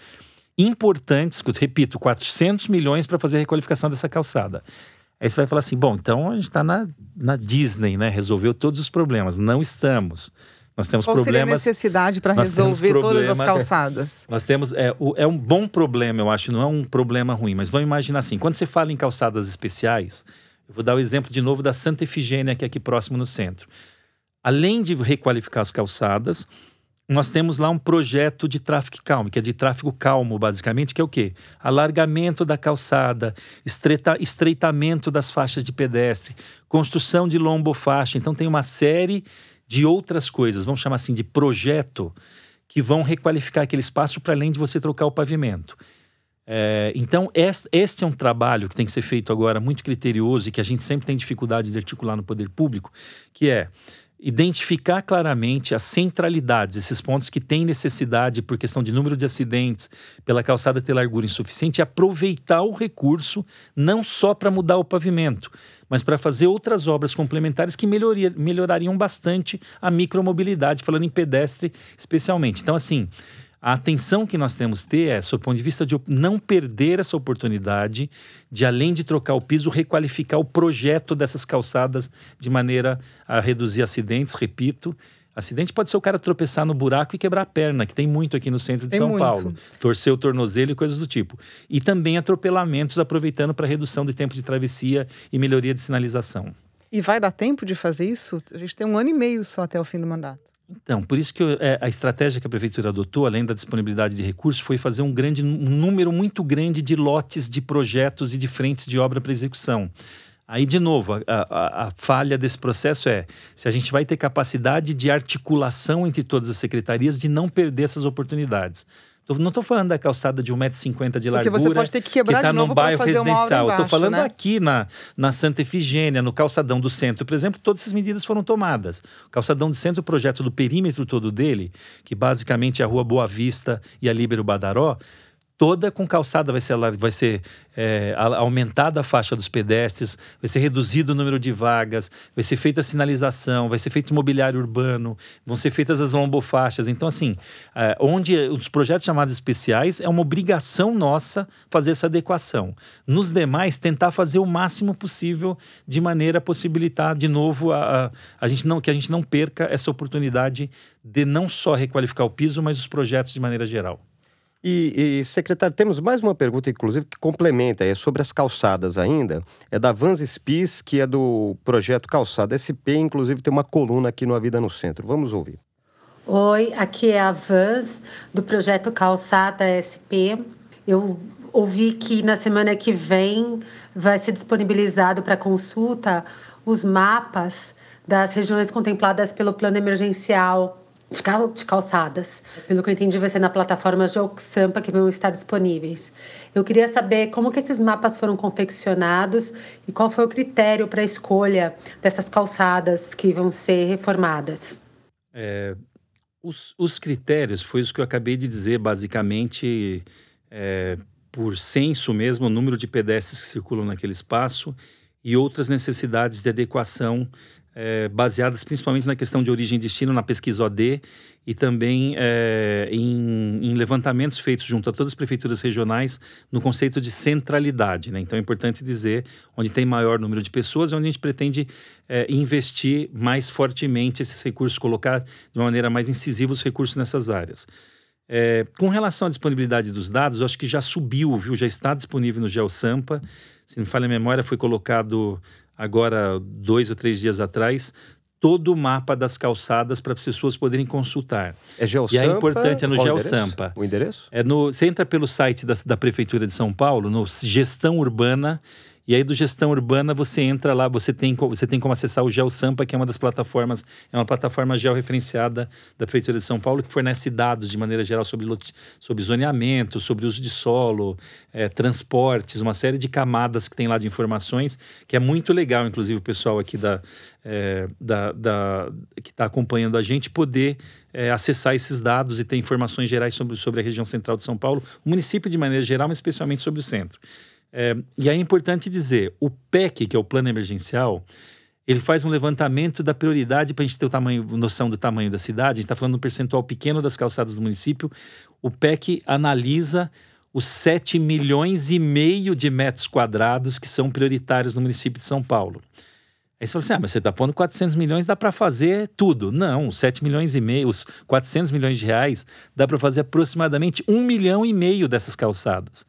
importantes, 0.58 1.40
repito, 1.56 1.98
400 1.98 2.68
milhões 2.68 3.06
para 3.06 3.18
fazer 3.18 3.36
a 3.36 3.40
requalificação 3.40 3.88
dessa 3.88 4.08
calçada. 4.08 4.62
Aí 5.20 5.28
você 5.28 5.36
vai 5.36 5.46
falar 5.46 5.60
assim: 5.60 5.76
bom, 5.76 5.94
então 5.94 6.30
a 6.30 6.34
gente 6.34 6.44
está 6.44 6.64
na, 6.64 6.88
na 7.16 7.36
Disney, 7.36 7.96
né? 7.96 8.08
Resolveu 8.08 8.52
todos 8.52 8.80
os 8.80 8.90
problemas. 8.90 9.38
Não 9.38 9.60
estamos. 9.60 10.32
Nós 10.76 10.86
temos 10.86 11.04
Qual 11.04 11.16
problemas. 11.16 11.40
Seria 11.40 11.52
a 11.52 11.56
necessidade 11.56 12.20
para 12.20 12.34
resolver 12.34 12.92
todas 12.92 13.28
as 13.28 13.38
calçadas? 13.38 14.26
Nós 14.28 14.44
temos. 14.44 14.72
É, 14.72 14.94
o, 14.98 15.12
é 15.16 15.26
um 15.26 15.36
bom 15.36 15.66
problema, 15.66 16.20
eu 16.20 16.30
acho, 16.30 16.52
não 16.52 16.62
é 16.62 16.66
um 16.66 16.84
problema 16.84 17.34
ruim, 17.34 17.54
mas 17.54 17.68
vamos 17.68 17.86
imaginar 17.86 18.20
assim: 18.20 18.38
quando 18.38 18.54
você 18.54 18.64
fala 18.64 18.92
em 18.92 18.96
calçadas 18.96 19.48
especiais, 19.48 20.24
eu 20.68 20.74
vou 20.74 20.84
dar 20.84 20.94
o 20.94 21.00
exemplo 21.00 21.32
de 21.32 21.42
novo 21.42 21.64
da 21.64 21.72
Santa 21.72 22.04
Efigênia, 22.04 22.54
que 22.54 22.64
é 22.64 22.66
aqui 22.66 22.78
próximo 22.78 23.18
no 23.18 23.26
centro. 23.26 23.68
Além 24.40 24.80
de 24.82 24.94
requalificar 24.94 25.62
as 25.62 25.72
calçadas, 25.72 26.46
nós 27.08 27.30
temos 27.30 27.56
lá 27.56 27.70
um 27.70 27.78
projeto 27.78 28.46
de 28.46 28.60
tráfego 28.60 28.98
calmo, 29.02 29.30
que 29.30 29.38
é 29.38 29.42
de 29.42 29.54
tráfego 29.54 29.90
calmo, 29.92 30.38
basicamente, 30.38 30.94
que 30.94 31.00
é 31.00 31.04
o 31.04 31.08
quê? 31.08 31.32
Alargamento 31.58 32.44
da 32.44 32.58
calçada, 32.58 33.34
estreita, 33.64 34.16
estreitamento 34.20 35.10
das 35.10 35.30
faixas 35.30 35.64
de 35.64 35.72
pedestre, 35.72 36.36
construção 36.68 37.26
de 37.26 37.38
lombofaixa. 37.38 38.18
Então, 38.18 38.34
tem 38.34 38.46
uma 38.46 38.62
série 38.62 39.24
de 39.66 39.86
outras 39.86 40.28
coisas, 40.28 40.66
vamos 40.66 40.80
chamar 40.80 40.96
assim 40.96 41.14
de 41.14 41.24
projeto, 41.24 42.14
que 42.68 42.82
vão 42.82 43.02
requalificar 43.02 43.64
aquele 43.64 43.80
espaço 43.80 44.20
para 44.20 44.34
além 44.34 44.52
de 44.52 44.58
você 44.58 44.78
trocar 44.78 45.06
o 45.06 45.10
pavimento. 45.10 45.76
É, 46.46 46.92
então, 46.94 47.30
este, 47.34 48.04
é 48.04 48.06
um 48.06 48.12
trabalho 48.12 48.68
que 48.68 48.76
tem 48.76 48.84
que 48.84 48.92
ser 48.92 49.02
feito 49.02 49.32
agora 49.32 49.60
muito 49.60 49.82
criterioso 49.82 50.48
e 50.48 50.52
que 50.52 50.60
a 50.60 50.64
gente 50.64 50.82
sempre 50.82 51.06
tem 51.06 51.16
dificuldade 51.16 51.70
de 51.70 51.78
articular 51.78 52.16
no 52.16 52.22
poder 52.22 52.50
público, 52.50 52.90
que 53.32 53.48
é 53.48 53.68
identificar 54.20 55.00
claramente 55.02 55.74
as 55.74 55.82
centralidades, 55.82 56.76
esses 56.76 57.00
pontos 57.00 57.30
que 57.30 57.40
têm 57.40 57.64
necessidade 57.64 58.42
por 58.42 58.58
questão 58.58 58.82
de 58.82 58.90
número 58.90 59.16
de 59.16 59.24
acidentes, 59.24 59.88
pela 60.24 60.42
calçada 60.42 60.82
ter 60.82 60.92
largura 60.92 61.24
insuficiente, 61.24 61.80
e 61.80 61.82
aproveitar 61.82 62.62
o 62.62 62.72
recurso 62.72 63.46
não 63.76 64.02
só 64.02 64.34
para 64.34 64.50
mudar 64.50 64.76
o 64.76 64.84
pavimento, 64.84 65.50
mas 65.88 66.02
para 66.02 66.18
fazer 66.18 66.48
outras 66.48 66.88
obras 66.88 67.14
complementares 67.14 67.76
que 67.76 67.86
melhoria, 67.86 68.32
melhorariam 68.36 68.96
bastante 68.96 69.60
a 69.80 69.90
micromobilidade, 69.90 70.82
falando 70.82 71.04
em 71.04 71.08
pedestre 71.08 71.72
especialmente. 71.96 72.60
Então, 72.60 72.74
assim, 72.74 73.08
a 73.60 73.72
atenção 73.72 74.26
que 74.26 74.38
nós 74.38 74.54
temos 74.54 74.82
que 74.82 74.90
ter 74.90 75.08
é, 75.08 75.20
sob 75.20 75.40
o 75.40 75.44
ponto 75.44 75.56
de 75.56 75.62
vista 75.62 75.84
de 75.84 76.00
não 76.06 76.38
perder 76.38 77.00
essa 77.00 77.16
oportunidade 77.16 78.10
de, 78.50 78.64
além 78.64 78.94
de 78.94 79.02
trocar 79.04 79.34
o 79.34 79.40
piso, 79.40 79.68
requalificar 79.68 80.38
o 80.38 80.44
projeto 80.44 81.14
dessas 81.14 81.44
calçadas 81.44 82.10
de 82.38 82.48
maneira 82.48 82.98
a 83.26 83.40
reduzir 83.40 83.82
acidentes, 83.82 84.34
repito. 84.34 84.96
Acidente 85.34 85.72
pode 85.72 85.88
ser 85.88 85.96
o 85.96 86.00
cara 86.00 86.18
tropeçar 86.18 86.66
no 86.66 86.74
buraco 86.74 87.14
e 87.14 87.18
quebrar 87.18 87.42
a 87.42 87.46
perna, 87.46 87.86
que 87.86 87.94
tem 87.94 88.08
muito 88.08 88.36
aqui 88.36 88.50
no 88.50 88.58
centro 88.58 88.86
de 88.86 88.90
tem 88.90 88.98
São 88.98 89.10
muito. 89.10 89.22
Paulo. 89.22 89.54
Torcer 89.78 90.12
o 90.12 90.16
tornozelo 90.16 90.72
e 90.72 90.74
coisas 90.74 90.98
do 90.98 91.06
tipo. 91.06 91.38
E 91.70 91.80
também 91.80 92.18
atropelamentos, 92.18 92.98
aproveitando 92.98 93.54
para 93.54 93.66
redução 93.66 94.04
de 94.04 94.12
tempo 94.12 94.34
de 94.34 94.42
travessia 94.42 95.06
e 95.32 95.38
melhoria 95.38 95.72
de 95.72 95.80
sinalização. 95.80 96.52
E 96.90 97.00
vai 97.00 97.20
dar 97.20 97.30
tempo 97.30 97.64
de 97.64 97.76
fazer 97.76 98.06
isso? 98.08 98.38
A 98.52 98.58
gente 98.58 98.74
tem 98.74 98.84
um 98.84 98.98
ano 98.98 99.10
e 99.10 99.12
meio 99.12 99.44
só 99.44 99.62
até 99.62 99.78
o 99.78 99.84
fim 99.84 100.00
do 100.00 100.06
mandato. 100.06 100.57
Então, 100.70 101.02
por 101.02 101.18
isso 101.18 101.32
que 101.32 101.42
eu, 101.42 101.52
é, 101.60 101.78
a 101.80 101.88
estratégia 101.88 102.40
que 102.40 102.46
a 102.46 102.50
prefeitura 102.50 102.90
adotou, 102.90 103.24
além 103.24 103.44
da 103.44 103.54
disponibilidade 103.54 104.14
de 104.14 104.22
recursos, 104.22 104.60
foi 104.60 104.76
fazer 104.76 105.00
um 105.00 105.12
grande 105.12 105.42
um 105.42 105.70
número 105.70 106.12
muito 106.12 106.44
grande 106.44 106.82
de 106.82 106.94
lotes 106.94 107.48
de 107.48 107.60
projetos 107.62 108.34
e 108.34 108.38
de 108.38 108.46
frentes 108.46 108.84
de 108.84 108.98
obra 108.98 109.20
para 109.20 109.32
execução. 109.32 109.90
Aí, 110.46 110.64
de 110.64 110.78
novo, 110.78 111.14
a, 111.14 111.22
a, 111.26 111.86
a, 111.86 111.90
falha 111.96 112.38
desse 112.38 112.56
processo 112.56 113.08
é 113.08 113.26
se 113.54 113.68
a 113.68 113.70
gente 113.70 113.92
vai 113.92 114.04
ter 114.04 114.16
capacidade 114.16 114.94
de 114.94 115.10
articulação 115.10 116.06
entre 116.06 116.22
todas 116.22 116.48
as 116.48 116.56
secretarias 116.56 117.18
de 117.18 117.28
não 117.28 117.48
perder 117.48 117.82
essas 117.82 118.06
oportunidades. 118.06 118.86
Não 119.28 119.48
estou 119.48 119.62
falando 119.62 119.88
da 119.88 119.98
calçada 119.98 120.42
de 120.42 120.54
1,50m 120.54 121.18
de 121.18 121.30
largura. 121.30 121.50
Porque 121.50 121.50
você 121.50 121.74
pode 121.74 121.90
ter 121.90 122.00
que 122.00 122.10
quebrar 122.10 122.38
que 122.38 122.42
tá 122.44 122.50
de 122.50 122.56
novo 122.56 122.68
num 122.68 122.74
bairro 122.74 123.04
residencial. 123.04 123.68
Estou 123.70 123.86
falando 123.86 124.12
né? 124.12 124.22
aqui 124.22 124.58
na, 124.58 124.86
na 125.16 125.30
Santa 125.32 125.60
Efigênia, 125.60 126.22
no 126.22 126.32
calçadão 126.32 126.80
do 126.80 126.88
centro, 126.88 127.26
por 127.26 127.34
exemplo, 127.34 127.60
todas 127.62 127.82
essas 127.82 127.92
medidas 127.92 128.24
foram 128.24 128.42
tomadas. 128.42 129.02
O 129.26 129.30
calçadão 129.30 129.70
do 129.70 129.76
centro, 129.76 130.00
o 130.00 130.04
projeto 130.04 130.42
do 130.42 130.50
perímetro 130.50 131.04
todo 131.04 131.30
dele, 131.30 131.70
que 132.04 132.14
basicamente 132.14 132.80
é 132.80 132.84
a 132.84 132.88
Rua 132.88 133.04
Boa 133.04 133.26
Vista 133.26 133.82
e 134.00 134.08
a 134.08 134.12
Líbero 134.12 134.42
Badaró, 134.42 134.96
toda 135.58 135.90
com 135.90 136.06
calçada 136.06 136.52
vai 136.52 136.60
ser, 136.60 136.76
vai 136.96 137.10
ser 137.10 137.42
é, 137.76 138.14
aumentada 138.16 139.00
a 139.00 139.02
faixa 139.02 139.34
dos 139.34 139.48
pedestres, 139.48 140.16
vai 140.40 140.48
ser 140.48 140.60
reduzido 140.60 141.12
o 141.12 141.14
número 141.16 141.38
de 141.38 141.50
vagas, 141.50 142.10
vai 142.34 142.44
ser 142.44 142.56
feita 142.56 142.78
a 142.78 142.82
sinalização, 142.82 143.68
vai 143.68 143.78
ser 143.78 143.90
feito 143.90 144.14
mobiliário 144.14 144.60
urbano, 144.60 145.18
vão 145.44 145.56
ser 145.56 145.72
feitas 145.72 146.00
as 146.00 146.12
lombofaixas. 146.12 146.86
Então, 146.86 147.08
assim, 147.08 147.36
é, 147.74 147.96
onde 147.98 148.36
os 148.36 148.68
projetos 148.68 149.04
chamados 149.04 149.32
especiais 149.32 150.00
é 150.00 150.08
uma 150.08 150.22
obrigação 150.22 150.94
nossa 150.94 151.48
fazer 151.68 151.90
essa 151.90 152.06
adequação. 152.06 152.74
Nos 153.04 153.32
demais, 153.32 153.76
tentar 153.76 154.12
fazer 154.12 154.38
o 154.38 154.46
máximo 154.46 154.94
possível 154.94 155.58
de 155.86 156.00
maneira 156.00 156.38
a 156.38 156.40
possibilitar, 156.40 157.16
de 157.16 157.26
novo, 157.26 157.72
a, 157.72 158.06
a, 158.06 158.10
a 158.40 158.48
gente 158.48 158.64
não, 158.64 158.80
que 158.80 158.90
a 158.90 158.94
gente 158.94 159.10
não 159.10 159.24
perca 159.24 159.64
essa 159.64 159.90
oportunidade 159.90 160.70
de 161.02 161.24
não 161.24 161.48
só 161.48 161.74
requalificar 161.74 162.24
o 162.24 162.30
piso, 162.30 162.62
mas 162.62 162.78
os 162.78 162.86
projetos 162.86 163.32
de 163.32 163.40
maneira 163.40 163.66
geral. 163.66 164.07
E, 164.62 165.20
e, 165.20 165.24
secretário, 165.24 165.74
temos 165.74 166.00
mais 166.00 166.20
uma 166.20 166.34
pergunta, 166.34 166.68
inclusive, 166.68 167.06
que 167.06 167.16
complementa, 167.18 167.84
é 167.84 167.94
sobre 167.94 168.20
as 168.20 168.32
calçadas 168.32 168.98
ainda. 168.98 169.40
É 169.70 169.78
da 169.78 169.92
Vans 169.92 170.20
Spis, 170.20 170.82
que 170.82 171.00
é 171.00 171.06
do 171.06 171.56
projeto 171.64 172.08
Calçada 172.08 172.58
SP, 172.58 172.96
inclusive 172.96 173.40
tem 173.40 173.52
uma 173.52 173.62
coluna 173.62 174.08
aqui 174.08 174.26
no 174.26 174.34
A 174.34 174.40
Vida 174.40 174.60
no 174.60 174.68
Centro. 174.68 175.06
Vamos 175.06 175.32
ouvir. 175.32 175.60
Oi, 176.26 176.72
aqui 176.76 177.12
é 177.12 177.20
a 177.20 177.30
Vans, 177.30 178.00
do 178.34 178.42
projeto 178.42 178.90
Calçada 178.90 179.64
SP. 179.78 180.34
Eu 180.86 181.18
ouvi 181.52 181.92
que 181.92 182.22
na 182.24 182.36
semana 182.36 182.74
que 182.74 182.92
vem 182.92 183.60
vai 183.94 184.18
ser 184.18 184.32
disponibilizado 184.32 185.22
para 185.22 185.36
consulta 185.36 186.24
os 186.66 186.84
mapas 186.84 187.74
das 188.06 188.34
regiões 188.34 188.72
contempladas 188.72 189.32
pelo 189.32 189.52
plano 189.52 189.76
emergencial 189.76 190.84
de, 191.10 191.22
cal, 191.22 191.48
de 191.48 191.64
calçadas. 191.64 192.42
Pelo 192.66 192.82
que 192.82 192.90
eu 192.90 192.92
entendi, 192.92 193.18
vai 193.18 193.30
ser 193.30 193.38
na 193.38 193.50
plataforma 193.50 194.06
GeoSampa 194.06 194.80
que 194.80 194.90
vão 194.90 195.08
estar 195.08 195.30
disponíveis. 195.30 196.12
Eu 196.54 196.62
queria 196.64 196.88
saber 196.88 197.28
como 197.28 197.50
que 197.50 197.58
esses 197.58 197.80
mapas 197.80 198.16
foram 198.16 198.36
confeccionados 198.36 199.52
e 199.86 199.92
qual 199.92 200.10
foi 200.10 200.24
o 200.24 200.28
critério 200.28 200.86
para 200.86 201.00
a 201.00 201.04
escolha 201.04 201.74
dessas 202.02 202.28
calçadas 202.28 203.14
que 203.14 203.32
vão 203.32 203.50
ser 203.50 203.86
reformadas. 203.86 204.78
É, 205.32 205.74
os, 206.42 206.74
os, 206.78 206.98
critérios 206.98 207.62
foi 207.62 207.80
isso 207.80 207.92
que 207.92 208.00
eu 208.00 208.04
acabei 208.04 208.36
de 208.36 208.48
dizer, 208.48 208.78
basicamente, 208.78 210.02
é, 210.50 210.98
por 211.30 211.56
censo 211.56 212.12
mesmo, 212.12 212.46
o 212.46 212.50
número 212.50 212.76
de 212.76 212.86
pedestres 212.86 213.40
que 213.40 213.46
circulam 213.46 213.84
naquele 213.84 214.12
espaço 214.12 214.74
e 215.22 215.36
outras 215.36 215.68
necessidades 215.68 216.42
de 216.42 216.48
adequação 216.48 217.28
é, 217.80 218.08
baseadas 218.08 218.64
principalmente 218.64 219.06
na 219.06 219.14
questão 219.14 219.40
de 219.40 219.52
origem 219.52 219.76
e 219.76 219.78
destino, 219.78 220.12
na 220.12 220.22
pesquisa 220.22 220.64
OD 220.64 221.00
e 221.46 221.54
também 221.54 222.16
é, 222.18 222.88
em, 222.90 223.60
em, 223.62 223.72
levantamentos 223.74 224.36
feitos 224.36 224.66
junto 224.66 224.90
a 224.90 224.92
todas 224.92 225.12
as 225.12 225.14
prefeituras 225.14 225.60
regionais 225.60 226.20
no 226.50 226.60
conceito 226.60 227.00
de 227.00 227.08
centralidade. 227.08 228.10
Né? 228.10 228.18
Então 228.18 228.36
é 228.36 228.42
importante 228.42 228.82
dizer 228.82 229.24
onde 229.56 229.70
tem 229.70 229.86
maior 229.86 230.18
número 230.18 230.42
de 230.42 230.50
pessoas, 230.50 230.92
onde 230.92 231.06
a 231.06 231.10
gente 231.10 231.20
pretende 231.20 231.68
é, 232.08 232.26
investir 232.28 233.10
mais 233.12 233.48
fortemente 233.48 234.22
esses 234.22 234.42
recursos, 234.42 234.76
colocar 234.76 235.20
de 235.20 235.58
uma 235.58 235.66
maneira 235.66 235.88
mais 235.88 236.08
incisiva 236.08 236.52
os 236.52 236.64
recursos 236.64 236.96
nessas 236.96 237.30
áreas. 237.30 237.64
É, 238.28 238.66
com 238.76 238.88
relação 238.88 239.26
à 239.26 239.28
disponibilidade 239.28 239.92
dos 239.92 240.10
dados, 240.10 240.40
eu 240.40 240.46
acho 240.46 240.58
que 240.58 240.66
já 240.66 240.80
subiu, 240.80 241.36
viu? 241.36 241.54
Já 241.54 241.66
está 241.66 241.94
disponível 241.94 242.42
no 242.42 242.48
GeoSampa. 242.48 243.22
Se 243.64 243.78
não 243.78 243.84
me 243.84 243.90
falha 243.90 244.06
a 244.06 244.08
memória, 244.08 244.42
foi 244.42 244.56
colocado 244.56 245.40
agora 245.78 246.40
dois 246.40 246.90
ou 246.90 246.96
três 246.96 247.20
dias 247.20 247.38
atrás, 247.38 247.94
todo 248.40 248.72
o 248.72 248.76
mapa 248.76 249.16
das 249.16 249.36
calçadas 249.36 250.00
para 250.00 250.12
as 250.12 250.24
pessoas 250.24 250.56
poderem 250.56 250.86
consultar. 250.86 251.54
É 251.78 251.86
GeoSampa? 251.86 252.24
E 252.24 252.28
é 252.28 252.30
importante, 252.30 252.84
é 252.84 252.88
no 252.88 252.96
GeoSampa. 252.96 253.72
O 253.74 253.84
endereço? 253.84 254.28
É 254.30 254.42
no, 254.42 254.66
você 254.72 254.86
entra 254.86 255.06
pelo 255.06 255.26
site 255.26 255.64
da, 255.64 255.74
da 255.86 255.96
Prefeitura 255.96 256.46
de 256.46 256.52
São 256.52 256.72
Paulo, 256.72 257.08
no 257.10 257.24
Gestão 257.26 257.98
Urbana, 257.98 258.60
e 259.08 259.14
aí 259.14 259.24
do 259.24 259.32
gestão 259.32 259.70
urbana 259.70 260.12
você 260.12 260.42
entra 260.42 260.74
lá, 260.74 260.86
você 260.86 261.14
tem, 261.14 261.34
você 261.34 261.66
tem 261.66 261.80
como 261.80 261.94
acessar 261.94 262.22
o 262.22 262.28
GeoSampa, 262.28 262.84
que 262.84 262.94
é 262.94 262.98
uma 262.98 263.06
das 263.06 263.16
plataformas, 263.16 263.82
é 264.12 264.18
uma 264.18 264.26
plataforma 264.26 264.76
georreferenciada 264.76 265.66
da 265.96 266.06
Prefeitura 266.06 266.36
de 266.36 266.44
São 266.44 266.60
Paulo, 266.60 266.82
que 266.82 266.92
fornece 266.92 267.30
dados 267.30 267.70
de 267.70 267.78
maneira 267.78 268.04
geral 268.04 268.22
sobre, 268.22 268.46
sobre 269.00 269.24
zoneamento, 269.24 269.98
sobre 269.98 270.26
uso 270.26 270.42
de 270.42 270.50
solo, 270.50 271.16
é, 271.54 271.70
transportes, 271.70 272.60
uma 272.60 272.74
série 272.74 272.98
de 272.98 273.08
camadas 273.08 273.66
que 273.66 273.74
tem 273.74 273.88
lá 273.88 273.96
de 273.96 274.06
informações, 274.06 274.78
que 275.06 275.16
é 275.16 275.18
muito 275.18 275.54
legal, 275.54 275.86
inclusive 275.86 276.18
o 276.18 276.22
pessoal 276.22 276.58
aqui 276.58 276.76
da, 276.76 277.00
é, 277.42 277.88
da, 277.98 278.32
da 278.32 278.92
que 279.24 279.30
está 279.30 279.46
acompanhando 279.46 279.96
a 279.96 280.02
gente 280.02 280.28
poder 280.28 280.76
é, 281.14 281.30
acessar 281.30 281.74
esses 281.74 281.98
dados 281.98 282.40
e 282.40 282.44
ter 282.44 282.58
informações 282.58 283.08
gerais 283.08 283.34
sobre, 283.34 283.56
sobre 283.56 283.80
a 283.80 283.82
região 283.82 284.04
central 284.04 284.36
de 284.36 284.44
São 284.44 284.56
Paulo, 284.56 284.82
o 285.02 285.08
município 285.08 285.50
de 285.50 285.56
maneira 285.56 285.82
geral, 285.82 286.08
mas 286.08 286.18
especialmente 286.18 286.60
sobre 286.60 286.80
o 286.80 286.82
centro. 286.82 287.18
É, 287.72 287.94
e 288.16 288.28
é 288.28 288.34
importante 288.34 288.88
dizer, 288.88 289.34
o 289.38 289.50
PEC, 289.50 290.06
que 290.06 290.16
é 290.16 290.18
o 290.18 290.24
Plano 290.24 290.48
Emergencial, 290.48 291.24
ele 291.86 292.00
faz 292.00 292.24
um 292.24 292.28
levantamento 292.28 293.02
da 293.02 293.14
prioridade 293.14 293.72
para 293.72 293.82
a 293.82 293.86
gente 293.86 293.98
ter 293.98 294.06
o 294.06 294.10
tamanho, 294.10 294.44
noção 294.56 294.90
do 294.90 294.98
tamanho 294.98 295.30
da 295.30 295.38
cidade. 295.38 295.70
A 295.70 295.74
gente 295.74 295.84
está 295.84 295.96
falando 295.96 296.12
de 296.12 296.16
um 296.18 296.20
percentual 296.20 296.62
pequeno 296.62 297.00
das 297.00 297.16
calçadas 297.16 297.54
do 297.54 297.62
município. 297.62 298.10
O 298.60 298.70
PEC 298.70 299.22
analisa 299.26 300.10
os 300.52 300.66
7 300.66 301.18
milhões 301.18 301.90
e 301.90 301.98
meio 301.98 302.54
de 302.54 302.68
metros 302.68 303.06
quadrados 303.06 303.78
que 303.78 303.88
são 303.88 304.10
prioritários 304.10 304.74
no 304.74 304.82
município 304.82 305.18
de 305.18 305.24
São 305.24 305.42
Paulo. 305.42 305.80
Aí 306.60 306.66
você 306.66 306.72
fala 306.72 306.84
assim, 306.84 306.92
ah, 306.92 306.98
mas 307.00 307.12
você 307.12 307.18
está 307.18 307.32
pondo 307.32 307.54
400 307.54 307.94
milhões, 307.94 308.26
dá 308.26 308.34
para 308.34 308.50
fazer 308.50 309.08
tudo. 309.16 309.52
Não, 309.52 309.88
os 309.88 309.96
7 309.96 310.24
milhões 310.24 310.56
e 310.56 310.60
meio, 310.60 310.88
os 310.88 311.06
400 311.26 311.70
milhões 311.70 311.98
de 311.98 312.04
reais, 312.04 312.44
dá 312.74 312.86
para 312.86 312.98
fazer 312.98 313.20
aproximadamente 313.20 314.02
1 314.08 314.22
milhão 314.22 314.66
e 314.66 314.72
meio 314.72 315.08
dessas 315.08 315.36
calçadas. 315.36 316.04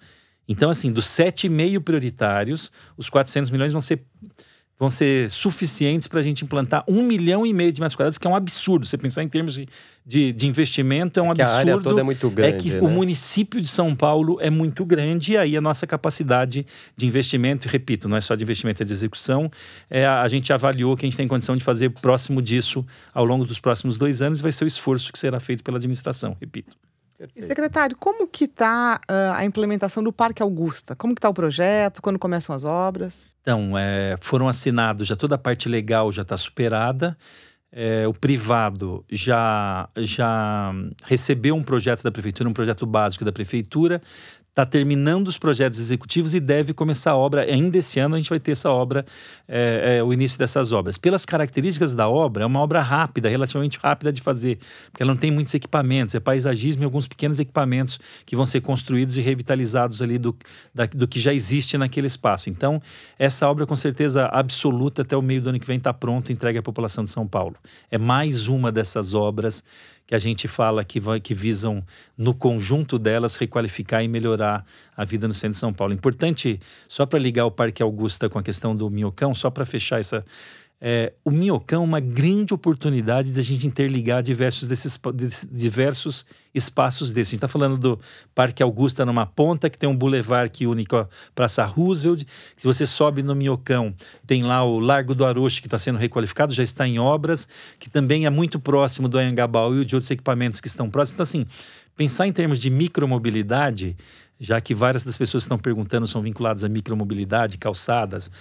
Então, 0.50 0.72
assim, 0.72 0.92
dos 0.92 1.06
7,5 1.06 1.80
prioritários, 1.80 2.72
os 2.98 3.08
400 3.08 3.52
milhões 3.52 3.72
vão 3.72 3.80
ser, 3.80 4.02
vão 4.80 4.90
ser 4.90 5.30
suficientes 5.30 6.08
para 6.08 6.20
a 6.20 6.24
gente 6.24 6.44
implantar 6.44 6.84
um 6.88 7.04
milhão 7.04 7.46
e 7.46 7.54
meio 7.54 7.72
de 7.72 7.80
metros 7.80 7.96
quadrados, 7.96 8.18
que 8.18 8.26
é 8.26 8.30
um 8.32 8.36
absurdo. 8.36 8.84
Você 8.84 8.98
pensar 8.98 9.22
em 9.22 9.30
termos 9.30 9.54
de, 9.54 9.68
de, 10.04 10.34
de 10.34 10.48
investimento, 10.48 11.20
é 11.20 11.24
um 11.24 11.28
é 11.28 11.30
absurdo. 11.30 11.52
A 11.52 11.56
área 11.56 11.78
toda 11.78 12.02
é 12.02 12.04
muito 12.04 12.28
grande. 12.32 12.56
É 12.56 12.58
que 12.58 12.72
né? 12.72 12.82
o 12.82 12.90
município 12.90 13.62
de 13.62 13.70
São 13.70 13.96
Paulo 13.96 14.40
é 14.42 14.50
muito 14.50 14.84
grande 14.84 15.34
e 15.34 15.38
aí 15.38 15.56
a 15.56 15.62
nossa 15.62 15.86
capacidade 15.86 16.66
de 16.98 17.06
investimento, 17.06 17.68
e 17.68 17.70
repito, 17.70 18.10
não 18.10 18.18
é 18.18 18.22
só 18.22 18.34
de 18.34 18.44
investimento, 18.44 18.82
é 18.82 18.86
de 18.88 18.92
execução. 18.92 19.52
É, 19.88 20.04
a, 20.04 20.24
a 20.24 20.28
gente 20.28 20.52
avaliou 20.52 20.98
que 20.98 21.06
a 21.06 21.08
gente 21.08 21.18
tem 21.18 21.28
condição 21.28 21.56
de 21.56 21.64
fazer 21.64 21.92
próximo 21.92 22.42
disso 22.42 22.84
ao 23.14 23.24
longo 23.24 23.46
dos 23.46 23.60
próximos 23.60 24.00
dois 24.00 24.20
anos, 24.24 24.42
vai 24.42 24.52
ser 24.52 24.64
o 24.64 24.68
esforço 24.68 25.14
que 25.14 25.20
será 25.20 25.40
feito 25.40 25.64
pela 25.64 25.78
administração, 25.78 26.36
repito. 26.42 26.76
E, 27.36 27.42
secretário, 27.42 27.98
como 27.98 28.28
que 28.28 28.46
está 28.46 29.02
uh, 29.10 29.34
a 29.36 29.46
implementação 29.46 30.02
do 30.02 30.12
Parque 30.14 30.42
Augusta? 30.42 30.96
Como 30.96 31.14
que 31.14 31.20
está 31.20 31.30
o 31.30 31.34
projeto? 31.34 32.02
Quando 32.02 32.18
começam 32.18 32.56
as 32.56 32.64
obras? 32.64 33.28
Então, 33.42 33.78
é, 33.78 34.16
foram 34.22 34.48
assinados, 34.48 35.08
já 35.08 35.16
toda 35.16 35.36
a 35.36 35.38
parte 35.38 35.68
legal 35.68 36.12
já 36.12 36.22
está 36.22 36.38
superada. 36.38 37.18
É, 37.72 38.08
o 38.08 38.14
privado 38.14 39.06
já, 39.12 39.88
já 39.98 40.74
recebeu 41.06 41.56
um 41.56 41.64
projeto 41.64 42.02
da 42.02 42.12
prefeitura, 42.12 42.50
um 42.50 42.54
projeto 42.54 42.86
básico 42.86 43.24
da 43.24 43.32
prefeitura, 43.32 44.02
está 44.50 44.66
terminando 44.66 45.28
os 45.28 45.38
projetos 45.38 45.80
executivos 45.80 46.36
e 46.36 46.40
deve 46.40 46.74
começar 46.74 47.12
a 47.12 47.16
obra. 47.16 47.44
Ainda 47.44 47.78
esse 47.78 48.00
ano 48.00 48.16
a 48.16 48.18
gente 48.18 48.30
vai 48.30 48.40
ter 48.40 48.52
essa 48.52 48.70
obra, 48.70 49.06
é, 49.48 49.98
é, 49.98 50.04
o 50.04 50.12
início 50.12 50.38
dessas 50.38 50.74
obras. 50.74 50.98
Pelas 50.98 51.26
características 51.26 51.96
da 51.96 52.10
obra, 52.10 52.44
é 52.44 52.46
uma 52.46 52.60
obra 52.60 52.82
rápida, 52.82 53.30
relativamente 53.30 53.80
rápida 53.82 54.12
de 54.12 54.22
fazer, 54.22 54.58
porque 54.92 55.04
ela 55.04 55.14
não 55.14 55.20
tem 55.20 55.32
muitos 55.32 55.54
equipamentos, 55.54 56.14
é 56.16 56.20
paisagismo 56.20 56.84
e 56.84 56.86
alguns 56.86 57.08
pequenos 57.08 57.40
equipamentos 57.40 58.00
que 58.26 58.36
vão 58.36 58.46
ser 58.46 58.62
construídos 58.62 59.18
e 59.18 59.22
revitalizados 59.22 60.02
ali 60.02 60.18
do, 60.18 60.36
da, 60.74 60.86
do 60.86 61.08
que 61.08 61.20
já 61.20 61.34
existe 61.34 61.78
naquele 61.78 62.08
espaço. 62.08 62.50
Então, 62.50 62.82
essa 63.18 63.48
obra, 63.48 63.66
com 63.66 63.76
certeza 63.76 64.26
absoluta, 64.26 65.04
até 65.04 65.16
o 65.16 65.22
meio 65.22 65.42
do 65.42 65.50
ano 65.50 65.60
que 65.60 65.66
vem 65.66 65.78
está 65.78 65.94
pronta, 65.94 66.34
entregue 66.34 66.60
à 66.60 66.64
população 66.64 67.04
de 67.04 67.10
São 67.10 67.26
Paulo. 67.26 67.56
É 67.90 67.98
mais 67.98 68.48
uma 68.48 68.72
dessas 68.72 69.14
obras 69.14 69.64
que 70.10 70.16
a 70.16 70.20
gente 70.20 70.48
fala 70.48 70.84
que, 70.84 71.00
vai, 71.00 71.20
que 71.20 71.36
visam, 71.36 71.86
no 72.18 72.34
conjunto 72.34 72.98
delas, 72.98 73.36
requalificar 73.36 74.04
e 74.04 74.08
melhorar 74.08 74.66
a 74.98 75.06
vida 75.06 75.28
no 75.28 75.36
centro 75.36 75.52
de 75.52 75.58
São 75.58 75.72
Paulo. 75.72 75.94
Importante, 75.94 76.60
só 76.88 77.06
para 77.06 77.20
ligar 77.20 77.46
o 77.46 77.52
Parque 77.52 77.84
Augusta 77.84 78.28
com 78.28 78.40
a 78.40 78.42
questão 78.42 78.76
do 78.76 78.90
Minhocão, 78.90 79.36
só 79.36 79.52
para 79.52 79.68
fechar 79.68 80.00
essa, 80.00 80.26
é, 80.82 81.12
o 81.26 81.32
Minhocão 81.32 81.82
é 81.82 81.86
uma 81.86 82.00
grande 82.00 82.54
oportunidade 82.54 83.32
de 83.32 83.40
a 83.40 83.44
gente 83.44 83.68
interligar 83.68 84.24
diversos, 84.24 84.66
desses, 84.66 84.98
diversos 85.52 86.26
espaços 86.54 87.12
desses. 87.12 87.32
A 87.32 87.32
gente 87.32 87.38
está 87.38 87.48
falando 87.50 87.78
do 87.78 88.00
Parque 88.34 88.64
Augusta 88.64 89.06
numa 89.06 89.26
ponta, 89.26 89.70
que 89.70 89.78
tem 89.78 89.90
um 89.90 89.96
bulevar 89.96 90.50
que 90.50 90.66
une 90.66 90.86
a 90.94 91.06
Praça 91.36 91.66
Roosevelt. 91.66 92.26
Se 92.56 92.66
você 92.66 92.86
sobe 92.86 93.22
no 93.22 93.36
Minhocão, 93.36 93.94
tem 94.26 94.42
lá 94.42 94.64
o 94.64 94.80
Largo 94.80 95.14
do 95.14 95.26
Aroche, 95.26 95.60
que 95.60 95.68
está 95.68 95.78
sendo 95.78 96.00
requalificado, 96.00 96.54
já 96.54 96.64
está 96.64 96.88
em 96.88 96.98
obras, 96.98 97.48
que 97.78 97.90
também 97.90 98.26
é 98.26 98.30
muito 98.30 98.58
próximo 98.58 99.10
do 99.10 99.18
Anhangabaú 99.18 99.82
e 99.82 99.86
de 99.86 99.96
outros 99.96 100.10
equipamentos 100.10 100.62
que 100.62 100.68
estão 100.68 100.90
próximos. 100.90 101.16
Então, 101.16 101.24
assim, 101.24 101.46
pensar 101.98 102.26
em 102.26 102.32
termos 102.32 102.58
de 102.58 102.70
micromobilidade, 102.70 103.98
já 104.40 104.62
que 104.62 104.74
várias 104.74 105.04
das 105.04 105.18
pessoas 105.18 105.44
que 105.44 105.46
estão 105.46 105.58
perguntando 105.58 106.08
são 106.08 106.22
vinculadas 106.22 106.64
à 106.64 106.70
micromobilidade, 106.70 107.58
calçadas, 107.58 108.32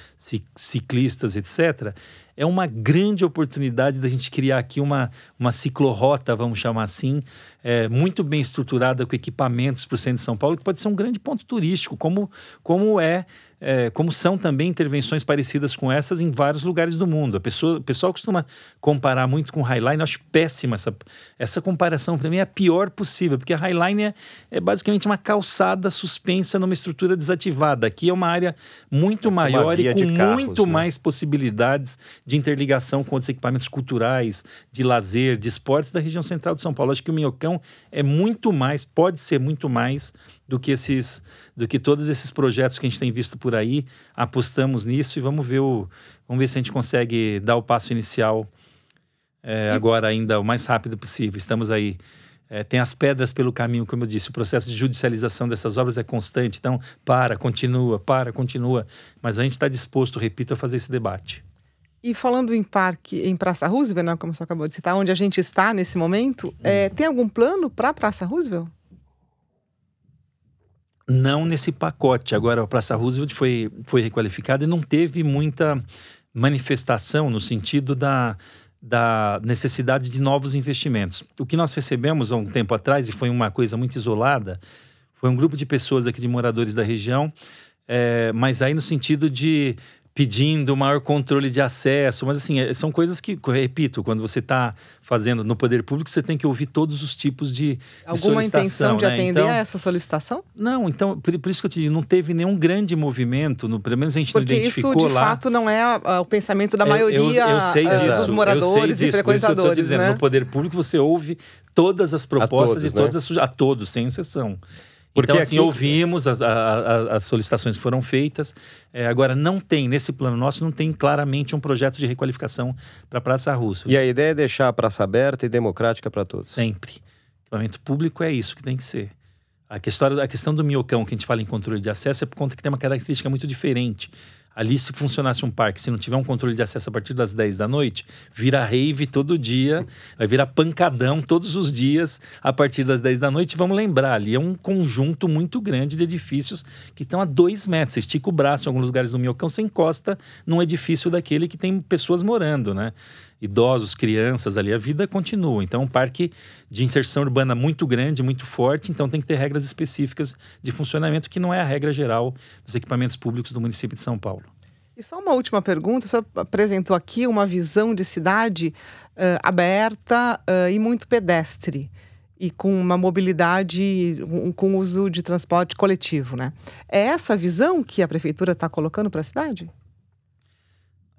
ciclistas, 0.55 1.35
etc., 1.37 1.93
é 2.37 2.47
uma 2.47 2.69
grande 2.69 3.25
oportunidade 3.25 3.99
da 3.99 4.09
gente 4.09 4.31
criar 4.31 4.59
aqui 4.59 4.81
uma, 4.81 5.11
uma 5.37 5.51
ciclorrota, 5.51 6.37
vamos 6.37 6.61
chamar 6.61 6.85
assim, 6.85 7.21
é, 7.65 7.89
muito 7.89 8.23
bem 8.23 8.39
estruturada 8.39 9.05
com 9.05 9.17
equipamentos 9.17 9.85
para 9.85 9.97
o 9.97 9.99
centro 9.99 10.19
de 10.19 10.23
São 10.23 10.37
Paulo, 10.37 10.57
que 10.57 10.63
pode 10.63 10.81
ser 10.81 10.87
um 10.87 10.95
grande 10.95 11.19
ponto 11.19 11.45
turístico, 11.45 11.97
como, 11.97 12.31
como 12.63 13.01
é 13.01 13.27
é, 13.61 13.91
como 13.91 14.13
são 14.13 14.39
também 14.39 14.69
intervenções 14.69 15.25
parecidas 15.25 15.75
com 15.75 15.91
essas 15.91 16.21
em 16.21 16.31
vários 16.31 16.63
lugares 16.63 16.97
do 16.97 17.07
mundo. 17.07 17.37
A 17.37 17.41
pessoa, 17.41 17.79
o 17.79 17.83
pessoal 17.83 18.13
costuma 18.13 18.47
comparar 18.81 19.27
muito 19.27 19.53
com 19.53 19.63
Highline, 19.63 19.97
eu 19.97 20.05
acho 20.05 20.21
péssima 20.31 20.77
essa, 20.77 20.95
essa 21.39 21.61
comparação, 21.61 22.17
para 22.17 22.31
mim 22.31 22.37
é 22.37 22.43
a 22.43 22.47
pior 22.47 22.91
possível, 22.91 23.37
porque 23.37 23.53
a 23.53 23.57
Highline 23.57 24.05
é, 24.05 24.15
é, 24.51 24.61
basicamente 24.61 25.07
uma 25.07 25.19
calçada 25.19 25.91
suspensa 25.91 26.59
numa 26.59 26.73
estrutura 26.73 27.17
desativada. 27.17 27.87
Aqui 27.87 28.09
é 28.09 28.13
uma 28.13 28.29
área 28.29 28.55
muito 28.91 29.31
maior 29.31 29.79
e 29.79 29.93
com 29.93 30.17
carros, 30.17 30.35
muito 30.35 30.67
né? 30.67 30.73
mais 30.73 30.97
possibilidades 30.97 31.99
de 32.25 32.37
interligação 32.37 33.03
com 33.03 33.17
outros 33.17 33.29
equipamentos 33.29 33.69
culturais, 33.69 34.45
de 34.71 34.83
lazer, 34.83 35.37
de 35.37 35.49
esportes 35.49 35.91
da 35.91 36.01
região 36.01 36.23
central 36.23 36.55
de 36.55 36.61
São 36.61 36.73
Paulo. 36.73 36.93
Acho 36.93 37.03
que 37.03 37.11
o 37.11 37.15
Minhocão 37.15 37.61
é 37.91 38.03
muito 38.03 38.53
mais, 38.53 38.85
pode 38.85 39.21
ser 39.21 39.41
muito 39.41 39.69
mais 39.69 40.13
do 40.49 40.59
que 40.59 40.71
esses 40.71 41.23
do 41.55 41.69
que 41.69 41.79
todos 41.79 42.09
esses 42.09 42.31
projetos 42.31 42.79
que 42.79 42.87
a 42.87 42.89
gente 42.89 42.99
tem 42.99 43.13
visto 43.13 43.37
por 43.37 43.55
aí 43.55 43.85
apostamos 44.17 44.85
nisso 44.87 45.19
e 45.19 45.23
vamos 45.23 45.47
ver 45.47 45.61
o 45.61 45.89
vamos 46.27 46.41
ver 46.41 46.49
se 46.49 46.59
a 46.59 46.61
gente 46.61 46.73
consegue 46.73 47.39
dar 47.41 47.57
o 47.57 47.63
passo 47.63 47.93
inicial 47.93 48.49
é, 49.43 49.71
agora 49.71 50.09
ainda 50.09 50.41
o 50.41 50.45
mais 50.45 50.65
rápido 50.65 50.97
possível 50.97 51.37
estamos 51.37 51.71
aí 51.71 51.99
é, 52.51 52.65
tem 52.65 52.81
as 52.81 52.95
pedras 52.95 53.31
pelo 53.33 53.53
caminho, 53.53 53.85
como 53.85 54.05
eu 54.05 54.07
disse, 54.07 54.31
o 54.31 54.33
processo 54.33 54.71
de 54.71 54.75
judicialização 54.75 55.47
dessas 55.49 55.77
obras 55.77 55.99
é 55.99 56.03
constante, 56.03 56.59
então 56.59 56.81
para, 57.05 57.37
continua, 57.37 57.99
para, 57.99 58.33
continua, 58.33 58.87
mas 59.21 59.39
a 59.39 59.43
gente 59.43 59.53
está 59.53 59.69
disposto, 59.69 60.19
repito, 60.19 60.55
a 60.55 60.57
fazer 60.57 60.77
esse 60.77 60.91
debate. 60.91 61.45
E 62.03 62.15
falando 62.15 62.55
em 62.55 62.63
parque, 62.63 63.23
em 63.23 63.37
Praça 63.37 63.67
Roosevelt, 63.67 64.07
né, 64.07 64.17
como 64.17 64.33
você 64.33 64.43
acabou 64.43 64.67
de 64.67 64.73
citar, 64.73 64.95
onde 64.97 65.11
a 65.11 65.15
gente 65.15 65.41
está 65.41 65.75
nesse 65.75 65.99
momento, 65.99 66.49
hum. 66.49 66.55
é, 66.63 66.89
tem 66.89 67.07
algum 67.07 67.29
plano 67.29 67.69
para 67.69 67.93
Praça 67.93 68.25
Roosevelt? 68.25 68.69
Não 71.09 71.47
nesse 71.47 71.73
pacote. 71.73 72.35
Agora, 72.35 72.63
a 72.63 72.67
Praça 72.67 72.95
Roosevelt 72.95 73.33
foi, 73.33 73.71
foi 73.85 74.03
requalificada 74.03 74.65
e 74.65 74.67
não 74.67 74.81
teve 74.81 75.25
muita 75.25 75.83
manifestação 76.35 77.31
no 77.31 77.41
sentido 77.41 77.95
da, 77.95 78.37
da 78.81 79.41
necessidade 79.43 80.11
de 80.11 80.21
novos 80.21 80.55
investimentos. 80.55 81.25
O 81.39 81.47
que 81.47 81.57
nós 81.57 81.75
recebemos 81.75 82.31
há 82.31 82.37
um 82.37 82.45
tempo 82.45 82.75
atrás, 82.75 83.09
e 83.09 83.13
foi 83.13 83.31
uma 83.31 83.51
coisa 83.51 83.77
muito 83.77 83.97
isolada, 83.97 84.61
foi 85.15 85.31
um 85.31 85.35
grupo 85.35 85.57
de 85.57 85.67
pessoas 85.67 86.07
aqui, 86.07 86.21
de 86.21 86.29
moradores 86.29 86.75
da 86.75 86.83
região, 86.83 87.33
é, 87.89 88.31
mas 88.35 88.61
aí 88.61 88.75
no 88.75 88.83
sentido 88.83 89.31
de 89.31 89.75
pedindo 90.19 90.77
maior 90.77 91.01
controle 91.01 91.49
de 91.49 91.61
acesso, 91.61 92.27
mas 92.27 92.39
assim, 92.39 92.59
é, 92.59 92.75
são 92.75 92.91
coisas 92.91 93.21
que, 93.21 93.39
repito, 93.47 94.03
quando 94.03 94.21
você 94.21 94.41
está 94.41 94.75
fazendo 95.01 95.45
no 95.45 95.55
poder 95.55 95.85
público, 95.85 96.11
você 96.11 96.21
tem 96.21 96.37
que 96.37 96.45
ouvir 96.45 96.67
todos 96.67 97.05
os 97.05 97.15
tipos 97.15 97.53
de, 97.53 97.79
Alguma 98.05 98.41
de 98.41 98.49
intenção 98.49 98.97
de 98.97 99.05
né? 99.05 99.13
atender 99.13 99.39
então, 99.43 99.49
a 99.49 99.55
essa 99.55 99.79
solicitação? 99.79 100.43
Não, 100.57 100.89
então, 100.89 101.21
por, 101.21 101.39
por, 101.39 101.49
isso 101.49 101.61
que 101.61 101.67
eu 101.67 101.71
te 101.71 101.83
digo, 101.83 101.95
não 101.95 102.03
teve 102.03 102.35
nenhum 102.35 102.57
grande 102.57 102.97
movimento, 102.97 103.69
no, 103.69 103.79
pelo 103.79 103.97
menos 103.97 104.17
a 104.17 104.19
gente 104.19 104.33
Porque 104.33 104.55
não 104.55 104.59
identificou 104.59 104.91
isso, 104.97 105.07
de 105.07 105.15
lá. 105.15 105.21
fato, 105.21 105.51
não 105.51 105.71
é 105.71 105.81
a, 105.85 106.21
o 106.21 106.25
pensamento 106.25 106.77
da 106.77 106.85
maioria 106.85 107.21
eu, 107.21 107.49
eu, 107.49 107.55
eu 107.55 107.61
sei 107.73 107.87
uh, 107.87 108.01
disso, 108.01 108.19
dos 108.23 108.31
moradores 108.31 109.01
e 109.01 109.13
frequentadores, 109.13 109.63
por 109.63 109.73
isso 109.75 109.83
dizendo, 109.83 110.01
né? 110.01 110.11
No 110.11 110.19
poder 110.19 110.47
público 110.47 110.75
você 110.75 110.99
ouve 110.99 111.39
todas 111.73 112.13
as 112.13 112.27
propostas 112.27 112.83
todos, 112.83 112.85
e 112.87 112.91
todas 112.91 113.15
né? 113.15 113.41
as, 113.41 113.45
a 113.45 113.47
todos, 113.47 113.89
sem 113.89 114.07
exceção. 114.07 114.59
Porque 115.19 115.33
então, 115.33 115.43
assim, 115.43 115.57
aqui... 115.57 115.65
ouvimos 115.65 116.29
as, 116.29 116.41
as, 116.41 117.09
as, 117.09 117.25
solicitações 117.25 117.77
que 117.77 117.83
foram 117.83 118.01
feitas. 118.01 118.55
É, 118.93 119.09
agora, 119.09 119.35
não 119.35 119.59
tem, 119.59 119.89
nesse 119.89 120.13
plano 120.13 120.37
nosso, 120.37 120.63
não 120.63 120.71
tem 120.71 120.93
claramente 120.93 121.57
um 121.57 121.61
projeto 121.61 121.97
de 121.97 122.07
requalificação 122.07 122.73
para 123.11 123.19
a 123.19 123.21
Praça 123.21 123.53
Russa. 123.53 123.89
E 123.89 123.97
a 123.97 124.07
ideia 124.07 124.31
é 124.31 124.35
deixar 124.35 124.69
a 124.69 124.73
praça 124.73 125.03
aberta 125.03 125.45
e 125.45 125.49
democrática 125.49 126.09
para 126.09 126.25
todos? 126.25 126.51
Sempre. 126.51 126.93
Equipamento 127.43 127.81
público 127.81 128.23
é 128.23 128.31
isso 128.31 128.55
que 128.55 128.63
tem 128.63 128.77
que 128.77 128.85
ser. 128.85 129.11
A 129.69 129.81
questão, 129.81 130.21
a 130.21 130.29
questão 130.29 130.55
do 130.55 130.63
miocão, 130.63 131.05
que 131.05 131.15
a 131.15 131.17
gente 131.17 131.27
fala 131.27 131.43
em 131.43 131.47
controle 131.47 131.81
de 131.81 131.91
acesso, 131.91 132.23
é 132.23 132.27
por 132.27 132.37
conta 132.37 132.55
que 132.55 132.63
tem 132.63 132.71
uma 132.71 132.79
característica 132.79 133.29
muito 133.29 133.47
diferente. 133.47 134.11
Ali, 134.59 134.77
se 134.77 134.93
funcionasse 134.93 135.45
um 135.45 135.53
parque, 135.53 135.81
se 135.81 135.89
não 135.89 135.97
tiver 135.97 136.17
um 136.17 136.25
controle 136.25 136.53
de 136.53 136.61
acesso 136.61 136.89
a 136.89 136.93
partir 136.93 137.15
das 137.15 137.33
10 137.33 137.59
da 137.59 137.69
noite, 137.69 138.05
vira 138.35 138.65
rave 138.65 139.07
todo 139.07 139.39
dia, 139.39 139.87
vai 140.19 140.27
virar 140.27 140.49
pancadão 140.49 141.21
todos 141.21 141.55
os 141.55 141.73
dias 141.73 142.21
a 142.43 142.53
partir 142.53 142.83
das 142.83 143.01
10 143.01 143.21
da 143.21 143.31
noite. 143.31 143.57
Vamos 143.57 143.77
lembrar, 143.77 144.15
ali 144.15 144.35
é 144.35 144.41
um 144.41 144.57
conjunto 144.57 145.29
muito 145.29 145.61
grande 145.61 145.97
de 145.97 146.03
edifícios 146.03 146.65
que 146.93 147.05
estão 147.05 147.21
a 147.21 147.25
dois 147.25 147.69
metros. 147.69 147.95
Você 147.95 148.01
estica 148.01 148.29
o 148.29 148.33
braço 148.33 148.69
em 148.69 148.71
alguns 148.71 148.87
lugares 148.87 149.13
do 149.13 149.19
Miocão, 149.21 149.49
você 149.49 149.63
encosta 149.63 150.19
num 150.45 150.61
edifício 150.61 151.09
daquele 151.09 151.47
que 151.47 151.57
tem 151.57 151.81
pessoas 151.81 152.25
morando, 152.25 152.75
né? 152.75 152.93
Idosos, 153.41 153.95
crianças 153.95 154.57
ali, 154.57 154.73
a 154.73 154.79
vida 154.79 155.07
continua. 155.07 155.63
Então, 155.63 155.83
é 155.83 155.85
um 155.85 155.89
parque 155.89 156.33
de 156.71 156.85
inserção 156.85 157.23
urbana 157.23 157.55
muito 157.55 157.87
grande, 157.87 158.23
muito 158.23 158.45
forte, 158.45 158.91
então 158.91 159.09
tem 159.09 159.21
que 159.21 159.27
ter 159.27 159.37
regras 159.37 159.65
específicas 159.65 160.37
de 160.61 160.73
funcionamento, 160.73 161.31
que 161.31 161.41
não 161.41 161.53
é 161.53 161.61
a 161.61 161.65
regra 161.65 161.93
geral 161.93 162.35
dos 162.65 162.75
equipamentos 162.75 163.17
públicos 163.17 163.53
do 163.53 163.61
município 163.61 163.95
de 163.95 164.03
São 164.03 164.19
Paulo. 164.19 164.45
E 164.97 165.03
só 165.03 165.19
uma 165.21 165.33
última 165.33 165.63
pergunta: 165.63 166.09
você 166.09 166.17
apresentou 166.35 166.97
aqui 166.97 167.27
uma 167.27 167.47
visão 167.47 167.95
de 167.95 168.05
cidade 168.05 168.75
uh, 169.13 169.39
aberta 169.43 170.41
uh, 170.41 170.69
e 170.69 170.79
muito 170.79 171.07
pedestre 171.07 171.89
e 172.41 172.51
com 172.51 172.81
uma 172.81 172.97
mobilidade, 172.97 174.17
um, 174.29 174.53
com 174.53 174.77
uso 174.77 175.11
de 175.11 175.23
transporte 175.23 175.75
coletivo, 175.75 176.37
né? 176.37 176.53
É 176.89 177.01
essa 177.01 177.33
a 177.33 177.37
visão 177.37 177.83
que 177.83 178.03
a 178.03 178.09
prefeitura 178.09 178.53
está 178.53 178.69
colocando 178.69 179.11
para 179.11 179.21
a 179.21 179.25
cidade? 179.25 179.71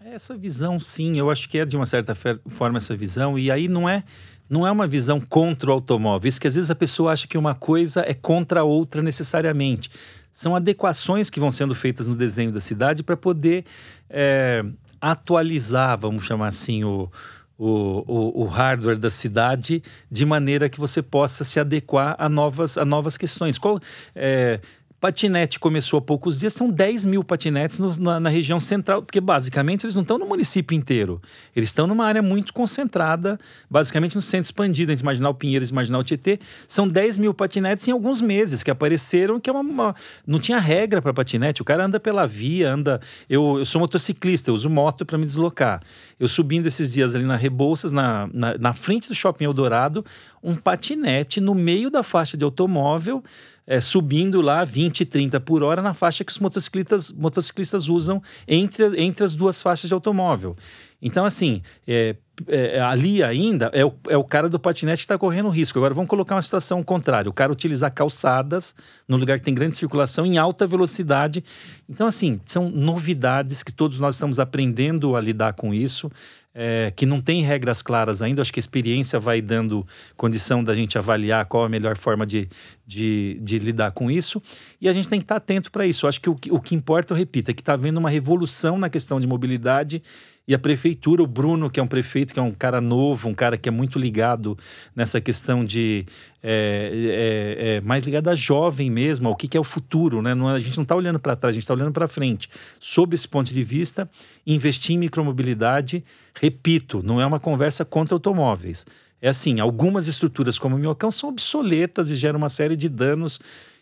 Essa 0.05 0.37
visão, 0.37 0.79
sim, 0.79 1.17
eu 1.17 1.29
acho 1.29 1.49
que 1.49 1.59
é 1.59 1.65
de 1.65 1.75
uma 1.75 1.85
certa 1.85 2.15
forma 2.15 2.77
essa 2.77 2.95
visão, 2.95 3.37
e 3.37 3.51
aí 3.51 3.67
não 3.67 3.87
é 3.87 4.03
não 4.49 4.65
é 4.65 4.71
uma 4.71 4.87
visão 4.87 5.21
contra 5.21 5.69
o 5.69 5.73
automóvel. 5.73 6.27
Isso 6.27 6.41
que 6.41 6.47
às 6.47 6.55
vezes 6.55 6.71
a 6.71 6.75
pessoa 6.75 7.11
acha 7.11 7.27
que 7.27 7.37
uma 7.37 7.53
coisa 7.53 8.01
é 8.01 8.15
contra 8.15 8.61
a 8.61 8.63
outra 8.63 8.99
necessariamente. 8.99 9.91
São 10.31 10.55
adequações 10.55 11.29
que 11.29 11.39
vão 11.39 11.51
sendo 11.51 11.75
feitas 11.75 12.07
no 12.07 12.15
desenho 12.15 12.51
da 12.51 12.59
cidade 12.59 13.03
para 13.03 13.15
poder 13.15 13.63
é, 14.09 14.65
atualizar, 14.99 15.99
vamos 15.99 16.25
chamar 16.25 16.47
assim, 16.47 16.83
o, 16.83 17.11
o, 17.59 17.67
o, 18.07 18.43
o, 18.43 18.45
hardware 18.45 18.97
da 18.97 19.09
cidade 19.09 19.83
de 20.09 20.25
maneira 20.25 20.67
que 20.67 20.79
você 20.79 21.01
possa 21.01 21.43
se 21.43 21.59
adequar 21.59 22.15
a 22.17 22.27
novas, 22.27 22.77
a 22.77 22.85
novas 22.85 23.17
questões. 23.17 23.57
Qual, 23.57 23.79
é, 24.15 24.59
Patinete 24.99 25.59
começou 25.59 25.99
há 25.99 26.01
poucos 26.01 26.41
dias, 26.41 26.51
são 26.51 26.69
10 26.69 27.05
mil 27.05 27.23
patinetes 27.23 27.79
no, 27.79 27.95
na, 27.95 28.19
na, 28.19 28.29
região 28.29 28.59
central, 28.59 29.01
porque 29.01 29.21
basicamente 29.21 29.85
eles 29.85 29.95
não 29.95 30.01
estão 30.01 30.17
no 30.17 30.25
município 30.25 30.75
inteiro. 30.75 31.21
Eles 31.55 31.69
estão 31.69 31.87
numa 31.87 32.05
área 32.05 32.21
muito 32.21 32.53
concentrada, 32.53 33.39
basicamente 33.69 34.15
no 34.15 34.21
centro 34.21 34.47
expandido, 34.47 34.91
entre 34.91 35.05
Marginal 35.05 35.33
Pinheiros 35.33 35.69
e 35.69 35.73
Marginal 35.73 36.03
Tietê. 36.03 36.37
São 36.67 36.85
10 36.85 37.17
mil 37.17 37.33
patinetes 37.33 37.87
em 37.87 37.91
alguns 37.91 38.19
meses 38.19 38.61
que 38.61 38.69
apareceram, 38.69 39.39
que 39.39 39.49
é 39.49 39.53
uma, 39.53 39.61
uma 39.61 39.95
não 40.27 40.37
tinha 40.37 40.59
regra 40.59 41.01
para 41.01 41.13
patinete. 41.13 41.61
O 41.61 41.65
cara 41.65 41.85
anda 41.85 41.99
pela 41.99 42.27
via, 42.27 42.73
anda. 42.73 42.99
Eu, 43.29 43.59
eu 43.59 43.65
sou 43.65 43.79
motociclista, 43.79 44.51
eu 44.51 44.55
uso 44.55 44.69
moto 44.69 45.05
para 45.05 45.17
me 45.17 45.25
deslocar. 45.25 45.81
Eu 46.19 46.27
subindo 46.27 46.65
esses 46.65 46.91
dias 46.91 47.15
ali 47.15 47.23
na 47.23 47.37
Rebouças, 47.37 47.93
na, 47.93 48.29
na, 48.33 48.57
na 48.57 48.73
frente 48.73 49.07
do 49.07 49.15
Shopping 49.15 49.45
Eldorado, 49.45 50.03
um 50.43 50.55
patinete 50.55 51.39
no 51.39 51.55
meio 51.55 51.89
da 51.89 52.03
faixa 52.03 52.35
de 52.35 52.43
automóvel 52.43 53.23
é, 53.69 53.79
subindo 53.79 54.41
lá 54.41 54.63
20, 54.63 55.05
30 55.05 55.39
por 55.39 55.61
hora 55.61 55.79
na 55.79 55.93
faixa 55.93 56.25
que 56.25 56.31
os 56.31 56.39
motociclistas, 56.39 57.11
motociclistas 57.11 57.87
usam 57.87 58.19
entre, 58.47 58.99
entre 58.99 59.23
as 59.23 59.35
duas 59.35 59.61
faixas 59.61 59.87
de 59.87 59.93
automóvel. 59.93 60.57
Então, 60.99 61.23
assim, 61.23 61.61
é, 61.87 62.15
é, 62.47 62.81
ali 62.81 63.23
ainda 63.23 63.69
é 63.71 63.85
o, 63.85 63.93
é 64.09 64.17
o 64.17 64.23
cara 64.23 64.49
do 64.49 64.59
patinete 64.59 64.97
que 64.97 65.03
está 65.03 65.19
correndo 65.19 65.49
risco. 65.49 65.77
Agora, 65.77 65.93
vamos 65.93 66.09
colocar 66.09 66.33
uma 66.33 66.41
situação 66.41 66.83
contrária: 66.83 67.29
o 67.29 67.33
cara 67.33 67.51
utilizar 67.51 67.93
calçadas 67.93 68.75
no 69.07 69.17
lugar 69.17 69.37
que 69.37 69.45
tem 69.45 69.53
grande 69.53 69.77
circulação 69.77 70.25
em 70.25 70.39
alta 70.39 70.65
velocidade. 70.65 71.43
Então, 71.87 72.07
assim, 72.07 72.41
são 72.45 72.69
novidades 72.69 73.61
que 73.61 73.71
todos 73.71 73.99
nós 73.99 74.15
estamos 74.15 74.39
aprendendo 74.39 75.15
a 75.15 75.21
lidar 75.21 75.53
com 75.53 75.73
isso 75.75 76.11
é, 76.61 76.91
que 76.93 77.05
não 77.05 77.21
tem 77.21 77.41
regras 77.41 77.81
claras 77.81 78.21
ainda. 78.21 78.41
Acho 78.41 78.51
que 78.51 78.59
a 78.59 78.61
experiência 78.61 79.17
vai 79.17 79.41
dando 79.41 79.87
condição 80.17 80.61
da 80.61 80.75
gente 80.75 80.97
avaliar 80.97 81.45
qual 81.45 81.63
a 81.63 81.69
melhor 81.69 81.95
forma 81.95 82.25
de, 82.25 82.49
de, 82.85 83.39
de 83.41 83.57
lidar 83.59 83.91
com 83.91 84.11
isso. 84.11 84.43
E 84.81 84.89
a 84.89 84.91
gente 84.91 85.07
tem 85.07 85.19
que 85.19 85.23
estar 85.23 85.37
atento 85.37 85.71
para 85.71 85.87
isso. 85.87 86.05
Acho 86.05 86.19
que 86.19 86.29
o, 86.29 86.35
o 86.51 86.59
que 86.59 86.75
importa, 86.75 87.13
eu 87.13 87.17
repito, 87.17 87.49
é 87.49 87.53
que 87.53 87.61
está 87.61 87.73
havendo 87.73 87.97
uma 87.97 88.09
revolução 88.09 88.77
na 88.77 88.89
questão 88.89 89.21
de 89.21 89.25
mobilidade 89.25 90.03
e 90.49 90.55
a 90.55 90.57
prefeitura, 90.57 91.21
o 91.21 91.27
Bruno, 91.27 91.69
que 91.69 91.79
é 91.79 91.83
um 91.83 91.87
prefeito, 91.87 92.33
que 92.33 92.39
é 92.39 92.41
um 92.41 92.51
cara 92.51 92.81
novo, 92.81 93.29
um 93.29 93.35
cara 93.35 93.55
que 93.55 93.69
é 93.69 93.71
muito 93.71 93.99
ligado 93.99 94.57
nessa 94.95 95.21
questão 95.21 95.63
de. 95.63 96.07
É, 96.41 96.89
é, 97.61 97.75
é 97.75 97.81
mais 97.81 98.03
ligado 98.03 98.29
a 98.29 98.33
jovem 98.33 98.89
mesmo, 98.89 99.29
ao 99.29 99.35
que, 99.35 99.47
que 99.47 99.55
é 99.55 99.59
o 99.59 99.63
futuro, 99.63 100.23
né? 100.23 100.33
Não, 100.33 100.47
a 100.47 100.57
gente 100.57 100.75
não 100.75 100.81
está 100.81 100.95
olhando 100.95 101.19
para 101.19 101.35
trás, 101.35 101.53
a 101.53 101.55
gente 101.55 101.65
está 101.65 101.75
olhando 101.75 101.91
para 101.91 102.07
frente. 102.07 102.49
Sob 102.79 103.13
esse 103.13 103.27
ponto 103.27 103.53
de 103.53 103.63
vista, 103.63 104.09
investir 104.43 104.95
em 104.95 104.97
micromobilidade, 104.97 106.03
repito, 106.33 107.03
não 107.03 107.21
é 107.21 107.25
uma 107.27 107.39
conversa 107.39 107.85
contra 107.85 108.15
automóveis 108.15 108.87
É 109.21 109.29
assim, 109.29 109.59
algumas 109.59 110.07
estruturas 110.07 110.57
como 110.57 110.75
o 110.75 110.79
Minhocão 110.79 111.11
são 111.11 111.29
obsoletas 111.29 112.09
e 112.09 112.15
geram 112.15 112.39
uma 112.39 112.49
série 112.49 112.75
de 112.75 112.89
danos. 112.89 113.39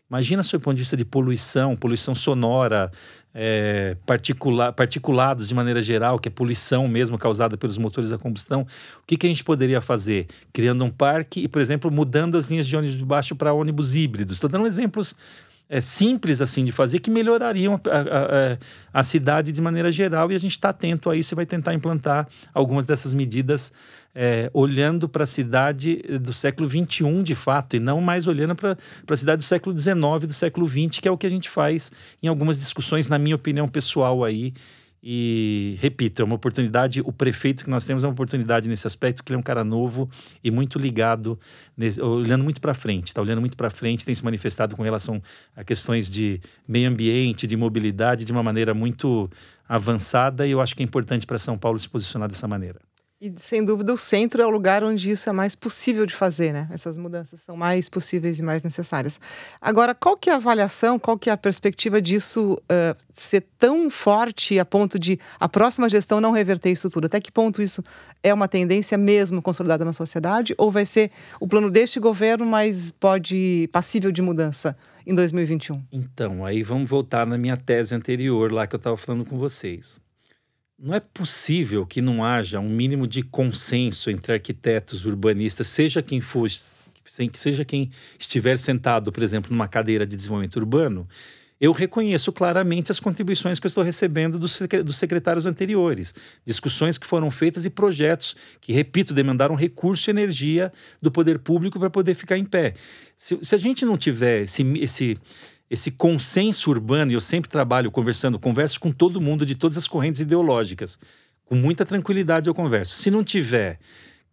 Imagina 0.10 0.44
sob 0.44 0.62
o 0.62 0.64
ponto 0.66 0.76
de 0.76 0.82
vista 0.82 0.98
de 0.98 1.06
poluição, 1.06 1.78
poluição 1.78 2.14
sonora, 2.14 2.92
é, 3.40 3.96
particula 4.04 4.74
particulados 4.74 5.48
de 5.48 5.54
maneira 5.54 5.80
geral, 5.80 6.18
que 6.18 6.28
é 6.28 6.32
poluição 6.32 6.88
mesmo 6.88 7.20
causada 7.20 7.56
pelos 7.56 7.78
motores 7.78 8.12
a 8.12 8.18
combustão. 8.18 8.62
O 8.62 9.06
que, 9.06 9.16
que 9.16 9.28
a 9.28 9.30
gente 9.30 9.44
poderia 9.44 9.80
fazer? 9.80 10.26
Criando 10.52 10.84
um 10.84 10.90
parque 10.90 11.42
e, 11.42 11.48
por 11.48 11.62
exemplo, 11.62 11.92
mudando 11.92 12.36
as 12.36 12.50
linhas 12.50 12.66
de 12.66 12.76
ônibus 12.76 12.98
de 12.98 13.06
baixo 13.06 13.36
para 13.36 13.54
ônibus 13.54 13.94
híbridos. 13.94 14.34
Estou 14.34 14.50
dando 14.50 14.66
exemplos 14.66 15.16
é, 15.70 15.80
simples 15.80 16.42
assim 16.42 16.66
de 16.66 16.72
fazer 16.72 16.98
que 16.98 17.12
melhorariam 17.12 17.80
a, 17.88 18.00
a, 18.00 18.58
a, 19.02 19.04
cidade 19.04 19.52
de 19.52 19.62
maneira 19.62 19.92
geral 19.92 20.32
e 20.32 20.36
a 20.36 20.40
gente 20.40 20.54
está 20.54 20.70
atento 20.70 21.08
a 21.08 21.16
isso 21.16 21.34
e 21.34 21.36
vai 21.36 21.46
tentar 21.46 21.76
implantar 21.76 22.28
algumas 22.56 22.88
dessas 22.88 23.14
medidas 23.14 23.72
é, 24.20 24.50
olhando 24.52 25.08
para 25.08 25.26
a 25.26 25.28
cidade 25.28 25.98
do 26.20 26.34
século 26.34 26.68
XXI 26.68 27.22
de 27.22 27.36
fato 27.36 27.76
e 27.76 27.80
não 27.80 28.02
mais 28.02 28.26
olhando 28.26 28.56
para 28.56 28.76
a 29.08 29.16
cidade 29.16 29.44
do 29.44 29.46
século 29.46 29.78
XIX, 29.78 30.26
do 30.26 30.34
século 30.34 30.68
XX, 30.68 31.00
que 31.00 31.08
é 31.08 31.12
o 31.12 31.18
que 31.18 31.28
a 31.28 31.30
gente 31.30 31.48
faz 31.52 31.92
em 32.22 32.28
algumas 32.28 32.58
discussões, 32.58 33.08
na 33.08 33.20
minha 33.20 33.36
opinião 33.36 33.68
pessoal 33.68 34.26
aí, 34.26 34.56
e, 35.04 35.78
repito, 35.80 36.24
é 36.24 36.26
uma 36.26 36.34
oportunidade, 36.34 37.00
o 37.02 37.14
prefeito 37.14 37.64
que 37.64 37.70
nós 37.70 37.86
temos 37.86 38.04
é 38.04 38.08
uma 38.08 38.14
oportunidade 38.14 38.68
nesse 38.68 38.88
aspecto, 38.88 39.24
que 39.24 39.32
ele 39.32 39.36
é 39.36 39.40
um 39.40 39.44
cara 39.44 39.64
novo 39.64 40.10
e 40.44 40.50
muito 40.50 40.80
ligado, 40.80 41.40
nesse, 41.78 42.02
olhando 42.02 42.44
muito 42.44 42.60
para 42.60 42.74
frente, 42.74 43.10
está 43.10 43.22
olhando 43.22 43.40
muito 43.40 43.56
para 43.56 43.70
frente, 43.70 44.04
tem 44.04 44.16
se 44.16 44.26
manifestado 44.26 44.76
com 44.76 44.82
relação 44.82 45.22
a 45.56 45.64
questões 45.64 46.10
de 46.10 46.42
meio 46.68 46.90
ambiente, 46.90 47.46
de 47.46 47.56
mobilidade, 47.56 48.26
de 48.26 48.32
uma 48.32 48.42
maneira 48.42 48.74
muito 48.74 49.30
avançada, 49.70 50.48
e 50.48 50.52
eu 50.52 50.60
acho 50.60 50.76
que 50.76 50.82
é 50.82 50.86
importante 50.86 51.28
para 51.28 51.38
São 51.38 51.56
Paulo 51.56 51.78
se 51.78 51.88
posicionar 51.88 52.28
dessa 52.28 52.48
maneira. 52.48 52.87
E 53.20 53.34
sem 53.38 53.66
dúvida 53.66 53.92
o 53.92 53.98
centro 53.98 54.44
é 54.44 54.46
o 54.46 54.50
lugar 54.50 54.84
onde 54.84 55.10
isso 55.10 55.28
é 55.28 55.32
mais 55.32 55.56
possível 55.56 56.06
de 56.06 56.14
fazer, 56.14 56.54
né? 56.54 56.70
Essas 56.72 57.00
mudanças 57.00 57.42
são 57.42 57.58
mais 57.58 57.90
possíveis 57.90 58.40
e 58.40 58.44
mais 58.44 58.62
necessárias. 58.62 59.20
Agora, 59.60 59.96
qual 59.96 60.16
que 60.16 60.30
é 60.30 60.34
a 60.34 60.36
avaliação, 60.36 61.00
qual 61.00 61.18
que 61.18 61.28
é 61.28 61.34
a 61.34 61.38
perspectiva 61.38 62.00
disso 62.00 62.54
uh, 62.54 62.96
ser 63.12 63.44
tão 63.58 63.90
forte 63.90 64.60
a 64.60 64.66
ponto 64.66 65.00
de 65.00 65.20
a 65.40 65.50
próxima 65.50 65.90
gestão 65.90 66.22
não 66.22 66.32
reverter 66.32 66.70
isso 66.70 66.92
tudo? 66.92 67.06
Até 67.06 67.20
que 67.20 67.32
ponto 67.32 67.60
isso 67.60 67.84
é 68.22 68.32
uma 68.32 68.48
tendência 68.48 69.00
mesmo 69.00 69.42
consolidada 69.42 69.84
na 69.84 69.94
sociedade 69.94 70.54
ou 70.56 70.70
vai 70.70 70.86
ser 70.86 71.10
o 71.40 71.48
plano 71.48 71.72
deste 71.72 72.00
governo, 72.00 72.46
mas 72.46 72.92
pode 72.92 73.68
passível 73.72 74.12
de 74.12 74.22
mudança 74.22 74.78
em 75.08 75.16
2021? 75.16 75.82
Então, 75.92 76.46
aí 76.46 76.62
vamos 76.62 76.88
voltar 76.88 77.26
na 77.26 77.36
minha 77.36 77.58
tese 77.58 77.96
anterior 77.96 78.52
lá 78.52 78.68
que 78.68 78.76
eu 78.76 78.78
estava 78.78 78.96
falando 78.96 79.26
com 79.26 79.40
vocês 79.40 80.00
não 80.80 80.94
é 80.94 81.00
possível 81.00 81.86
que 81.86 82.02
não 82.02 82.24
haja 82.24 82.60
um 82.60 82.70
mínimo 82.70 83.08
de 83.08 83.24
consenso 83.24 84.12
entre 84.12 84.34
arquitetos, 84.34 85.06
urbanistas, 85.06 85.68
seja 85.68 86.04
quem 86.04 86.22
for, 86.22 86.48
seja 87.34 87.66
quem 87.66 87.90
estiver 88.20 88.58
sentado, 88.58 89.12
por 89.12 89.24
exemplo, 89.24 89.52
numa 89.52 89.68
cadeira 89.68 90.06
de 90.06 90.16
desenvolvimento 90.16 90.58
urbano. 90.58 91.08
Eu 91.60 91.72
reconheço 91.72 92.32
claramente 92.32 92.92
as 92.92 93.00
contribuições 93.00 93.60
que 93.60 93.66
eu 93.66 93.70
estou 93.70 93.84
recebendo 93.84 94.38
dos, 94.38 94.62
secretários 94.96 95.48
anteriores, 95.48 96.14
discussões 96.46 97.00
que 97.00 97.08
foram 97.08 97.32
feitas 97.32 97.66
e 97.66 97.72
projetos 97.72 98.36
que, 98.62 98.72
repito, 98.72 99.12
demandaram 99.12 99.56
recurso 99.56 100.08
e 100.08 100.12
energia 100.12 100.72
do 101.02 101.12
poder 101.12 101.40
público 101.40 101.80
para 101.80 101.90
poder 101.90 102.14
ficar 102.14 102.38
em 102.38 102.46
pé. 102.46 102.76
Se, 103.16 103.40
se 103.42 103.56
a 103.56 103.58
gente 103.58 103.84
não 103.84 103.98
tiver 103.98 104.44
esse, 104.44 104.62
esse 104.78 105.18
esse 105.70 105.92
consenso 105.92 106.70
urbano, 106.70 107.12
e 107.12 107.16
eu 107.16 107.22
sempre 107.22 107.50
trabalho 107.50 107.92
conversando, 107.92 108.40
converso 108.40 108.80
com 108.80 108.92
todo 108.92 109.22
mundo 109.22 109.46
de 109.46 109.56
todas 109.56 109.78
as 109.78 109.88
correntes 109.88 110.22
ideológicas. 110.22 111.00
Com 111.46 111.56
muita 111.56 111.86
tranquilidade 111.86 112.48
eu 112.50 112.54
converso. 112.54 112.96
Se 112.96 113.12
não 113.12 113.24
tiver 113.24 113.80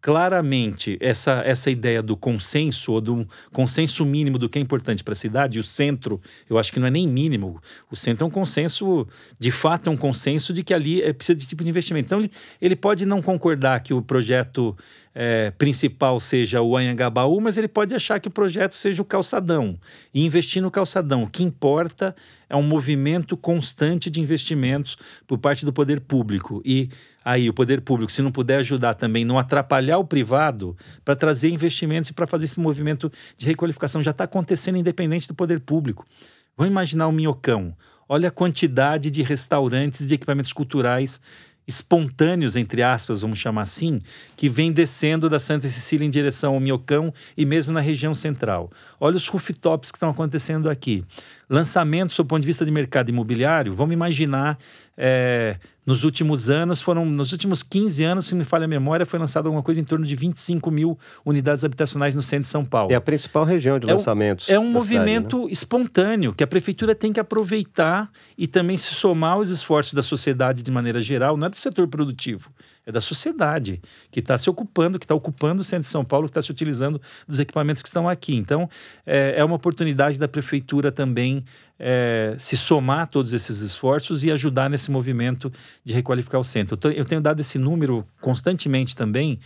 claramente 0.04 0.98
essa, 1.00 1.40
essa 1.46 1.70
ideia 1.70 2.02
do 2.02 2.14
consenso, 2.14 2.92
ou 2.92 3.00
do 3.00 3.28
consenso 3.50 4.04
mínimo 4.04 4.38
do 4.38 4.50
que 4.50 4.58
é 4.58 4.60
importante 4.60 5.02
para 5.02 5.12
a 5.12 5.16
cidade, 5.16 5.56
e 5.56 5.60
o 5.60 5.64
centro, 5.64 6.20
eu 6.46 6.58
acho 6.58 6.70
que 6.70 6.78
não 6.78 6.86
é 6.86 6.90
nem 6.90 7.08
mínimo. 7.08 7.58
O 7.90 7.96
centro 7.96 8.22
é 8.22 8.26
um 8.26 8.30
consenso, 8.30 9.08
de 9.38 9.50
fato, 9.50 9.88
é 9.88 9.90
um 9.90 9.96
consenso 9.96 10.52
de 10.52 10.62
que 10.62 10.74
ali 10.74 11.00
é, 11.00 11.10
precisa 11.10 11.38
de 11.38 11.46
tipo 11.46 11.64
de 11.64 11.70
investimento. 11.70 12.06
Então, 12.06 12.20
ele, 12.20 12.30
ele 12.60 12.76
pode 12.76 13.06
não 13.06 13.22
concordar 13.22 13.80
que 13.80 13.94
o 13.94 14.02
projeto 14.02 14.76
é, 15.14 15.52
principal 15.52 16.18
seja 16.18 16.60
o 16.60 16.76
Anhangabaú, 16.76 17.40
mas 17.40 17.56
ele 17.56 17.68
pode 17.68 17.94
achar 17.94 18.18
que 18.18 18.26
o 18.26 18.30
projeto 18.30 18.72
seja 18.72 19.00
o 19.00 19.04
calçadão 19.04 19.78
e 20.12 20.24
investir 20.24 20.60
no 20.60 20.70
calçadão. 20.70 21.22
O 21.22 21.30
que 21.30 21.44
importa 21.44 22.16
é 22.50 22.56
um 22.56 22.62
movimento 22.62 23.36
constante 23.36 24.10
de 24.10 24.20
investimentos 24.20 24.98
por 25.26 25.38
parte 25.38 25.64
do 25.64 25.72
poder 25.72 26.00
público. 26.00 26.60
E 26.64 26.88
aí, 27.24 27.48
o 27.48 27.54
poder 27.54 27.80
público, 27.80 28.10
se 28.10 28.22
não 28.22 28.32
puder 28.32 28.58
ajudar 28.58 28.94
também, 28.94 29.24
não 29.24 29.38
atrapalhar 29.38 29.98
o 29.98 30.04
privado 30.04 30.76
para 31.04 31.14
trazer 31.14 31.48
investimentos 31.48 32.10
e 32.10 32.12
para 32.12 32.26
fazer 32.26 32.46
esse 32.46 32.58
movimento 32.58 33.10
de 33.36 33.46
requalificação, 33.46 34.02
já 34.02 34.10
está 34.10 34.24
acontecendo 34.24 34.78
independente 34.78 35.28
do 35.28 35.34
poder 35.34 35.60
público. 35.60 36.04
Vamos 36.56 36.72
imaginar 36.72 37.06
o 37.06 37.12
Minhocão. 37.12 37.74
Olha 38.08 38.28
a 38.28 38.32
quantidade 38.32 39.10
de 39.10 39.22
restaurantes, 39.22 40.06
de 40.06 40.14
equipamentos 40.14 40.52
culturais 40.52 41.20
espontâneos, 41.66 42.56
entre 42.56 42.82
aspas, 42.82 43.22
vamos 43.22 43.38
chamar 43.38 43.62
assim, 43.62 44.00
que 44.36 44.48
vem 44.48 44.70
descendo 44.70 45.30
da 45.30 45.38
Santa 45.38 45.68
Cecília 45.68 46.06
em 46.06 46.10
direção 46.10 46.54
ao 46.54 46.60
Minhocão 46.60 47.12
e 47.36 47.46
mesmo 47.46 47.72
na 47.72 47.80
região 47.80 48.14
central. 48.14 48.70
Olha 49.00 49.16
os 49.16 49.26
rooftops 49.28 49.90
que 49.90 49.96
estão 49.96 50.10
acontecendo 50.10 50.68
aqui. 50.68 51.04
Lançamentos, 51.48 52.16
do 52.16 52.24
ponto 52.24 52.40
de 52.40 52.46
vista 52.46 52.64
de 52.64 52.70
mercado 52.70 53.08
imobiliário, 53.08 53.72
vamos 53.72 53.92
imaginar 53.92 54.58
é, 54.96 55.56
nos 55.84 56.02
últimos 56.04 56.48
anos, 56.48 56.80
foram 56.80 57.04
nos 57.04 57.32
últimos 57.32 57.62
15 57.62 58.04
anos, 58.04 58.26
se 58.26 58.34
me 58.34 58.44
falha 58.44 58.64
a 58.64 58.68
memória, 58.68 59.04
foi 59.04 59.18
lançado 59.18 59.46
alguma 59.46 59.62
coisa 59.62 59.80
em 59.80 59.84
torno 59.84 60.06
de 60.06 60.14
25 60.16 60.70
mil 60.70 60.98
unidades 61.24 61.64
habitacionais 61.64 62.14
no 62.16 62.22
centro 62.22 62.42
de 62.42 62.48
São 62.48 62.64
Paulo. 62.64 62.92
É 62.92 62.94
a 62.94 63.00
principal 63.00 63.44
região 63.44 63.78
de 63.78 63.88
é 63.88 63.92
lançamentos. 63.92 64.48
Um, 64.48 64.52
é 64.52 64.58
um 64.58 64.70
movimento 64.70 65.36
cidade, 65.36 65.46
né? 65.46 65.52
espontâneo 65.52 66.34
que 66.34 66.42
a 66.42 66.46
prefeitura 66.46 66.94
tem 66.94 67.12
que 67.12 67.20
aproveitar 67.20 68.10
e 68.38 68.46
também 68.46 68.76
se 68.76 68.94
somar 68.94 69.32
aos 69.32 69.50
esforços 69.50 69.92
da 69.94 70.02
sociedade 70.02 70.62
de 70.62 70.70
maneira 70.70 71.02
geral, 71.02 71.36
não 71.36 71.46
é 71.46 71.50
do 71.50 71.56
setor 71.56 71.86
produtivo, 71.88 72.50
é 72.86 72.92
da 72.92 73.00
sociedade 73.00 73.80
que 74.10 74.20
está 74.20 74.36
se 74.36 74.48
ocupando, 74.50 74.98
que 74.98 75.04
está 75.04 75.14
ocupando 75.14 75.62
o 75.62 75.64
centro 75.64 75.82
de 75.82 75.88
São 75.88 76.04
Paulo, 76.04 76.26
que 76.26 76.30
está 76.30 76.42
se 76.42 76.50
utilizando 76.50 77.00
dos 77.26 77.40
equipamentos 77.40 77.82
que 77.82 77.88
estão 77.88 78.08
aqui. 78.08 78.34
Então, 78.34 78.68
é, 79.06 79.34
é 79.38 79.44
uma 79.44 79.56
oportunidade 79.56 80.18
da 80.18 80.28
prefeitura 80.28 80.92
também 80.92 81.44
é, 81.78 82.34
se 82.38 82.56
somar 82.56 83.00
a 83.00 83.06
todos 83.06 83.32
esses 83.32 83.60
esforços 83.60 84.22
e 84.22 84.30
ajudar 84.30 84.68
nesse 84.68 84.90
movimento 84.90 85.52
de 85.82 85.92
requalificar 85.92 86.40
o 86.40 86.44
centro. 86.44 86.78
Eu 86.90 87.04
tenho 87.04 87.20
dado 87.20 87.40
esse 87.40 87.58
número 87.58 88.06
constantemente 88.20 88.94
também. 88.94 89.38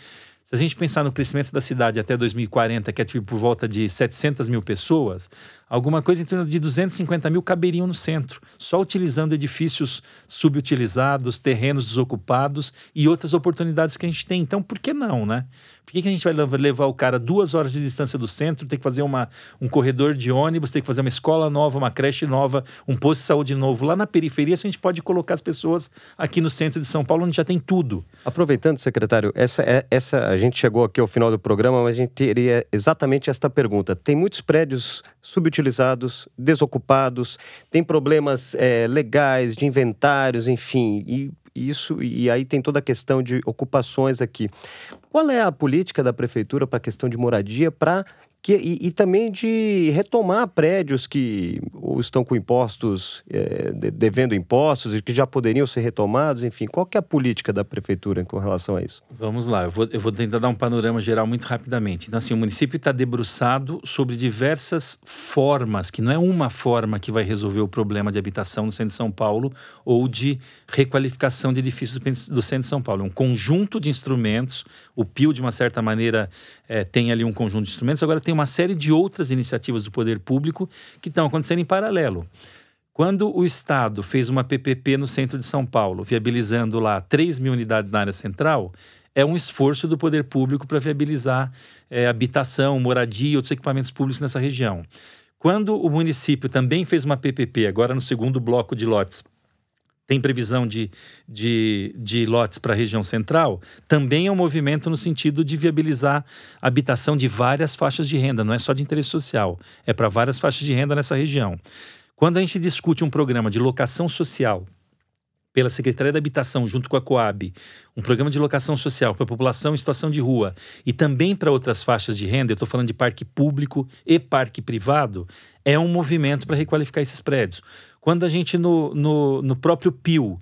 Se 0.42 0.54
a 0.54 0.58
gente 0.58 0.74
pensar 0.74 1.04
no 1.04 1.12
crescimento 1.12 1.52
da 1.52 1.60
cidade 1.60 2.00
até 2.00 2.16
2040, 2.16 2.90
que 2.90 3.02
é 3.02 3.04
tipo, 3.04 3.24
por 3.24 3.38
volta 3.38 3.68
de 3.68 3.86
700 3.86 4.48
mil 4.48 4.62
pessoas, 4.62 5.28
alguma 5.68 6.02
coisa 6.02 6.22
em 6.22 6.26
torno 6.26 6.44
de 6.44 6.58
250 6.58 7.28
mil 7.30 7.42
caberiam 7.42 7.86
no 7.86 7.94
centro, 7.94 8.40
só 8.58 8.80
utilizando 8.80 9.32
edifícios 9.32 10.02
subutilizados, 10.26 11.38
terrenos 11.38 11.86
desocupados 11.86 12.72
e 12.94 13.08
outras 13.08 13.34
oportunidades 13.34 13.96
que 13.96 14.06
a 14.06 14.08
gente 14.08 14.24
tem. 14.24 14.40
Então, 14.40 14.62
por 14.62 14.78
que 14.78 14.92
não, 14.92 15.26
né? 15.26 15.44
Por 15.88 15.92
que, 15.92 16.02
que 16.02 16.08
a 16.08 16.10
gente 16.10 16.22
vai 16.22 16.34
levar 16.34 16.84
o 16.84 16.92
cara 16.92 17.18
duas 17.18 17.54
horas 17.54 17.72
de 17.72 17.80
distância 17.80 18.18
do 18.18 18.28
centro, 18.28 18.66
ter 18.66 18.76
que 18.76 18.82
fazer 18.82 19.00
uma, 19.00 19.26
um 19.58 19.66
corredor 19.66 20.12
de 20.12 20.30
ônibus, 20.30 20.70
ter 20.70 20.82
que 20.82 20.86
fazer 20.86 21.00
uma 21.00 21.08
escola 21.08 21.48
nova, 21.48 21.78
uma 21.78 21.90
creche 21.90 22.26
nova, 22.26 22.62
um 22.86 22.94
posto 22.94 23.22
de 23.22 23.26
saúde 23.26 23.54
novo 23.54 23.86
lá 23.86 23.96
na 23.96 24.06
periferia, 24.06 24.54
se 24.54 24.66
a 24.66 24.70
gente 24.70 24.78
pode 24.78 25.00
colocar 25.00 25.32
as 25.32 25.40
pessoas 25.40 25.90
aqui 26.18 26.42
no 26.42 26.50
centro 26.50 26.78
de 26.78 26.86
São 26.86 27.02
Paulo, 27.02 27.24
onde 27.24 27.34
já 27.34 27.42
tem 27.42 27.58
tudo. 27.58 28.04
Aproveitando, 28.22 28.78
secretário, 28.78 29.32
essa, 29.34 29.62
é, 29.62 29.86
essa 29.90 30.26
a 30.26 30.36
gente 30.36 30.58
chegou 30.58 30.84
aqui 30.84 31.00
ao 31.00 31.06
final 31.06 31.30
do 31.30 31.38
programa, 31.38 31.82
mas 31.82 31.94
a 31.94 31.98
gente 31.98 32.10
teria 32.10 32.66
exatamente 32.70 33.30
esta 33.30 33.48
pergunta. 33.48 33.96
Tem 33.96 34.14
muitos 34.14 34.42
prédios 34.42 35.02
subutilizados, 35.22 35.57
desocupados, 36.36 37.38
tem 37.70 37.82
problemas 37.82 38.54
é, 38.54 38.86
legais, 38.88 39.56
de 39.56 39.66
inventários, 39.66 40.48
enfim, 40.48 41.04
e 41.06 41.30
isso 41.54 42.00
e 42.02 42.30
aí 42.30 42.44
tem 42.44 42.62
toda 42.62 42.78
a 42.78 42.82
questão 42.82 43.22
de 43.22 43.40
ocupações 43.44 44.22
aqui. 44.22 44.48
Qual 45.10 45.28
é 45.30 45.40
a 45.40 45.50
política 45.50 46.02
da 46.02 46.12
prefeitura 46.12 46.66
para 46.66 46.76
a 46.76 46.80
questão 46.80 47.08
de 47.08 47.16
moradia 47.16 47.70
para 47.70 48.04
que, 48.48 48.54
e, 48.54 48.86
e, 48.86 48.90
também 48.90 49.30
de 49.30 49.90
retomar 49.90 50.48
prédios 50.48 51.06
que 51.06 51.60
ou 51.74 52.00
estão 52.00 52.24
com 52.24 52.34
impostos, 52.34 53.22
é, 53.28 53.72
devendo 53.92 54.34
impostos 54.34 54.96
e 54.96 55.02
que 55.02 55.12
já 55.12 55.26
poderiam 55.26 55.66
ser 55.66 55.80
retomados, 55.80 56.42
enfim, 56.42 56.66
qual 56.66 56.86
que 56.86 56.96
é 56.96 57.00
a 57.00 57.02
política 57.02 57.52
da 57.52 57.62
prefeitura 57.62 58.24
com 58.24 58.38
relação 58.38 58.76
a 58.76 58.82
isso? 58.82 59.02
Vamos 59.10 59.46
lá, 59.46 59.64
eu 59.64 59.70
vou, 59.70 59.86
eu 59.92 60.00
vou 60.00 60.10
tentar 60.10 60.38
dar 60.38 60.48
um 60.48 60.54
panorama 60.54 60.98
geral 60.98 61.26
muito 61.26 61.44
rapidamente. 61.44 62.08
Então, 62.08 62.16
assim, 62.16 62.32
o 62.32 62.38
município 62.38 62.78
está 62.78 62.90
debruçado 62.90 63.82
sobre 63.84 64.16
diversas 64.16 64.98
formas, 65.04 65.90
que 65.90 66.00
não 66.00 66.10
é 66.10 66.16
uma 66.16 66.48
forma 66.48 66.98
que 66.98 67.12
vai 67.12 67.24
resolver 67.24 67.60
o 67.60 67.68
problema 67.68 68.10
de 68.10 68.18
habitação 68.18 68.64
no 68.64 68.72
centro 68.72 68.88
de 68.88 68.94
São 68.94 69.10
Paulo 69.10 69.52
ou 69.84 70.08
de 70.08 70.38
requalificação 70.66 71.52
de 71.52 71.60
edifícios 71.60 72.00
do 72.30 72.40
centro 72.40 72.62
de 72.62 72.68
São 72.68 72.80
Paulo. 72.80 73.02
É 73.02 73.06
um 73.06 73.10
conjunto 73.10 73.78
de 73.78 73.90
instrumentos, 73.90 74.64
o 74.96 75.04
PIO, 75.04 75.34
de 75.34 75.42
uma 75.42 75.52
certa 75.52 75.82
maneira, 75.82 76.30
é, 76.66 76.82
tem 76.82 77.12
ali 77.12 77.24
um 77.24 77.32
conjunto 77.32 77.64
de 77.64 77.70
instrumentos, 77.72 78.02
agora 78.02 78.20
tem 78.20 78.37
uma 78.38 78.46
série 78.46 78.74
de 78.74 78.92
outras 78.92 79.30
iniciativas 79.30 79.82
do 79.82 79.90
poder 79.90 80.20
público 80.20 80.68
que 81.00 81.08
estão 81.08 81.26
acontecendo 81.26 81.58
em 81.58 81.64
paralelo. 81.64 82.26
Quando 82.92 83.36
o 83.36 83.44
Estado 83.44 84.02
fez 84.02 84.28
uma 84.28 84.42
PPP 84.42 84.96
no 84.96 85.06
centro 85.06 85.38
de 85.38 85.44
São 85.44 85.64
Paulo, 85.64 86.02
viabilizando 86.02 86.80
lá 86.80 87.00
3 87.00 87.38
mil 87.38 87.52
unidades 87.52 87.90
na 87.90 88.00
área 88.00 88.12
central, 88.12 88.72
é 89.14 89.24
um 89.24 89.36
esforço 89.36 89.86
do 89.88 89.98
poder 89.98 90.24
público 90.24 90.66
para 90.66 90.78
viabilizar 90.78 91.52
é, 91.90 92.06
habitação, 92.06 92.78
moradia 92.78 93.32
e 93.32 93.36
outros 93.36 93.50
equipamentos 93.50 93.90
públicos 93.90 94.20
nessa 94.20 94.38
região. 94.38 94.84
Quando 95.38 95.80
o 95.80 95.88
município 95.88 96.48
também 96.48 96.84
fez 96.84 97.04
uma 97.04 97.16
PPP, 97.16 97.66
agora 97.66 97.94
no 97.94 98.00
segundo 98.00 98.40
bloco 98.40 98.74
de 98.74 98.84
lotes, 98.84 99.22
tem 100.08 100.18
previsão 100.18 100.66
de, 100.66 100.90
de, 101.28 101.94
de 101.94 102.24
lotes 102.24 102.56
para 102.58 102.72
a 102.72 102.76
região 102.76 103.02
central, 103.02 103.60
também 103.86 104.26
é 104.26 104.32
um 104.32 104.34
movimento 104.34 104.88
no 104.88 104.96
sentido 104.96 105.44
de 105.44 105.54
viabilizar 105.54 106.24
habitação 106.62 107.14
de 107.14 107.28
várias 107.28 107.76
faixas 107.76 108.08
de 108.08 108.16
renda, 108.16 108.42
não 108.42 108.54
é 108.54 108.58
só 108.58 108.72
de 108.72 108.82
interesse 108.82 109.10
social, 109.10 109.60
é 109.86 109.92
para 109.92 110.08
várias 110.08 110.38
faixas 110.38 110.66
de 110.66 110.72
renda 110.72 110.96
nessa 110.96 111.14
região. 111.14 111.60
Quando 112.16 112.38
a 112.38 112.40
gente 112.40 112.58
discute 112.58 113.04
um 113.04 113.10
programa 113.10 113.50
de 113.50 113.58
locação 113.58 114.08
social 114.08 114.66
pela 115.52 115.68
Secretaria 115.68 116.12
da 116.12 116.18
Habitação, 116.18 116.66
junto 116.66 116.88
com 116.88 116.96
a 116.96 117.02
Coab, 117.02 117.52
um 117.94 118.00
programa 118.00 118.30
de 118.30 118.38
locação 118.38 118.76
social 118.76 119.14
para 119.14 119.24
a 119.24 119.26
população 119.26 119.74
em 119.74 119.76
situação 119.76 120.10
de 120.10 120.20
rua 120.20 120.54
e 120.86 120.92
também 120.92 121.36
para 121.36 121.50
outras 121.50 121.82
faixas 121.82 122.16
de 122.16 122.26
renda, 122.26 122.52
eu 122.52 122.54
estou 122.54 122.66
falando 122.66 122.86
de 122.86 122.94
parque 122.94 123.26
público 123.26 123.86
e 124.06 124.18
parque 124.18 124.62
privado, 124.62 125.28
é 125.64 125.78
um 125.78 125.88
movimento 125.88 126.46
para 126.46 126.56
requalificar 126.56 127.02
esses 127.02 127.20
prédios. 127.20 127.60
Quando 128.00 128.24
a 128.24 128.28
gente, 128.28 128.56
no, 128.56 128.94
no, 128.94 129.42
no 129.42 129.56
próprio 129.56 129.92
PIL, 129.92 130.40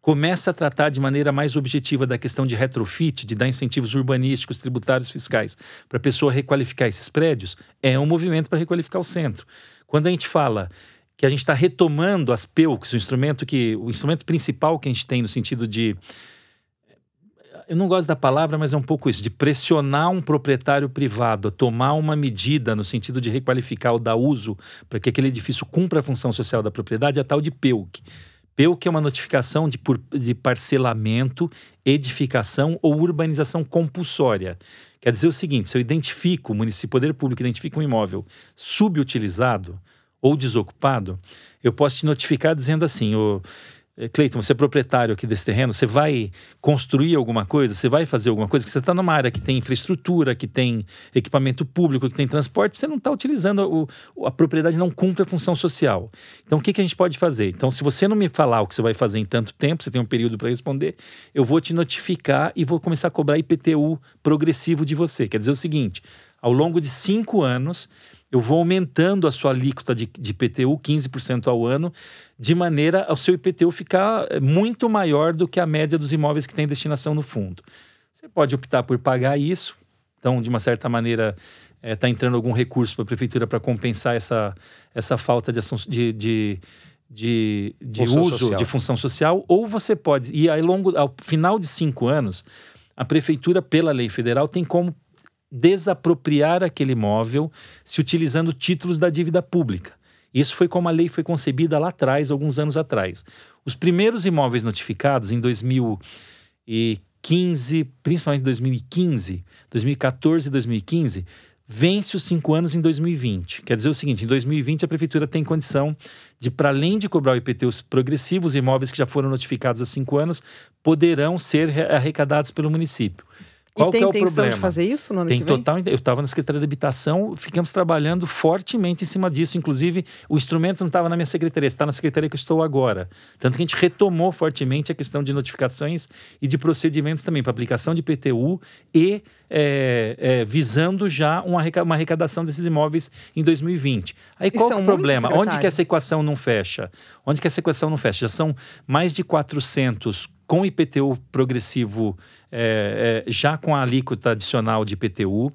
começa 0.00 0.52
a 0.52 0.54
tratar 0.54 0.88
de 0.88 1.00
maneira 1.00 1.32
mais 1.32 1.56
objetiva 1.56 2.06
da 2.06 2.16
questão 2.16 2.46
de 2.46 2.54
retrofit, 2.54 3.26
de 3.26 3.34
dar 3.34 3.48
incentivos 3.48 3.94
urbanísticos, 3.94 4.58
tributários, 4.58 5.10
fiscais, 5.10 5.58
para 5.88 5.96
a 5.96 6.00
pessoa 6.00 6.30
requalificar 6.30 6.86
esses 6.86 7.08
prédios, 7.08 7.56
é 7.82 7.98
um 7.98 8.06
movimento 8.06 8.48
para 8.48 8.58
requalificar 8.58 9.00
o 9.00 9.04
centro. 9.04 9.44
Quando 9.84 10.06
a 10.06 10.10
gente 10.10 10.28
fala 10.28 10.70
que 11.16 11.26
a 11.26 11.28
gente 11.28 11.40
está 11.40 11.54
retomando 11.54 12.32
as 12.32 12.46
PEUCs, 12.46 12.92
o 12.92 12.96
instrumento 12.96 13.44
que 13.44 13.74
o 13.76 13.90
instrumento 13.90 14.24
principal 14.24 14.78
que 14.78 14.88
a 14.88 14.92
gente 14.92 15.06
tem 15.06 15.22
no 15.22 15.28
sentido 15.28 15.66
de 15.66 15.96
eu 17.68 17.76
não 17.76 17.88
gosto 17.88 18.06
da 18.06 18.14
palavra, 18.14 18.56
mas 18.56 18.72
é 18.72 18.76
um 18.76 18.82
pouco 18.82 19.10
isso, 19.10 19.22
de 19.22 19.30
pressionar 19.30 20.10
um 20.10 20.22
proprietário 20.22 20.88
privado 20.88 21.48
a 21.48 21.50
tomar 21.50 21.94
uma 21.94 22.14
medida 22.14 22.76
no 22.76 22.84
sentido 22.84 23.20
de 23.20 23.28
requalificar 23.28 23.92
ou 23.92 23.98
dar 23.98 24.14
uso 24.14 24.56
para 24.88 25.00
que 25.00 25.08
aquele 25.08 25.28
edifício 25.28 25.66
cumpra 25.66 26.00
a 26.00 26.02
função 26.02 26.32
social 26.32 26.62
da 26.62 26.70
propriedade, 26.70 27.18
é 27.18 27.22
a 27.22 27.24
tal 27.24 27.40
de 27.40 27.50
PEUC. 27.50 28.02
PEUC 28.54 28.86
é 28.86 28.90
uma 28.90 29.00
notificação 29.00 29.68
de, 29.68 29.78
de 30.18 30.34
parcelamento, 30.34 31.50
edificação 31.84 32.78
ou 32.80 33.00
urbanização 33.00 33.64
compulsória. 33.64 34.56
Quer 35.00 35.12
dizer 35.12 35.26
o 35.26 35.32
seguinte: 35.32 35.68
se 35.68 35.76
eu 35.76 35.80
identifico, 35.80 36.52
o 36.52 36.56
município 36.56 36.88
poder 36.88 37.12
público 37.14 37.42
identifica 37.42 37.78
um 37.78 37.82
imóvel 37.82 38.24
subutilizado, 38.54 39.78
ou 40.20 40.36
desocupado, 40.36 41.18
eu 41.62 41.72
posso 41.72 41.98
te 41.98 42.06
notificar 42.06 42.54
dizendo 42.54 42.84
assim: 42.84 43.14
o 43.14 43.40
eh, 43.44 43.48
Cleiton, 44.12 44.42
você 44.42 44.52
é 44.52 44.54
proprietário 44.54 45.14
aqui 45.14 45.26
desse 45.26 45.44
terreno, 45.44 45.72
você 45.72 45.86
vai 45.86 46.30
construir 46.60 47.14
alguma 47.14 47.46
coisa, 47.46 47.74
você 47.74 47.88
vai 47.88 48.04
fazer 48.04 48.28
alguma 48.28 48.46
coisa, 48.46 48.66
que 48.66 48.70
você 48.70 48.78
está 48.78 48.92
numa 48.92 49.12
área 49.12 49.30
que 49.30 49.40
tem 49.40 49.56
infraestrutura, 49.56 50.34
que 50.34 50.46
tem 50.46 50.84
equipamento 51.14 51.64
público, 51.64 52.06
que 52.06 52.14
tem 52.14 52.28
transporte, 52.28 52.76
você 52.76 52.86
não 52.86 52.96
está 52.96 53.10
utilizando, 53.10 53.88
o, 54.14 54.26
a 54.26 54.30
propriedade 54.30 54.76
não 54.76 54.90
cumpre 54.90 55.22
a 55.22 55.24
função 55.24 55.54
social. 55.54 56.10
Então, 56.44 56.58
o 56.58 56.60
que, 56.60 56.74
que 56.74 56.80
a 56.82 56.84
gente 56.84 56.94
pode 56.94 57.16
fazer? 57.16 57.48
Então, 57.48 57.70
se 57.70 57.82
você 57.82 58.06
não 58.06 58.16
me 58.16 58.28
falar 58.28 58.60
o 58.60 58.66
que 58.66 58.74
você 58.74 58.82
vai 58.82 58.92
fazer 58.92 59.18
em 59.18 59.24
tanto 59.24 59.54
tempo, 59.54 59.82
você 59.82 59.90
tem 59.90 60.00
um 60.00 60.06
período 60.06 60.36
para 60.36 60.50
responder, 60.50 60.94
eu 61.34 61.42
vou 61.42 61.58
te 61.58 61.72
notificar 61.72 62.52
e 62.54 62.66
vou 62.66 62.78
começar 62.78 63.08
a 63.08 63.10
cobrar 63.10 63.38
IPTU 63.38 63.98
progressivo 64.22 64.84
de 64.84 64.94
você. 64.94 65.26
Quer 65.26 65.38
dizer 65.38 65.52
o 65.52 65.56
seguinte, 65.56 66.02
ao 66.42 66.52
longo 66.52 66.82
de 66.82 66.88
cinco 66.88 67.42
anos, 67.42 67.88
eu 68.30 68.40
vou 68.40 68.58
aumentando 68.58 69.26
a 69.26 69.32
sua 69.32 69.52
alíquota 69.52 69.94
de, 69.94 70.06
de 70.06 70.30
IPTU 70.32 70.78
15% 70.78 71.46
ao 71.46 71.64
ano, 71.66 71.92
de 72.38 72.54
maneira 72.54 73.04
ao 73.04 73.16
seu 73.16 73.34
IPTU 73.34 73.70
ficar 73.70 74.26
eh, 74.30 74.40
muito 74.40 74.88
maior 74.88 75.34
do 75.34 75.46
que 75.46 75.60
a 75.60 75.66
média 75.66 75.98
dos 75.98 76.12
imóveis 76.12 76.46
que 76.46 76.54
tem 76.54 76.66
destinação 76.66 77.14
no 77.14 77.22
fundo. 77.22 77.62
Você 78.10 78.28
pode 78.28 78.54
optar 78.54 78.82
por 78.82 78.98
pagar 78.98 79.38
isso, 79.38 79.76
então, 80.18 80.42
de 80.42 80.48
uma 80.48 80.58
certa 80.58 80.88
maneira, 80.88 81.36
está 81.82 82.08
eh, 82.08 82.10
é, 82.10 82.12
entrando 82.12 82.34
algum 82.34 82.52
recurso 82.52 82.96
para 82.96 83.04
a 83.04 83.06
prefeitura 83.06 83.46
para 83.46 83.60
compensar 83.60 84.16
essa, 84.16 84.54
essa 84.92 85.16
falta 85.16 85.52
de, 85.52 85.60
ação, 85.60 85.78
de, 85.88 86.12
de, 86.12 86.58
de, 87.08 87.76
de 87.80 88.02
uso 88.02 88.30
social. 88.30 88.58
de 88.58 88.64
função 88.64 88.96
social, 88.96 89.44
ou 89.46 89.68
você 89.68 89.94
pode, 89.94 90.34
e 90.34 90.50
ao 90.50 90.60
longo, 90.60 90.96
ao 90.98 91.14
final 91.22 91.60
de 91.60 91.66
cinco 91.68 92.08
anos, 92.08 92.44
a 92.96 93.04
prefeitura, 93.04 93.62
pela 93.62 93.92
lei 93.92 94.08
federal, 94.08 94.48
tem 94.48 94.64
como 94.64 94.94
desapropriar 95.50 96.62
aquele 96.62 96.92
imóvel 96.92 97.50
se 97.84 98.00
utilizando 98.00 98.52
títulos 98.52 98.98
da 98.98 99.10
dívida 99.10 99.42
pública. 99.42 99.94
Isso 100.34 100.54
foi 100.54 100.68
como 100.68 100.88
a 100.88 100.92
lei 100.92 101.08
foi 101.08 101.24
concebida 101.24 101.78
lá 101.78 101.88
atrás, 101.88 102.30
alguns 102.30 102.58
anos 102.58 102.76
atrás. 102.76 103.24
Os 103.64 103.74
primeiros 103.74 104.26
imóveis 104.26 104.64
notificados 104.64 105.32
em 105.32 105.40
2015, 105.40 107.84
principalmente 108.02 108.42
2015, 108.42 109.42
2014 109.70 110.48
e 110.48 110.50
2015, 110.50 111.24
vence 111.66 112.16
os 112.16 112.22
cinco 112.22 112.54
anos 112.54 112.74
em 112.74 112.80
2020. 112.80 113.62
Quer 113.62 113.76
dizer 113.76 113.88
o 113.88 113.94
seguinte: 113.94 114.24
em 114.24 114.26
2020 114.26 114.84
a 114.84 114.88
prefeitura 114.88 115.26
tem 115.26 115.42
condição 115.42 115.96
de, 116.38 116.50
para 116.50 116.68
além 116.68 116.98
de 116.98 117.08
cobrar 117.08 117.32
o 117.32 117.36
IPTU 117.36 117.70
progressivo, 117.88 118.46
os 118.46 118.54
imóveis 118.54 118.92
que 118.92 118.98
já 118.98 119.06
foram 119.06 119.30
notificados 119.30 119.82
há 119.82 119.86
cinco 119.86 120.18
anos 120.18 120.42
poderão 120.82 121.38
ser 121.38 121.70
arrecadados 121.90 122.50
pelo 122.50 122.70
município. 122.70 123.26
Qual 123.76 123.90
e 123.90 123.92
tem 123.92 124.02
é 124.02 124.06
o 124.06 124.08
intenção 124.08 124.26
problema? 124.32 124.54
de 124.54 124.60
fazer 124.60 124.84
isso 124.84 125.12
no 125.12 125.20
ano 125.20 125.28
tem 125.28 125.38
que 125.38 125.44
vem? 125.44 125.54
total. 125.58 125.78
Eu 125.84 125.96
estava 125.96 126.22
na 126.22 126.26
Secretaria 126.26 126.58
de 126.58 126.64
Habitação, 126.64 127.36
ficamos 127.36 127.70
trabalhando 127.70 128.26
fortemente 128.26 129.04
em 129.04 129.06
cima 129.06 129.30
disso. 129.30 129.58
Inclusive, 129.58 130.02
o 130.30 130.36
instrumento 130.38 130.80
não 130.80 130.86
estava 130.86 131.10
na 131.10 131.16
minha 131.16 131.26
secretaria, 131.26 131.66
está 131.66 131.84
na 131.84 131.92
secretaria 131.92 132.30
que 132.30 132.34
eu 132.34 132.38
estou 132.38 132.62
agora. 132.62 133.06
Tanto 133.38 133.54
que 133.54 133.62
a 133.62 133.66
gente 133.66 133.76
retomou 133.76 134.32
fortemente 134.32 134.90
a 134.90 134.94
questão 134.94 135.22
de 135.22 135.30
notificações 135.30 136.08
e 136.40 136.48
de 136.48 136.56
procedimentos 136.56 137.22
também 137.22 137.42
para 137.42 137.50
aplicação 137.50 137.94
de 137.94 138.02
PTU 138.02 138.58
e 138.94 139.22
é, 139.50 140.16
é, 140.18 140.44
visando 140.46 141.06
já 141.06 141.42
uma, 141.42 141.60
arrecadação 141.60 142.46
desses 142.46 142.64
imóveis 142.64 143.10
em 143.36 143.44
2020. 143.44 144.16
Aí 144.40 144.50
qual 144.50 144.72
é 144.72 144.76
o 144.76 144.84
problema? 144.84 145.28
Onde 145.34 145.58
que 145.58 145.66
essa 145.66 145.82
equação 145.82 146.22
não 146.22 146.34
fecha? 146.34 146.90
Onde 147.26 147.42
que 147.42 147.46
essa 147.46 147.60
equação 147.60 147.90
não 147.90 147.98
fecha? 147.98 148.20
Já 148.20 148.28
são 148.28 148.56
mais 148.86 149.12
de 149.12 149.22
400 149.22 150.34
com 150.46 150.64
IPTU 150.64 151.18
progressivo, 151.30 152.16
é, 152.50 153.24
é, 153.26 153.30
já 153.30 153.58
com 153.58 153.74
a 153.74 153.82
alíquota 153.82 154.30
adicional 154.30 154.84
de 154.84 154.94
IPTU. 154.94 155.52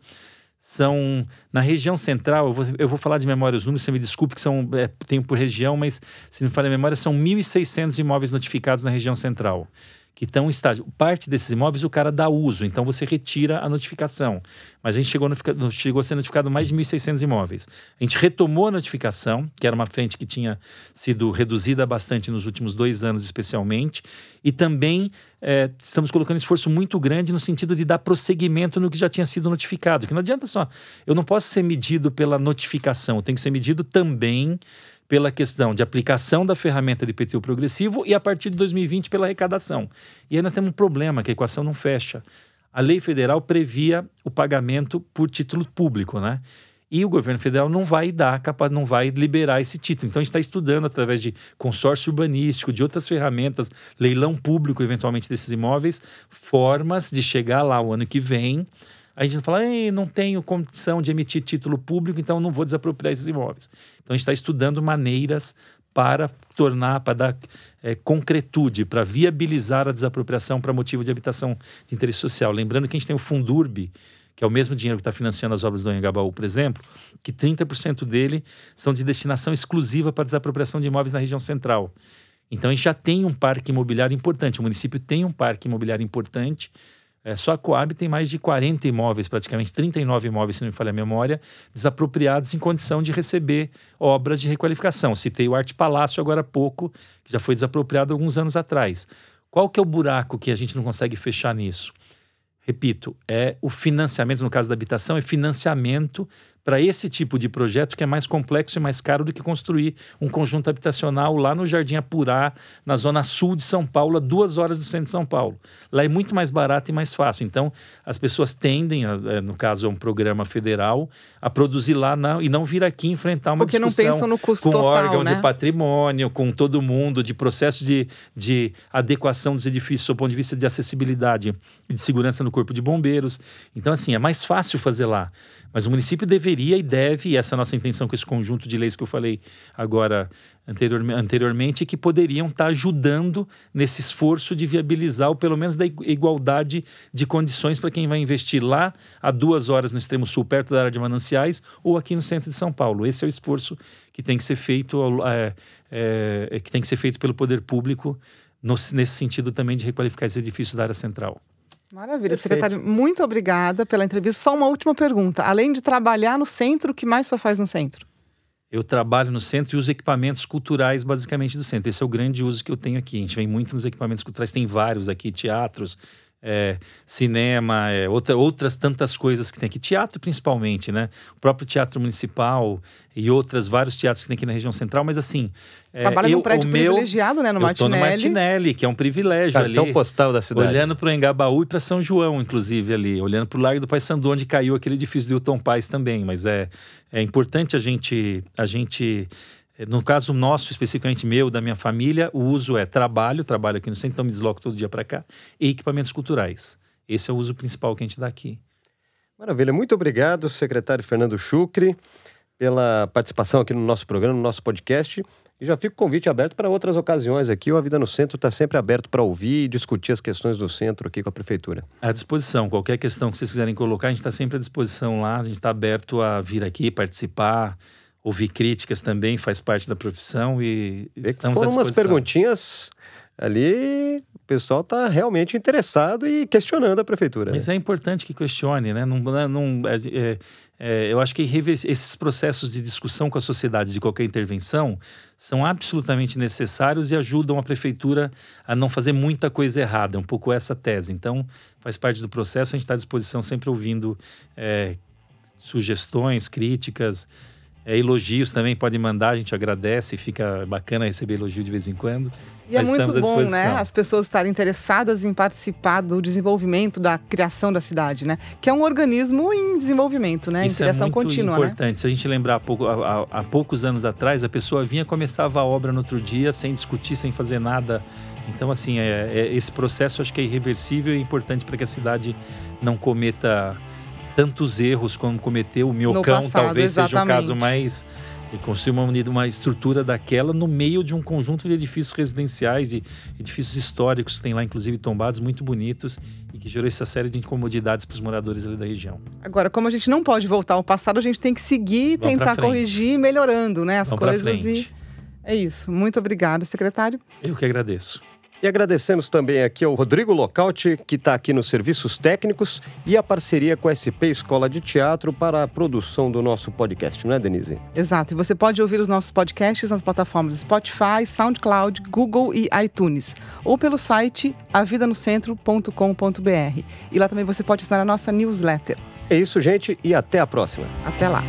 São, 0.58 1.26
na 1.52 1.60
região 1.60 1.98
central, 1.98 2.48
eu 2.48 2.52
vou, 2.54 2.66
eu 2.78 2.88
vou 2.88 2.98
falar 2.98 3.18
de 3.18 3.26
memória 3.26 3.58
os 3.58 3.66
números, 3.66 3.82
você 3.82 3.92
me 3.92 3.98
desculpe 3.98 4.36
que 4.36 4.42
são, 4.42 4.70
é, 4.74 4.88
tenho 5.08 5.24
por 5.24 5.36
região, 5.36 5.76
mas 5.76 6.00
se 6.30 6.44
me 6.44 6.52
falha 6.52 6.68
a 6.68 6.70
memória, 6.70 6.96
são 6.96 7.16
1.600 7.16 7.98
imóveis 7.98 8.32
notificados 8.32 8.84
na 8.84 8.92
região 8.92 9.16
central 9.16 9.68
que 10.14 10.26
estão 10.26 10.47
em 10.47 10.49
estágio. 10.49 10.86
Parte 10.97 11.30
desses 11.30 11.49
imóveis 11.49 11.84
o 11.84 11.89
cara 11.89 12.12
dá 12.12 12.30
uso, 12.30 12.66
então 12.66 12.84
você 12.86 13.05
retira 13.05 13.59
a 13.59 13.70
notificação. 13.70 14.41
Mas 14.84 14.95
a 14.95 15.01
gente 15.01 15.09
chegou, 15.09 15.30
no, 15.30 15.72
chegou 15.72 15.99
a 15.99 16.03
ser 16.03 16.16
notificado 16.16 16.49
mais 16.49 16.68
de 16.68 16.76
1.600 16.76 17.22
imóveis. 17.22 17.68
A 17.99 18.03
gente 18.03 18.18
retomou 18.18 18.68
a 18.68 18.72
notificação, 18.72 19.49
que 19.59 19.66
era 19.66 19.76
uma 19.76 19.86
frente 19.86 20.18
que 20.18 20.26
tinha 20.26 20.59
sido 20.93 21.32
reduzida 21.32 21.86
bastante 21.86 22.30
nos 22.30 22.45
últimos 22.45 22.74
dois 22.74 23.03
anos, 23.03 23.24
especialmente, 23.24 24.03
e 24.43 24.51
também 24.51 25.12
é, 25.41 25.70
estamos 25.82 26.12
colocando 26.12 26.38
esforço 26.38 26.70
muito 26.70 26.99
grande 26.99 27.32
no 27.32 27.39
sentido 27.39 27.76
de 27.76 27.84
dar 27.84 27.99
prosseguimento 27.99 28.80
no 28.80 28.89
que 28.89 28.97
já 28.97 29.09
tinha 29.09 29.26
sido 29.26 29.49
notificado. 29.49 30.05
Que 30.05 30.14
não 30.14 30.20
adianta 30.20 30.45
só, 30.45 30.68
eu 31.05 31.16
não 31.16 31.24
posso 31.24 31.47
ser 31.47 31.64
medido 31.64 32.12
pela 32.12 32.38
notificação, 32.38 33.18
eu 33.18 33.22
tenho 33.22 33.36
que 33.36 33.41
ser 33.41 33.51
medido 33.51 33.84
também 33.84 34.59
pela 35.12 35.30
questão 35.30 35.76
de 35.76 35.84
aplicação 35.84 36.45
da 36.45 36.55
ferramenta 36.55 37.05
de 37.05 37.12
IPTU 37.12 37.41
progressivo 37.41 38.05
e 38.05 38.14
a 38.14 38.20
partir 38.20 38.49
de 38.49 38.55
2020 38.55 39.09
pela 39.09 39.26
arrecadação. 39.26 39.89
E 40.30 40.41
nós 40.41 40.53
temos 40.53 40.70
um 40.70 40.72
problema, 40.72 41.22
que 41.22 41.30
a 41.30 41.34
equação 41.34 41.66
não 41.66 41.74
fecha. 41.74 42.24
A 42.72 42.80
lei 42.80 43.01
federal 43.01 43.41
previa 43.41 44.05
o 44.24 44.32
pagamento 44.32 45.01
por 45.14 45.30
título 45.30 45.66
público, 45.76 46.22
né? 46.22 46.39
E 46.89 47.03
o 47.03 47.09
governo 47.09 47.41
federal 47.41 47.68
não 47.68 47.84
vai 47.84 48.09
dar, 48.09 48.39
capaz, 48.39 48.72
não 48.72 48.86
vai 48.86 49.09
liberar 49.09 49.59
esse 49.59 49.78
título. 49.78 50.07
Então 50.07 50.22
a 50.22 50.24
gente 50.24 50.30
está 50.30 50.39
estudando 50.39 50.86
através 50.86 51.22
de 51.22 51.34
consórcio 51.57 52.09
urbanístico, 52.12 52.72
de 52.72 52.82
outras 52.82 53.05
ferramentas, 53.05 53.70
leilão 53.99 54.34
público, 54.34 54.82
eventualmente, 54.82 55.28
desses 55.28 55.51
imóveis, 55.51 56.01
formas 56.30 57.12
de 57.12 57.22
chegar 57.22 57.64
lá 57.64 57.82
o 57.82 57.91
ano 57.91 58.07
que 58.07 58.22
vem 58.22 58.66
a 59.16 59.26
gente 59.26 59.43
fala, 59.43 59.59
não 59.93 60.07
tenho 60.07 60.41
condição 60.41 61.01
de 61.01 61.12
emitir 61.12 61.41
título 61.41 61.78
público, 61.78 62.20
então 62.20 62.39
não 62.39 62.51
vou 62.51 62.66
desapropriar 62.66 63.12
esses 63.12 63.28
imóveis. 63.28 63.70
Então 64.01 64.14
a 64.14 64.18
gente 64.18 64.22
está 64.22 64.34
estudando 64.34 64.82
maneiras 64.82 65.53
para 65.93 66.30
tornar, 66.55 67.01
para 67.01 67.14
dar 67.14 67.38
é, 67.84 67.95
concretude, 67.95 68.86
para 68.86 69.03
viabilizar 69.03 69.88
a 69.88 69.91
desapropriação 69.91 70.62
para 70.62 70.72
motivo 70.72 71.03
de 71.03 71.12
habitação 71.12 71.57
de 71.86 71.95
interesse 71.95 72.20
social. 72.20 72.51
Lembrando 72.51 72.88
que 72.88 72.95
a 72.95 72.99
gente 72.99 73.07
tem 73.07 73.16
o 73.16 73.20
Fundurb, 73.20 73.91
que 74.36 74.43
é 74.43 74.47
o 74.47 74.49
mesmo 74.49 74.74
dinheiro 74.74 74.97
que 74.97 75.01
está 75.01 75.12
financiando 75.12 75.53
as 75.53 75.64
obras 75.64 75.84
do 75.84 75.89
Anhangabaú, 75.89 76.32
por 76.32 76.45
exemplo, 76.45 76.82
que 77.22 77.34
30% 77.34 78.05
dele 78.05 78.43
são 78.74 78.93
de 78.93 79.03
destinação 79.03 79.51
exclusiva 79.51 80.14
para 80.14 80.24
desapropriação 80.24 80.80
de 80.80 80.88
imóveis 80.88 81.12
na 81.12 81.20
região 81.20 81.39
central. 81.39 81.93
Então 82.49 82.70
a 82.70 82.74
gente 82.74 82.84
já 82.84 82.93
tem 82.93 83.26
um 83.26 83.34
parque 83.34 83.72
imobiliário 83.72 84.14
importante, 84.16 84.59
o 84.59 84.64
município 84.64 84.99
tem 84.99 85.24
um 85.26 85.32
parque 85.32 85.68
imobiliário 85.68 86.03
importante 86.03 86.72
é, 87.24 87.36
só 87.36 87.54
a 87.54 87.58
Coab 87.58 87.94
tem 87.94 88.10
mais 88.10 88.30
de 88.30 88.40
40 88.40 88.88
imóveis, 88.88 89.28
praticamente 89.28 89.74
39 89.74 90.28
imóveis, 90.28 90.58
se 90.58 90.64
não 90.64 90.68
me 90.68 90.72
falha 90.72 90.90
a 90.90 90.94
memória, 90.94 91.40
desapropriados 91.74 92.54
em 92.54 92.60
condição 92.60 93.04
de 93.04 93.12
receber 93.12 93.70
obras 94.00 94.42
de 94.42 94.50
requalificação. 94.50 95.14
Citei 95.14 95.48
o 95.48 95.56
Arte 95.56 95.74
Palácio 95.74 96.20
agora 96.20 96.42
há 96.42 96.44
pouco, 96.44 96.92
que 97.24 97.32
já 97.32 97.40
foi 97.40 97.54
desapropriado 97.54 98.14
alguns 98.14 98.38
anos 98.38 98.56
atrás. 98.56 99.08
Qual 99.50 99.70
que 99.70 99.80
é 99.80 99.84
o 99.84 99.86
buraco 99.86 100.40
que 100.40 100.50
a 100.50 100.56
gente 100.56 100.76
não 100.76 100.84
consegue 100.84 101.16
fechar 101.16 101.54
nisso? 101.54 101.94
repito, 102.62 103.16
é 103.28 103.58
o 103.62 103.70
financiamento, 103.70 104.44
no 104.44 104.50
caso 104.50 104.70
da 104.70 104.74
habitação, 104.74 105.18
é 105.18 105.22
financiamento 105.22 106.28
para 106.64 106.80
esse 106.80 107.09
tipo 107.09 107.39
de 107.39 107.49
projeto 107.49 107.95
que 107.97 108.03
é 108.03 108.07
mais 108.07 108.28
complexo 108.28 108.78
e 108.78 108.82
mais 108.82 109.01
caro 109.01 109.24
do 109.24 109.34
que 109.34 109.41
construir 109.41 109.95
um 110.20 110.30
conjunto 110.30 110.70
habitacional 110.70 111.36
lá 111.36 111.55
no 111.55 111.66
Jardim 111.66 111.95
Apurá, 111.95 112.53
na 112.86 112.95
zona 112.95 113.24
sul 113.24 113.55
de 113.55 113.64
São 113.64 113.86
Paulo, 113.86 114.18
a 114.18 114.20
duas 114.20 114.57
horas 114.57 114.78
do 114.80 114.86
centro 114.86 115.05
de 115.05 115.12
São 115.12 115.26
Paulo. 115.26 115.59
Lá 115.91 116.03
é 116.03 116.07
muito 116.07 116.36
mais 116.36 116.51
barato 116.51 116.91
e 116.91 116.93
mais 116.93 117.14
fácil. 117.14 117.45
Então, 117.45 117.72
as 118.05 118.18
pessoas 118.18 118.53
tendem, 118.53 119.05
a, 119.05 119.20
é, 119.26 119.41
no 119.41 119.55
caso 119.55 119.88
é 119.88 119.89
um 119.89 119.95
programa 119.95 120.45
federal, 120.45 121.09
a 121.41 121.49
produzir 121.49 121.95
lá 121.95 122.16
não, 122.16 122.41
e 122.41 122.49
não 122.49 122.64
vir 122.64 122.84
aqui 122.84 123.09
enfrentar 123.09 123.53
uma 123.53 123.66
Porque 123.66 123.78
discussão 123.78 124.05
não 124.05 124.12
pensam 124.14 124.28
no 124.28 124.38
custo 124.38 124.66
com 124.66 124.72
total, 124.72 125.05
órgão 125.05 125.24
né? 125.24 125.36
de 125.36 125.41
patrimônio, 125.41 126.30
com 126.30 126.51
todo 126.51 126.82
mundo, 126.82 127.24
de 127.24 127.34
processo 127.34 127.84
de, 127.84 128.07
de 128.36 128.74
adequação 128.91 129.55
dos 129.55 129.66
edifícios 129.66 130.07
do 130.07 130.16
ponto 130.16 130.30
de 130.30 130.36
vista 130.36 130.55
de 130.55 130.66
acessibilidade 130.66 131.55
e 131.89 131.93
de 131.93 132.01
segurança 132.01 132.43
no 132.43 132.51
corpo 132.51 132.74
de 132.74 132.82
bombeiros. 132.82 133.39
Então, 133.76 133.93
assim, 133.93 134.14
é 134.14 134.20
mais 134.20 134.45
fácil 134.45 134.78
fazer 134.78 135.05
lá. 135.05 135.32
Mas 135.74 135.86
o 135.86 135.89
município 135.89 136.28
deveria 136.28 136.51
e 136.60 136.84
deve, 136.84 137.30
e 137.30 137.38
essa 137.38 137.54
é 137.54 137.56
a 137.56 137.58
nossa 137.58 137.76
intenção 137.76 138.08
com 138.08 138.16
esse 138.16 138.26
conjunto 138.26 138.68
de 138.68 138.78
leis 138.78 138.95
que 138.95 139.04
eu 139.04 139.08
falei 139.08 139.39
agora 139.76 140.30
anterior, 140.68 141.02
anteriormente, 141.12 141.86
que 141.86 141.97
poderiam 141.97 142.47
estar 142.47 142.68
ajudando 142.68 143.47
nesse 143.74 144.02
esforço 144.02 144.56
de 144.56 144.66
viabilizar, 144.66 145.30
ou 145.30 145.36
pelo 145.36 145.58
menos 145.58 145.76
da 145.76 145.86
igualdade 145.86 146.84
de 147.14 147.26
condições 147.26 147.80
para 147.80 147.91
quem 147.91 148.08
vai 148.08 148.20
investir 148.20 148.64
lá 148.64 148.93
a 149.22 149.32
duas 149.32 149.70
horas 149.70 149.91
no 149.91 149.97
extremo 149.97 150.26
sul, 150.26 150.45
perto 150.45 150.74
da 150.74 150.80
área 150.80 150.91
de 150.91 150.99
mananciais, 150.99 151.62
ou 151.84 151.97
aqui 151.97 152.16
no 152.16 152.22
centro 152.22 152.49
de 152.49 152.56
São 152.56 152.72
Paulo. 152.72 153.06
Esse 153.06 153.24
é 153.24 153.28
o 153.28 153.30
esforço 153.30 153.78
que 154.14 154.22
tem 154.22 154.38
que 154.38 154.43
ser 154.43 154.56
feito, 154.56 154.99
é, 155.26 155.54
é, 155.89 156.60
que 156.60 156.72
tem 156.72 156.82
que 156.82 156.88
ser 156.88 156.97
feito 156.97 157.20
pelo 157.20 157.34
poder 157.34 157.62
público 157.62 158.20
no, 158.62 158.76
nesse 158.93 159.14
sentido 159.14 159.52
também 159.52 159.76
de 159.76 159.86
requalificar 159.86 160.26
esses 160.28 160.38
edifícios 160.38 160.76
da 160.76 160.84
área 160.84 160.93
central. 160.93 161.41
Maravilha, 161.94 162.30
Perfeito. 162.30 162.42
secretário. 162.42 162.82
Muito 162.82 163.24
obrigada 163.24 163.86
pela 163.86 164.06
entrevista. 164.06 164.42
Só 164.42 164.56
uma 164.56 164.68
última 164.68 164.96
pergunta. 164.96 165.44
Além 165.44 165.74
de 165.74 165.82
trabalhar 165.82 166.38
no 166.38 166.46
centro, 166.46 166.92
o 166.92 166.96
que 166.96 167.06
mais 167.06 167.28
você 167.28 167.38
faz 167.38 167.60
no 167.60 167.68
centro? 167.68 168.06
Eu 168.72 168.84
trabalho 168.84 169.32
no 169.32 169.42
centro 169.42 169.76
e 169.76 169.78
uso 169.78 169.92
equipamentos 169.92 170.46
culturais, 170.46 171.04
basicamente, 171.04 171.58
do 171.58 171.64
centro. 171.64 171.89
Esse 171.89 172.02
é 172.02 172.06
o 172.06 172.10
grande 172.10 172.44
uso 172.44 172.64
que 172.64 172.72
eu 172.72 172.78
tenho 172.78 172.98
aqui. 172.98 173.18
A 173.18 173.20
gente 173.20 173.36
vem 173.36 173.46
muito 173.46 173.74
nos 173.74 173.84
equipamentos 173.84 174.24
culturais, 174.24 174.50
tem 174.52 174.66
vários 174.66 175.10
aqui, 175.10 175.30
teatros, 175.30 175.98
é, 176.42 176.78
cinema, 177.06 177.89
é, 177.89 178.08
outra, 178.08 178.38
outras 178.38 178.78
tantas 178.78 179.18
coisas 179.18 179.52
que 179.52 179.60
tem 179.60 179.68
aqui. 179.68 179.78
Teatro, 179.78 180.22
principalmente, 180.22 180.89
né? 180.89 181.10
O 181.36 181.39
próprio 181.42 181.68
Teatro 181.68 182.00
Municipal 182.00 182.82
e 183.14 183.30
outras, 183.30 183.68
vários 183.68 183.98
teatros 183.98 184.24
que 184.24 184.30
tem 184.30 184.36
aqui 184.36 184.46
na 184.46 184.54
região 184.54 184.72
central, 184.72 185.04
mas 185.04 185.18
assim. 185.18 185.52
É, 185.94 186.02
Trabalha 186.02 186.28
eu, 186.28 186.38
num 186.38 186.42
prédio 186.42 186.70
o 186.70 186.72
meu, 186.72 186.94
privilegiado, 186.94 187.44
né? 187.44 187.52
No 187.52 187.58
eu 187.58 187.62
tô 187.62 187.66
Martinelli. 187.89 188.00
no 188.00 188.10
Martinelli, 188.10 188.74
que 188.74 188.86
é 188.86 188.88
um 188.88 188.96
privilégio 188.96 189.60
Cartão 189.60 189.84
ali. 189.84 189.94
postal 189.94 190.32
da 190.32 190.42
cidade. 190.42 190.70
Olhando 190.70 190.96
para 190.96 191.08
o 191.08 191.12
Engabaú 191.12 191.64
e 191.64 191.66
para 191.66 191.82
São 191.82 192.02
João, 192.02 192.42
inclusive, 192.42 192.94
ali. 192.94 193.22
Olhando 193.22 193.46
para 193.46 193.60
o 193.60 193.62
Largo 193.62 193.82
do 193.82 193.88
Pai 193.88 194.00
Sandu, 194.00 194.32
onde 194.32 194.46
caiu 194.46 194.74
aquele 194.74 194.96
edifício 194.96 195.30
do 195.30 195.36
Hilton 195.36 195.60
Paz 195.60 195.88
também. 195.88 196.24
Mas 196.24 196.46
é, 196.46 196.70
é 197.12 197.22
importante 197.22 197.76
a 197.76 197.80
gente, 197.80 198.42
a 198.58 198.66
gente, 198.66 199.28
eh, 199.78 199.86
no 199.86 200.02
caso 200.02 200.32
nosso, 200.32 200.72
especificamente 200.72 201.26
meu, 201.26 201.50
da 201.50 201.60
minha 201.60 201.76
família, 201.76 202.30
o 202.32 202.39
uso 202.39 202.78
é 202.78 202.86
trabalho, 202.86 203.44
trabalho 203.44 203.78
aqui 203.78 203.89
no 203.89 203.96
centro, 203.96 204.14
então 204.14 204.24
me 204.24 204.32
desloco 204.32 204.62
todo 204.62 204.74
dia 204.74 204.88
para 204.88 205.04
cá, 205.04 205.26
e 205.60 205.70
equipamentos 205.70 206.14
culturais. 206.14 206.78
Esse 207.06 207.30
é 207.30 207.34
o 207.34 207.38
uso 207.38 207.54
principal 207.54 207.94
que 207.98 208.04
a 208.04 208.08
gente 208.08 208.18
dá 208.18 208.28
aqui. 208.28 208.58
Maravilha. 209.38 209.74
Muito 209.74 209.94
obrigado, 209.94 210.48
secretário 210.48 211.04
Fernando 211.04 211.38
Chucre, 211.38 211.98
pela 212.58 213.08
participação 213.08 213.60
aqui 213.60 213.74
no 213.74 213.82
nosso 213.82 214.08
programa, 214.08 214.36
no 214.36 214.42
nosso 214.42 214.64
podcast. 214.64 215.22
E 215.62 215.66
já 215.66 215.78
fica 215.78 215.93
o 215.93 215.95
convite 215.95 216.28
aberto 216.28 216.55
para 216.55 216.68
outras 216.68 216.95
ocasiões 216.97 217.47
aqui. 217.47 217.72
O 217.72 217.78
A 217.78 217.82
Vida 217.82 217.99
no 217.99 218.07
Centro 218.07 218.36
está 218.36 218.49
sempre 218.49 218.80
aberto 218.80 219.07
para 219.07 219.22
ouvir 219.22 219.66
e 219.66 219.68
discutir 219.68 220.12
as 220.12 220.20
questões 220.20 220.57
do 220.57 220.68
centro 220.68 221.07
aqui 221.07 221.22
com 221.22 221.30
a 221.30 221.32
Prefeitura. 221.32 221.84
À 222.01 222.12
disposição. 222.12 222.68
Qualquer 222.68 222.97
questão 222.97 223.30
que 223.30 223.38
vocês 223.38 223.51
quiserem 223.51 223.76
colocar, 223.76 224.07
a 224.07 224.09
gente 224.09 224.18
está 224.18 224.32
sempre 224.32 224.55
à 224.57 224.59
disposição 224.59 225.22
lá. 225.22 225.39
A 225.39 225.43
gente 225.43 225.53
está 225.53 225.70
aberto 225.70 226.20
a 226.20 226.41
vir 226.41 226.64
aqui, 226.64 226.89
participar, 226.89 227.78
ouvir 228.24 228.47
críticas 228.47 229.01
também, 229.01 229.38
faz 229.38 229.62
parte 229.62 229.88
da 229.88 229.95
profissão 229.95 230.59
e 230.59 231.12
Vê 231.16 231.30
estamos 231.30 231.55
à 231.55 231.59
foram 231.59 231.72
umas 231.74 231.88
disposição. 231.89 232.03
perguntinhas 232.12 232.89
ali, 233.38 234.18
o 234.36 234.39
pessoal 234.47 234.82
está 234.82 235.09
realmente 235.09 235.55
interessado 235.55 236.28
e 236.28 236.47
questionando 236.47 236.99
a 236.99 237.03
Prefeitura. 237.03 237.51
Mas 237.51 237.70
é 237.70 237.76
importante 237.76 238.26
que 238.26 238.34
questione, 238.34 238.93
né? 238.93 239.05
Não, 239.05 239.20
não, 239.20 239.47
não- 239.47 239.82
é- 239.89 240.38
é- 240.84 241.14
eu 241.14 241.22
acho 241.22 241.36
que 241.36 241.44
esses 241.44 242.16
processos 242.16 242.72
de 242.72 242.82
discussão 242.82 243.30
com 243.30 243.38
a 243.38 243.42
sociedade 243.42 243.94
de 243.94 244.00
qualquer 244.00 244.24
intervenção 244.24 244.98
são 245.38 245.64
absolutamente 245.64 246.40
necessários 246.40 247.12
e 247.12 247.16
ajudam 247.16 247.60
a 247.60 247.64
prefeitura 247.64 248.32
a 248.66 248.76
não 248.76 248.90
fazer 248.90 249.14
muita 249.14 249.52
coisa 249.52 249.80
errada. 249.80 250.18
É 250.18 250.20
um 250.20 250.24
pouco 250.24 250.52
essa 250.52 250.76
tese. 250.76 251.14
Então, 251.14 251.46
faz 251.80 251.98
parte 251.98 252.20
do 252.20 252.28
processo, 252.28 252.76
a 252.76 252.78
gente 252.78 252.84
está 252.84 252.96
à 252.96 252.98
disposição 252.98 253.44
sempre 253.44 253.70
ouvindo 253.70 254.18
é, 254.58 254.96
sugestões, 255.60 256.48
críticas, 256.48 257.28
é, 257.86 257.98
elogios 257.98 258.52
também 258.52 258.76
pode 258.76 258.98
mandar, 258.98 259.30
a 259.30 259.36
gente 259.36 259.54
agradece, 259.56 260.16
fica 260.18 260.66
bacana 260.68 261.06
receber 261.06 261.36
elogio 261.36 261.64
de 261.64 261.72
vez 261.72 261.88
em 261.88 261.94
quando. 261.94 262.32
E 262.70 262.76
é 262.76 262.80
Mas 262.80 262.88
muito 262.90 263.02
estamos 263.02 263.30
à 263.30 263.34
bom, 263.36 263.42
né? 263.50 263.66
As 263.78 263.92
pessoas 263.92 264.26
estarem 264.28 264.50
interessadas 264.50 265.26
em 265.26 265.34
participar 265.34 266.00
do 266.02 266.22
desenvolvimento, 266.22 267.00
da 267.02 267.18
criação 267.18 267.74
da 267.74 267.82
cidade, 267.82 268.26
né? 268.26 268.38
Que 268.62 268.70
é 268.70 268.74
um 268.74 268.82
organismo 268.82 269.52
em 269.52 269.78
desenvolvimento, 269.78 270.50
né? 270.52 270.66
Isso 270.68 270.76
em 270.82 270.86
criação 270.86 271.08
é 271.08 271.10
muito 271.10 271.24
contínua, 271.28 271.58
né? 271.60 271.66
importante. 271.66 272.00
Se 272.00 272.08
a 272.08 272.10
gente 272.10 272.26
lembrar 272.28 272.56
há, 272.56 272.60
pouco- 272.62 272.86
há- 272.88 273.26
há- 273.32 273.40
há 273.40 273.44
poucos 273.44 273.84
anos 273.84 274.06
atrás, 274.06 274.42
a 274.44 274.50
pessoa 274.50 274.84
vinha 274.86 275.04
começava 275.04 275.60
a 275.60 275.66
obra 275.66 275.92
no 275.92 275.98
outro 275.98 276.22
dia 276.22 276.54
sem 276.54 276.74
discutir, 276.74 277.16
sem 277.18 277.32
fazer 277.32 277.60
nada. 277.60 278.02
Então, 278.56 278.72
assim, 278.72 279.00
é- 279.00 279.32
é- 279.34 279.54
esse 279.54 279.72
processo 279.72 280.22
acho 280.22 280.34
que 280.34 280.40
é 280.40 280.44
irreversível 280.44 281.14
e 281.14 281.20
importante 281.20 281.66
para 281.66 281.76
que 281.76 281.84
a 281.84 281.88
cidade 281.88 282.34
não 282.82 282.96
cometa 282.96 283.76
tantos 284.36 284.80
erros 284.80 285.18
como 285.18 285.40
cometeu 285.40 285.90
o 285.90 285.94
Miocão, 285.94 286.42
passado, 286.42 286.66
talvez 286.66 286.92
seja 286.92 287.06
o 287.06 287.10
exatamente. 287.10 287.36
caso 287.36 287.56
mais 287.56 288.06
e 288.54 288.58
construir 288.58 288.92
uma, 288.92 289.06
uma 289.30 289.48
estrutura 289.48 290.04
daquela 290.04 290.52
no 290.52 290.68
meio 290.68 291.04
de 291.04 291.16
um 291.16 291.22
conjunto 291.22 291.68
de 291.68 291.74
edifícios 291.74 292.12
residenciais 292.12 292.92
e 292.94 293.02
edifícios 293.40 293.76
históricos 293.76 294.38
que 294.38 294.44
tem 294.44 294.54
lá, 294.54 294.64
inclusive 294.64 294.98
tombados, 294.98 295.40
muito 295.40 295.64
bonitos 295.64 296.20
e 296.54 296.58
que 296.58 296.68
gerou 296.68 296.88
essa 296.88 297.06
série 297.06 297.30
de 297.30 297.40
incomodidades 297.40 298.06
para 298.06 298.16
os 298.16 298.20
moradores 298.20 298.66
ali 298.66 298.76
da 298.76 298.86
região. 298.86 299.20
Agora, 299.42 299.70
como 299.70 299.88
a 299.88 299.92
gente 299.92 300.10
não 300.10 300.24
pode 300.24 300.48
voltar 300.48 300.74
ao 300.74 300.84
passado, 300.84 301.18
a 301.18 301.22
gente 301.22 301.40
tem 301.40 301.54
que 301.54 301.62
seguir, 301.62 302.18
pra 302.18 302.30
tentar 302.30 302.56
corrigir, 302.58 303.18
melhorando, 303.18 303.86
né? 303.86 304.00
As 304.00 304.12
coisas 304.12 304.66
e 304.66 304.88
é 305.44 305.56
isso. 305.56 305.92
Muito 305.92 306.20
obrigada, 306.20 306.66
secretário. 306.66 307.20
Eu 307.42 307.56
que 307.56 307.66
agradeço. 307.66 308.22
E 308.62 308.68
agradecemos 308.68 309.28
também 309.28 309.64
aqui 309.64 309.84
ao 309.84 309.95
Rodrigo 309.95 310.32
Locauti, 310.34 310.99
que 311.07 311.16
está 311.16 311.34
aqui 311.34 311.51
nos 311.51 311.68
serviços 311.68 312.16
técnicos, 312.18 312.82
e 313.05 313.18
a 313.18 313.24
parceria 313.24 313.76
com 313.76 313.88
a 313.88 313.95
SP 313.95 314.30
Escola 314.30 314.70
de 314.70 314.80
Teatro 314.80 315.34
para 315.34 315.64
a 315.64 315.68
produção 315.68 316.32
do 316.32 316.43
nosso 316.43 316.72
podcast, 316.72 317.26
não 317.26 317.34
é, 317.34 317.39
Denise? 317.39 317.80
Exato. 317.95 318.34
E 318.34 318.38
você 318.38 318.53
pode 318.53 318.80
ouvir 318.80 318.99
os 318.99 319.07
nossos 319.07 319.32
podcasts 319.32 319.89
nas 319.89 320.03
plataformas 320.03 320.57
Spotify, 320.57 321.26
SoundCloud, 321.26 322.01
Google 322.09 322.53
e 322.53 322.70
iTunes. 322.84 323.36
Ou 323.66 323.80
pelo 323.80 323.97
site 323.97 324.55
avidanocentro.com.br. 324.72 326.84
E 327.12 327.18
lá 327.18 327.28
também 327.28 327.45
você 327.45 327.64
pode 327.64 327.82
assinar 327.82 328.01
a 328.01 328.05
nossa 328.05 328.32
newsletter. 328.32 328.97
É 329.28 329.38
isso, 329.38 329.59
gente, 329.59 329.97
e 330.03 330.14
até 330.14 330.39
a 330.39 330.45
próxima. 330.45 330.86
Até 331.05 331.28
lá. 331.28 331.41